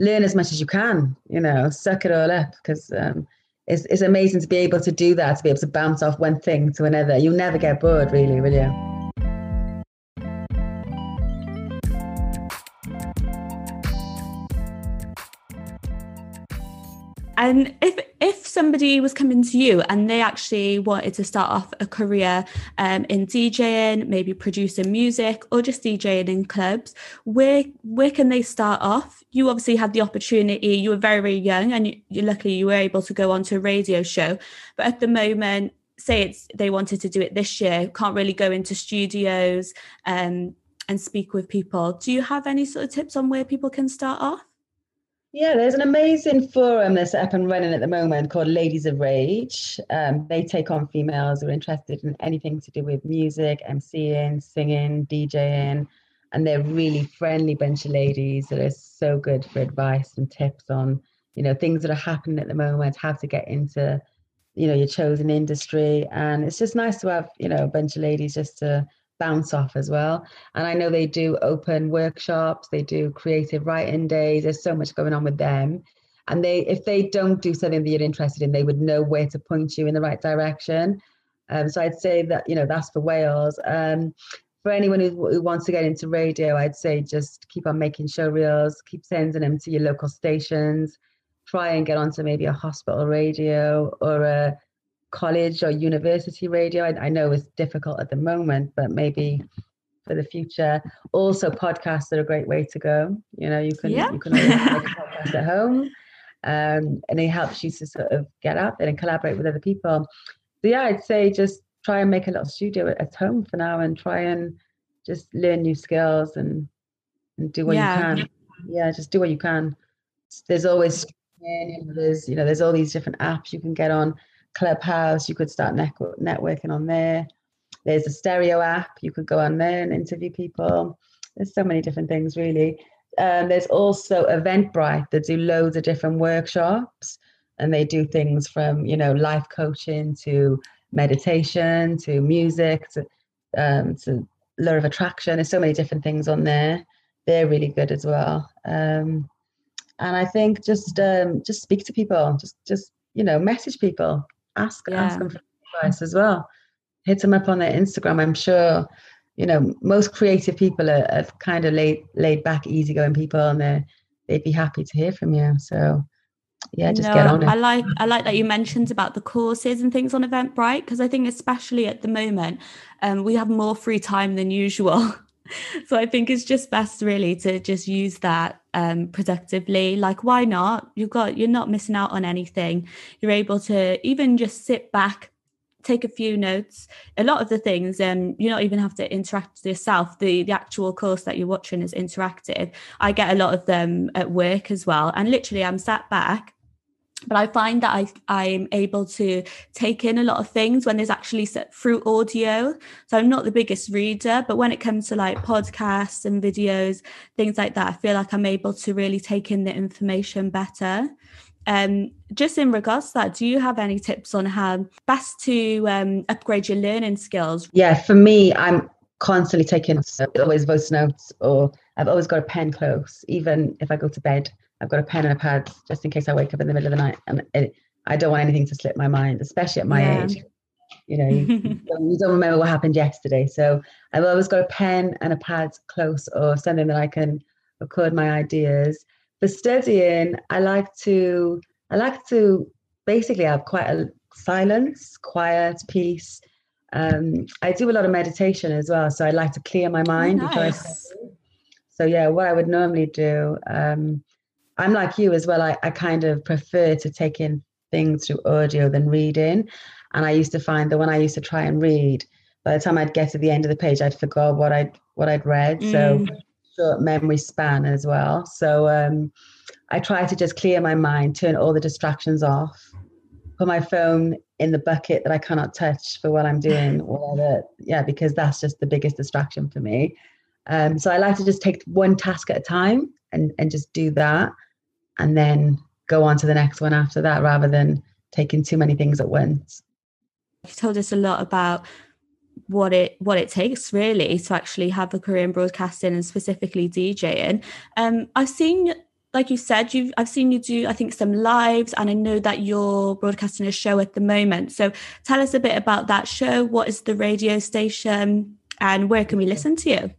learn 0.00 0.24
as 0.24 0.34
much 0.34 0.50
as 0.50 0.58
you 0.58 0.66
can, 0.66 1.14
you 1.28 1.38
know, 1.38 1.70
suck 1.70 2.04
it 2.04 2.10
all 2.10 2.32
up 2.32 2.52
because, 2.62 2.90
um, 2.96 3.28
it's, 3.68 3.84
it's 3.86 4.02
amazing 4.02 4.40
to 4.40 4.48
be 4.48 4.56
able 4.56 4.80
to 4.80 4.90
do 4.90 5.14
that, 5.14 5.36
to 5.36 5.42
be 5.42 5.50
able 5.50 5.60
to 5.60 5.66
bounce 5.66 6.02
off 6.02 6.18
one 6.18 6.40
thing 6.40 6.72
to 6.74 6.84
another. 6.84 7.16
You'll 7.18 7.34
never 7.36 7.58
get 7.58 7.80
bored, 7.80 8.10
really, 8.12 8.40
will 8.40 8.52
you? 8.52 8.97
And 17.38 17.76
if 17.80 17.96
if 18.20 18.44
somebody 18.44 19.00
was 19.00 19.14
coming 19.14 19.44
to 19.44 19.58
you 19.58 19.80
and 19.82 20.10
they 20.10 20.20
actually 20.20 20.80
wanted 20.80 21.14
to 21.14 21.24
start 21.24 21.50
off 21.50 21.72
a 21.78 21.86
career 21.86 22.44
um, 22.78 23.06
in 23.08 23.28
DJing, 23.28 24.08
maybe 24.08 24.34
producing 24.34 24.90
music 24.90 25.44
or 25.52 25.62
just 25.62 25.84
DJing 25.84 26.28
in 26.28 26.44
clubs, 26.46 26.96
where 27.22 27.62
where 27.84 28.10
can 28.10 28.28
they 28.28 28.42
start 28.42 28.80
off? 28.82 29.22
You 29.30 29.48
obviously 29.48 29.76
had 29.76 29.92
the 29.92 30.00
opportunity. 30.00 30.76
You 30.78 30.90
were 30.90 30.96
very 30.96 31.20
very 31.20 31.38
young, 31.38 31.72
and 31.72 31.86
you, 31.86 32.00
you 32.08 32.22
luckily 32.22 32.54
you 32.54 32.66
were 32.66 32.72
able 32.72 33.02
to 33.02 33.14
go 33.14 33.30
onto 33.30 33.54
a 33.54 33.60
radio 33.60 34.02
show. 34.02 34.36
But 34.76 34.86
at 34.86 34.98
the 34.98 35.06
moment, 35.06 35.74
say 35.96 36.22
it's 36.22 36.48
they 36.56 36.70
wanted 36.70 37.00
to 37.02 37.08
do 37.08 37.20
it 37.20 37.36
this 37.36 37.60
year, 37.60 37.88
can't 37.94 38.16
really 38.16 38.32
go 38.32 38.50
into 38.50 38.74
studios 38.74 39.72
um, 40.06 40.56
and 40.88 41.00
speak 41.00 41.34
with 41.34 41.48
people. 41.48 41.92
Do 41.92 42.10
you 42.10 42.22
have 42.22 42.48
any 42.48 42.64
sort 42.64 42.86
of 42.86 42.90
tips 42.90 43.14
on 43.14 43.28
where 43.28 43.44
people 43.44 43.70
can 43.70 43.88
start 43.88 44.20
off? 44.20 44.47
Yeah, 45.32 45.56
there's 45.56 45.74
an 45.74 45.82
amazing 45.82 46.48
forum 46.48 46.94
that's 46.94 47.14
up 47.14 47.34
and 47.34 47.50
running 47.50 47.74
at 47.74 47.80
the 47.80 47.86
moment 47.86 48.30
called 48.30 48.48
Ladies 48.48 48.86
of 48.86 48.98
Rage. 48.98 49.78
Um, 49.90 50.26
they 50.28 50.42
take 50.42 50.70
on 50.70 50.88
females 50.88 51.42
who 51.42 51.48
are 51.48 51.50
interested 51.50 52.02
in 52.02 52.16
anything 52.20 52.60
to 52.62 52.70
do 52.70 52.82
with 52.82 53.04
music, 53.04 53.60
MCing, 53.68 54.42
singing, 54.42 55.06
DJing, 55.06 55.86
and 56.32 56.46
they're 56.46 56.62
really 56.62 57.04
friendly 57.04 57.54
bunch 57.54 57.84
of 57.84 57.90
ladies 57.90 58.48
that 58.48 58.58
are 58.58 58.70
so 58.70 59.18
good 59.18 59.44
for 59.44 59.60
advice 59.60 60.16
and 60.16 60.30
tips 60.30 60.70
on, 60.70 61.02
you 61.34 61.42
know, 61.42 61.54
things 61.54 61.82
that 61.82 61.90
are 61.90 61.94
happening 61.94 62.38
at 62.38 62.48
the 62.48 62.54
moment, 62.54 62.96
how 62.96 63.12
to 63.12 63.26
get 63.26 63.46
into, 63.48 64.00
you 64.54 64.66
know, 64.66 64.74
your 64.74 64.86
chosen 64.88 65.28
industry. 65.28 66.06
And 66.10 66.42
it's 66.42 66.58
just 66.58 66.74
nice 66.74 66.96
to 67.00 67.08
have, 67.08 67.28
you 67.38 67.50
know, 67.50 67.64
a 67.64 67.68
bunch 67.68 67.96
of 67.96 68.02
ladies 68.02 68.32
just 68.32 68.56
to 68.58 68.86
bounce 69.18 69.54
off 69.54 69.76
as 69.76 69.90
well. 69.90 70.26
And 70.54 70.66
I 70.66 70.74
know 70.74 70.90
they 70.90 71.06
do 71.06 71.36
open 71.42 71.90
workshops, 71.90 72.68
they 72.68 72.82
do 72.82 73.10
creative 73.10 73.66
writing 73.66 74.06
days. 74.06 74.44
There's 74.44 74.62
so 74.62 74.74
much 74.74 74.94
going 74.94 75.12
on 75.12 75.24
with 75.24 75.38
them. 75.38 75.82
And 76.28 76.44
they, 76.44 76.66
if 76.66 76.84
they 76.84 77.08
don't 77.08 77.40
do 77.40 77.54
something 77.54 77.82
that 77.82 77.90
you're 77.90 78.02
interested 78.02 78.42
in, 78.42 78.52
they 78.52 78.64
would 78.64 78.80
know 78.80 79.02
where 79.02 79.26
to 79.28 79.38
point 79.38 79.78
you 79.78 79.86
in 79.86 79.94
the 79.94 80.00
right 80.00 80.20
direction. 80.20 81.00
Um, 81.50 81.68
so 81.68 81.80
I'd 81.80 81.98
say 81.98 82.22
that 82.22 82.48
you 82.48 82.54
know 82.54 82.66
that's 82.66 82.90
for 82.90 83.00
Wales. 83.00 83.58
Um, 83.64 84.14
for 84.62 84.72
anyone 84.72 85.00
who, 85.00 85.30
who, 85.30 85.40
wants 85.40 85.64
to 85.66 85.72
get 85.72 85.84
into 85.84 86.08
radio, 86.08 86.56
I'd 86.56 86.76
say 86.76 87.00
just 87.00 87.48
keep 87.48 87.66
on 87.66 87.78
making 87.78 88.08
show 88.08 88.28
reels, 88.28 88.82
keep 88.82 89.04
sending 89.04 89.40
them 89.40 89.58
to 89.58 89.70
your 89.70 89.82
local 89.82 90.08
stations. 90.08 90.98
Try 91.46 91.68
and 91.70 91.86
get 91.86 91.96
onto 91.96 92.22
maybe 92.22 92.44
a 92.44 92.52
hospital 92.52 93.06
radio 93.06 93.90
or 94.02 94.24
a 94.24 94.58
college 95.10 95.62
or 95.62 95.70
university 95.70 96.48
radio. 96.48 96.84
I, 96.84 97.06
I 97.06 97.08
know 97.08 97.32
it's 97.32 97.48
difficult 97.56 98.00
at 98.00 98.10
the 98.10 98.16
moment, 98.16 98.72
but 98.76 98.90
maybe 98.90 99.42
for 100.08 100.14
the 100.14 100.24
future. 100.24 100.82
Also, 101.12 101.50
podcasts 101.50 102.12
are 102.12 102.20
a 102.20 102.24
great 102.24 102.48
way 102.48 102.66
to 102.72 102.78
go. 102.78 103.16
You 103.36 103.50
know, 103.50 103.60
you 103.60 103.76
can 103.76 103.90
yeah. 103.90 104.10
you 104.10 104.18
can 104.18 104.32
make 104.32 104.50
a 104.50 104.56
podcast 104.56 105.34
at 105.34 105.44
home, 105.44 105.90
um, 106.44 107.02
and 107.08 107.20
it 107.20 107.28
helps 107.28 107.62
you 107.62 107.70
to 107.70 107.86
sort 107.86 108.10
of 108.10 108.26
get 108.42 108.56
out 108.56 108.78
there 108.78 108.88
and 108.88 108.98
collaborate 108.98 109.36
with 109.36 109.46
other 109.46 109.60
people. 109.60 110.06
So 110.62 110.68
yeah, 110.68 110.82
I'd 110.82 111.04
say 111.04 111.30
just 111.30 111.62
try 111.84 112.00
and 112.00 112.10
make 112.10 112.26
a 112.26 112.30
little 112.30 112.46
studio 112.46 112.88
at, 112.88 113.00
at 113.00 113.14
home 113.14 113.44
for 113.44 113.58
now, 113.58 113.80
and 113.80 113.96
try 113.96 114.20
and 114.20 114.58
just 115.06 115.32
learn 115.34 115.62
new 115.62 115.74
skills 115.74 116.36
and 116.36 116.66
and 117.36 117.52
do 117.52 117.66
what 117.66 117.76
yeah. 117.76 117.94
you 118.14 118.16
can. 118.16 118.28
Yeah, 118.68 118.90
just 118.90 119.10
do 119.12 119.20
what 119.20 119.30
you 119.30 119.38
can. 119.38 119.76
There's 120.48 120.64
always 120.64 121.06
there's 121.94 122.28
you 122.28 122.34
know 122.34 122.44
there's 122.44 122.60
all 122.60 122.72
these 122.72 122.92
different 122.92 123.18
apps 123.18 123.52
you 123.52 123.60
can 123.60 123.74
get 123.74 123.90
on 123.90 124.14
Clubhouse, 124.54 125.28
you 125.28 125.34
could 125.34 125.50
start 125.50 125.74
network, 125.74 126.18
networking 126.18 126.72
on 126.72 126.86
there. 126.86 127.26
There's 127.84 128.06
a 128.06 128.10
stereo 128.10 128.60
app, 128.60 128.98
you 129.00 129.12
could 129.12 129.26
go 129.26 129.38
on 129.38 129.58
there 129.58 129.82
and 129.82 129.92
interview 129.92 130.30
people. 130.30 130.98
There's 131.36 131.54
so 131.54 131.64
many 131.64 131.80
different 131.80 132.08
things, 132.08 132.36
really. 132.36 132.78
Um, 133.18 133.48
there's 133.48 133.66
also 133.66 134.26
Eventbrite 134.26 135.10
that 135.10 135.24
do 135.24 135.36
loads 135.36 135.76
of 135.76 135.82
different 135.82 136.18
workshops, 136.18 137.18
and 137.58 137.72
they 137.72 137.84
do 137.84 138.06
things 138.06 138.48
from 138.48 138.86
you 138.86 138.96
know 138.96 139.12
life 139.12 139.46
coaching 139.54 140.16
to 140.22 140.60
meditation 140.92 141.96
to 141.98 142.20
music 142.20 142.88
to 142.90 143.04
um, 143.56 143.96
to 143.96 144.26
law 144.58 144.76
of 144.76 144.84
attraction. 144.84 145.36
There's 145.36 145.50
so 145.50 145.60
many 145.60 145.72
different 145.72 146.04
things 146.04 146.28
on 146.28 146.44
there. 146.44 146.84
They're 147.26 147.48
really 147.48 147.68
good 147.68 147.90
as 147.90 148.06
well. 148.06 148.48
Um, 148.64 149.28
and 149.98 150.16
I 150.16 150.24
think 150.24 150.64
just 150.64 150.98
um, 151.00 151.42
just 151.44 151.62
speak 151.62 151.84
to 151.86 151.92
people, 151.92 152.36
just 152.40 152.56
just 152.66 152.92
you 153.14 153.24
know 153.24 153.38
message 153.38 153.78
people, 153.78 154.24
ask 154.58 154.84
yeah. 154.88 155.04
ask 155.04 155.18
them 155.18 155.30
for 155.30 155.40
advice 155.76 156.02
as 156.02 156.14
well. 156.14 156.48
Hit 157.04 157.20
them 157.20 157.34
up 157.34 157.48
on 157.48 157.58
their 157.58 157.72
Instagram. 157.72 158.20
I'm 158.20 158.34
sure, 158.34 158.86
you 159.36 159.46
know, 159.46 159.74
most 159.82 160.12
creative 160.12 160.56
people 160.56 160.90
are, 160.90 161.06
are 161.10 161.24
kind 161.38 161.64
of 161.64 161.74
laid 161.74 162.04
laid 162.14 162.42
back, 162.42 162.66
easygoing 162.66 163.14
people, 163.14 163.40
and 163.40 163.60
they 163.60 163.84
they'd 164.26 164.44
be 164.44 164.50
happy 164.50 164.84
to 164.84 164.96
hear 164.96 165.12
from 165.12 165.34
you. 165.34 165.54
So 165.58 166.04
yeah, 166.72 166.92
just 166.92 167.08
no, 167.08 167.14
get 167.14 167.26
on 167.26 167.42
it. 167.42 167.48
I 167.48 167.54
like 167.54 167.84
I 167.98 168.06
like 168.06 168.24
that 168.24 168.36
you 168.36 168.44
mentioned 168.44 168.90
about 168.90 169.14
the 169.14 169.20
courses 169.20 169.80
and 169.80 169.92
things 169.92 170.12
on 170.12 170.24
Eventbrite 170.24 170.84
because 170.84 171.00
I 171.00 171.08
think 171.08 171.28
especially 171.28 171.86
at 171.86 172.02
the 172.02 172.08
moment, 172.08 172.60
um, 173.02 173.24
we 173.24 173.34
have 173.34 173.48
more 173.48 173.74
free 173.74 174.00
time 174.00 174.36
than 174.36 174.50
usual. 174.50 175.14
so 175.86 175.96
I 175.96 176.06
think 176.06 176.30
it's 176.30 176.44
just 176.44 176.70
best 176.70 177.00
really 177.00 177.36
to 177.36 177.58
just 177.60 177.88
use 177.88 178.18
that 178.18 178.60
um, 178.78 179.08
productively. 179.08 179.96
Like, 179.96 180.22
why 180.22 180.44
not? 180.44 180.90
You've 180.94 181.10
got 181.10 181.36
you're 181.36 181.48
not 181.48 181.70
missing 181.70 181.96
out 181.96 182.12
on 182.12 182.24
anything. 182.24 182.88
You're 183.20 183.32
able 183.32 183.58
to 183.60 184.06
even 184.06 184.36
just 184.36 184.64
sit 184.64 184.92
back, 184.92 185.30
take 185.82 186.04
a 186.04 186.08
few 186.08 186.36
notes. 186.36 186.86
A 187.16 187.24
lot 187.24 187.42
of 187.42 187.48
the 187.48 187.58
things, 187.58 188.00
um, 188.00 188.36
you 188.38 188.48
don't 188.48 188.62
even 188.62 188.78
have 188.78 188.94
to 188.94 189.12
interact 189.12 189.58
with 189.58 189.66
yourself. 189.66 190.18
The 190.20 190.44
the 190.44 190.52
actual 190.52 190.92
course 190.92 191.24
that 191.24 191.36
you're 191.36 191.48
watching 191.48 191.82
is 191.82 191.92
interactive. 191.92 192.70
I 193.00 193.10
get 193.10 193.32
a 193.32 193.38
lot 193.38 193.52
of 193.52 193.66
them 193.66 194.10
at 194.14 194.30
work 194.30 194.70
as 194.70 194.86
well, 194.86 195.12
and 195.16 195.28
literally, 195.28 195.64
I'm 195.64 195.78
sat 195.78 196.08
back 196.08 196.54
but 197.26 197.36
I 197.36 197.46
find 197.48 197.82
that 197.82 197.94
I, 197.94 198.06
I'm 198.28 198.68
able 198.72 199.04
to 199.06 199.42
take 199.74 200.04
in 200.04 200.18
a 200.18 200.22
lot 200.22 200.38
of 200.38 200.48
things 200.48 200.86
when 200.86 200.96
there's 200.96 201.10
actually 201.10 201.46
set 201.46 201.74
through 201.74 202.02
audio. 202.04 202.74
So 203.06 203.18
I'm 203.18 203.28
not 203.28 203.44
the 203.44 203.50
biggest 203.50 203.90
reader, 203.90 204.44
but 204.46 204.56
when 204.56 204.70
it 204.70 204.78
comes 204.78 205.08
to 205.08 205.16
like 205.16 205.38
podcasts 205.38 206.24
and 206.24 206.42
videos, 206.42 207.02
things 207.36 207.58
like 207.58 207.74
that, 207.74 207.88
I 207.88 207.92
feel 207.92 208.14
like 208.14 208.32
I'm 208.32 208.46
able 208.46 208.72
to 208.74 208.94
really 208.94 209.18
take 209.18 209.50
in 209.50 209.64
the 209.64 209.74
information 209.74 210.50
better. 210.50 211.08
Um, 211.66 212.12
just 212.32 212.56
in 212.56 212.72
regards 212.72 213.08
to 213.08 213.14
that, 213.14 213.34
do 213.34 213.46
you 213.46 213.58
have 213.58 213.78
any 213.78 213.98
tips 213.98 214.34
on 214.34 214.46
how 214.46 214.86
best 215.06 215.40
to 215.40 215.86
um, 215.88 216.24
upgrade 216.28 216.68
your 216.68 216.78
learning 216.78 217.16
skills? 217.16 217.68
Yeah, 217.72 217.94
for 217.94 218.14
me, 218.14 218.54
I'm 218.54 218.88
constantly 219.18 219.64
taking 219.64 220.02
always 220.38 220.64
voice 220.64 220.90
notes, 220.90 221.32
or 221.40 221.72
I've 221.96 222.08
always 222.08 222.26
got 222.26 222.38
a 222.38 222.42
pen 222.42 222.72
close, 222.72 223.24
even 223.28 223.76
if 223.80 223.90
I 223.90 223.96
go 223.96 224.08
to 224.08 224.20
bed. 224.20 224.50
I've 224.80 224.88
got 224.88 225.00
a 225.00 225.04
pen 225.04 225.24
and 225.24 225.32
a 225.32 225.40
pad 225.40 225.70
just 225.86 226.04
in 226.04 226.10
case 226.10 226.28
I 226.28 226.34
wake 226.34 226.54
up 226.54 226.60
in 226.60 226.68
the 226.68 226.74
middle 226.74 226.92
of 226.92 226.98
the 226.98 227.04
night 227.04 227.18
and 227.26 227.42
it, 227.54 227.74
I 228.06 228.16
don't 228.16 228.30
want 228.30 228.42
anything 228.42 228.66
to 228.66 228.74
slip 228.74 228.96
my 228.96 229.08
mind, 229.08 229.40
especially 229.40 229.80
at 229.80 229.88
my 229.88 230.00
yeah. 230.00 230.24
age. 230.24 230.36
You 231.06 231.18
know, 231.18 231.28
you, 231.28 231.46
you, 231.90 232.18
don't 232.18 232.30
remember 232.30 232.58
what 232.58 232.68
happened 232.68 232.96
yesterday. 232.96 233.46
So 233.46 233.82
I've 234.12 234.24
always 234.24 234.48
got 234.48 234.60
a 234.60 234.66
pen 234.66 235.16
and 235.20 235.32
a 235.32 235.36
pad 235.36 235.70
close 235.88 236.28
or 236.34 236.56
something 236.56 236.86
that 236.86 236.96
I 236.96 237.06
can 237.06 237.40
record 237.80 238.14
my 238.14 238.30
ideas. 238.30 239.04
For 239.40 239.48
studying, 239.48 240.34
I 240.50 240.60
like 240.60 240.94
to 241.02 241.60
I 241.90 241.96
like 241.96 242.26
to 242.28 242.66
basically 243.06 243.44
have 243.44 243.64
quite 243.64 243.86
a 243.86 244.08
silence, 244.34 245.16
quiet, 245.16 245.82
peace. 245.88 246.40
Um, 246.92 247.46
I 247.62 247.72
do 247.72 247.90
a 247.90 247.92
lot 247.92 248.04
of 248.04 248.10
meditation 248.10 248.72
as 248.72 248.88
well, 248.90 249.10
so 249.10 249.26
I 249.26 249.30
like 249.30 249.52
to 249.52 249.60
clear 249.60 249.90
my 249.90 250.02
mind 250.06 250.40
oh, 250.42 250.46
nice. 250.46 251.12
I. 251.12 251.28
So 251.90 252.04
yeah, 252.04 252.28
what 252.28 252.46
I 252.46 252.52
would 252.52 252.68
normally 252.68 253.06
do, 253.06 253.58
um, 253.66 254.22
I'm 254.78 254.92
like 254.92 255.18
you 255.18 255.32
as 255.32 255.46
well. 255.46 255.60
I, 255.60 255.76
I 255.82 255.90
kind 255.90 256.24
of 256.24 256.44
prefer 256.44 256.94
to 256.94 257.10
take 257.10 257.40
in 257.40 257.62
things 257.90 258.26
through 258.26 258.40
audio 258.44 258.88
than 258.88 259.08
reading. 259.08 259.68
And 260.14 260.24
I 260.24 260.30
used 260.30 260.52
to 260.52 260.60
find 260.60 260.90
that 260.90 260.98
when 260.98 261.10
I 261.10 261.18
used 261.18 261.34
to 261.34 261.40
try 261.40 261.62
and 261.62 261.82
read, 261.82 262.24
by 262.64 262.76
the 262.76 262.82
time 262.82 262.96
I'd 262.96 263.14
get 263.14 263.30
to 263.32 263.38
the 263.38 263.50
end 263.50 263.64
of 263.64 263.70
the 263.70 263.76
page, 263.76 264.00
I'd 264.00 264.18
forgot 264.18 264.56
what 264.56 264.72
I'd 264.72 264.98
what 265.14 265.28
I'd 265.28 265.44
read. 265.44 265.80
Mm. 265.80 265.92
So 265.92 266.26
short 266.76 267.00
memory 267.00 267.36
span 267.36 267.84
as 267.84 268.06
well. 268.06 268.46
So 268.46 268.88
um, 268.88 269.32
I 269.90 270.00
try 270.00 270.24
to 270.24 270.36
just 270.36 270.56
clear 270.56 270.80
my 270.80 270.94
mind, 270.94 271.36
turn 271.36 271.56
all 271.56 271.72
the 271.72 271.80
distractions 271.80 272.42
off, 272.42 272.78
put 273.58 273.66
my 273.66 273.80
phone 273.80 274.36
in 274.58 274.70
the 274.70 274.78
bucket 274.78 275.24
that 275.24 275.32
I 275.32 275.38
cannot 275.38 275.74
touch 275.74 276.20
for 276.20 276.30
what 276.30 276.46
I'm 276.46 276.60
doing, 276.60 276.98
whatever. 277.06 277.62
Yeah, 277.78 278.02
because 278.02 278.32
that's 278.34 278.60
just 278.60 278.78
the 278.80 278.86
biggest 278.86 279.16
distraction 279.16 279.68
for 279.68 279.80
me. 279.80 280.16
Um, 280.66 280.98
so 280.98 281.10
I 281.10 281.18
like 281.18 281.36
to 281.36 281.44
just 281.44 281.62
take 281.62 281.82
one 281.86 282.16
task 282.16 282.50
at 282.50 282.56
a 282.58 282.60
time 282.60 283.12
and 283.32 283.52
and 283.58 283.70
just 283.70 283.92
do 283.92 284.10
that 284.12 284.52
and 285.18 285.36
then 285.36 285.78
go 286.06 286.22
on 286.24 286.36
to 286.38 286.46
the 286.46 286.54
next 286.54 286.80
one 286.80 286.92
after 286.92 287.20
that 287.22 287.42
rather 287.42 287.68
than 287.68 288.02
taking 288.32 288.62
too 288.62 288.76
many 288.76 288.94
things 288.94 289.20
at 289.20 289.28
once. 289.28 289.82
You've 290.64 290.76
told 290.76 290.96
us 290.98 291.12
a 291.12 291.16
lot 291.16 291.40
about 291.40 291.86
what 292.66 292.92
it 292.92 293.16
what 293.20 293.38
it 293.38 293.48
takes 293.48 293.92
really 293.92 294.38
to 294.38 294.54
actually 294.54 294.90
have 294.90 295.14
a 295.14 295.18
career 295.18 295.44
in 295.44 295.52
broadcasting 295.52 296.14
and 296.14 296.24
specifically 296.24 296.88
DJing. 296.88 297.62
Um, 297.96 298.28
I've 298.34 298.48
seen 298.48 298.94
like 299.34 299.50
you 299.50 299.56
said, 299.56 299.92
you've 299.92 300.12
I've 300.16 300.28
seen 300.28 300.52
you 300.52 300.58
do 300.58 300.86
I 300.86 300.92
think 300.92 301.12
some 301.12 301.32
lives, 301.32 301.92
and 301.94 302.08
I 302.10 302.14
know 302.14 302.38
that 302.40 302.60
you're 302.60 303.14
broadcasting 303.14 303.66
a 303.66 303.72
show 303.72 303.98
at 303.98 304.14
the 304.14 304.20
moment. 304.20 304.72
So 304.72 304.90
tell 305.24 305.40
us 305.40 305.54
a 305.54 305.60
bit 305.60 305.76
about 305.76 306.06
that 306.08 306.26
show. 306.26 306.64
What 306.64 306.88
is 306.88 307.02
the 307.02 307.14
radio 307.14 307.58
station, 307.58 308.56
and 308.80 309.10
where 309.10 309.24
can 309.24 309.38
we 309.38 309.46
listen 309.46 309.76
to 309.76 309.90
you? 309.90 310.10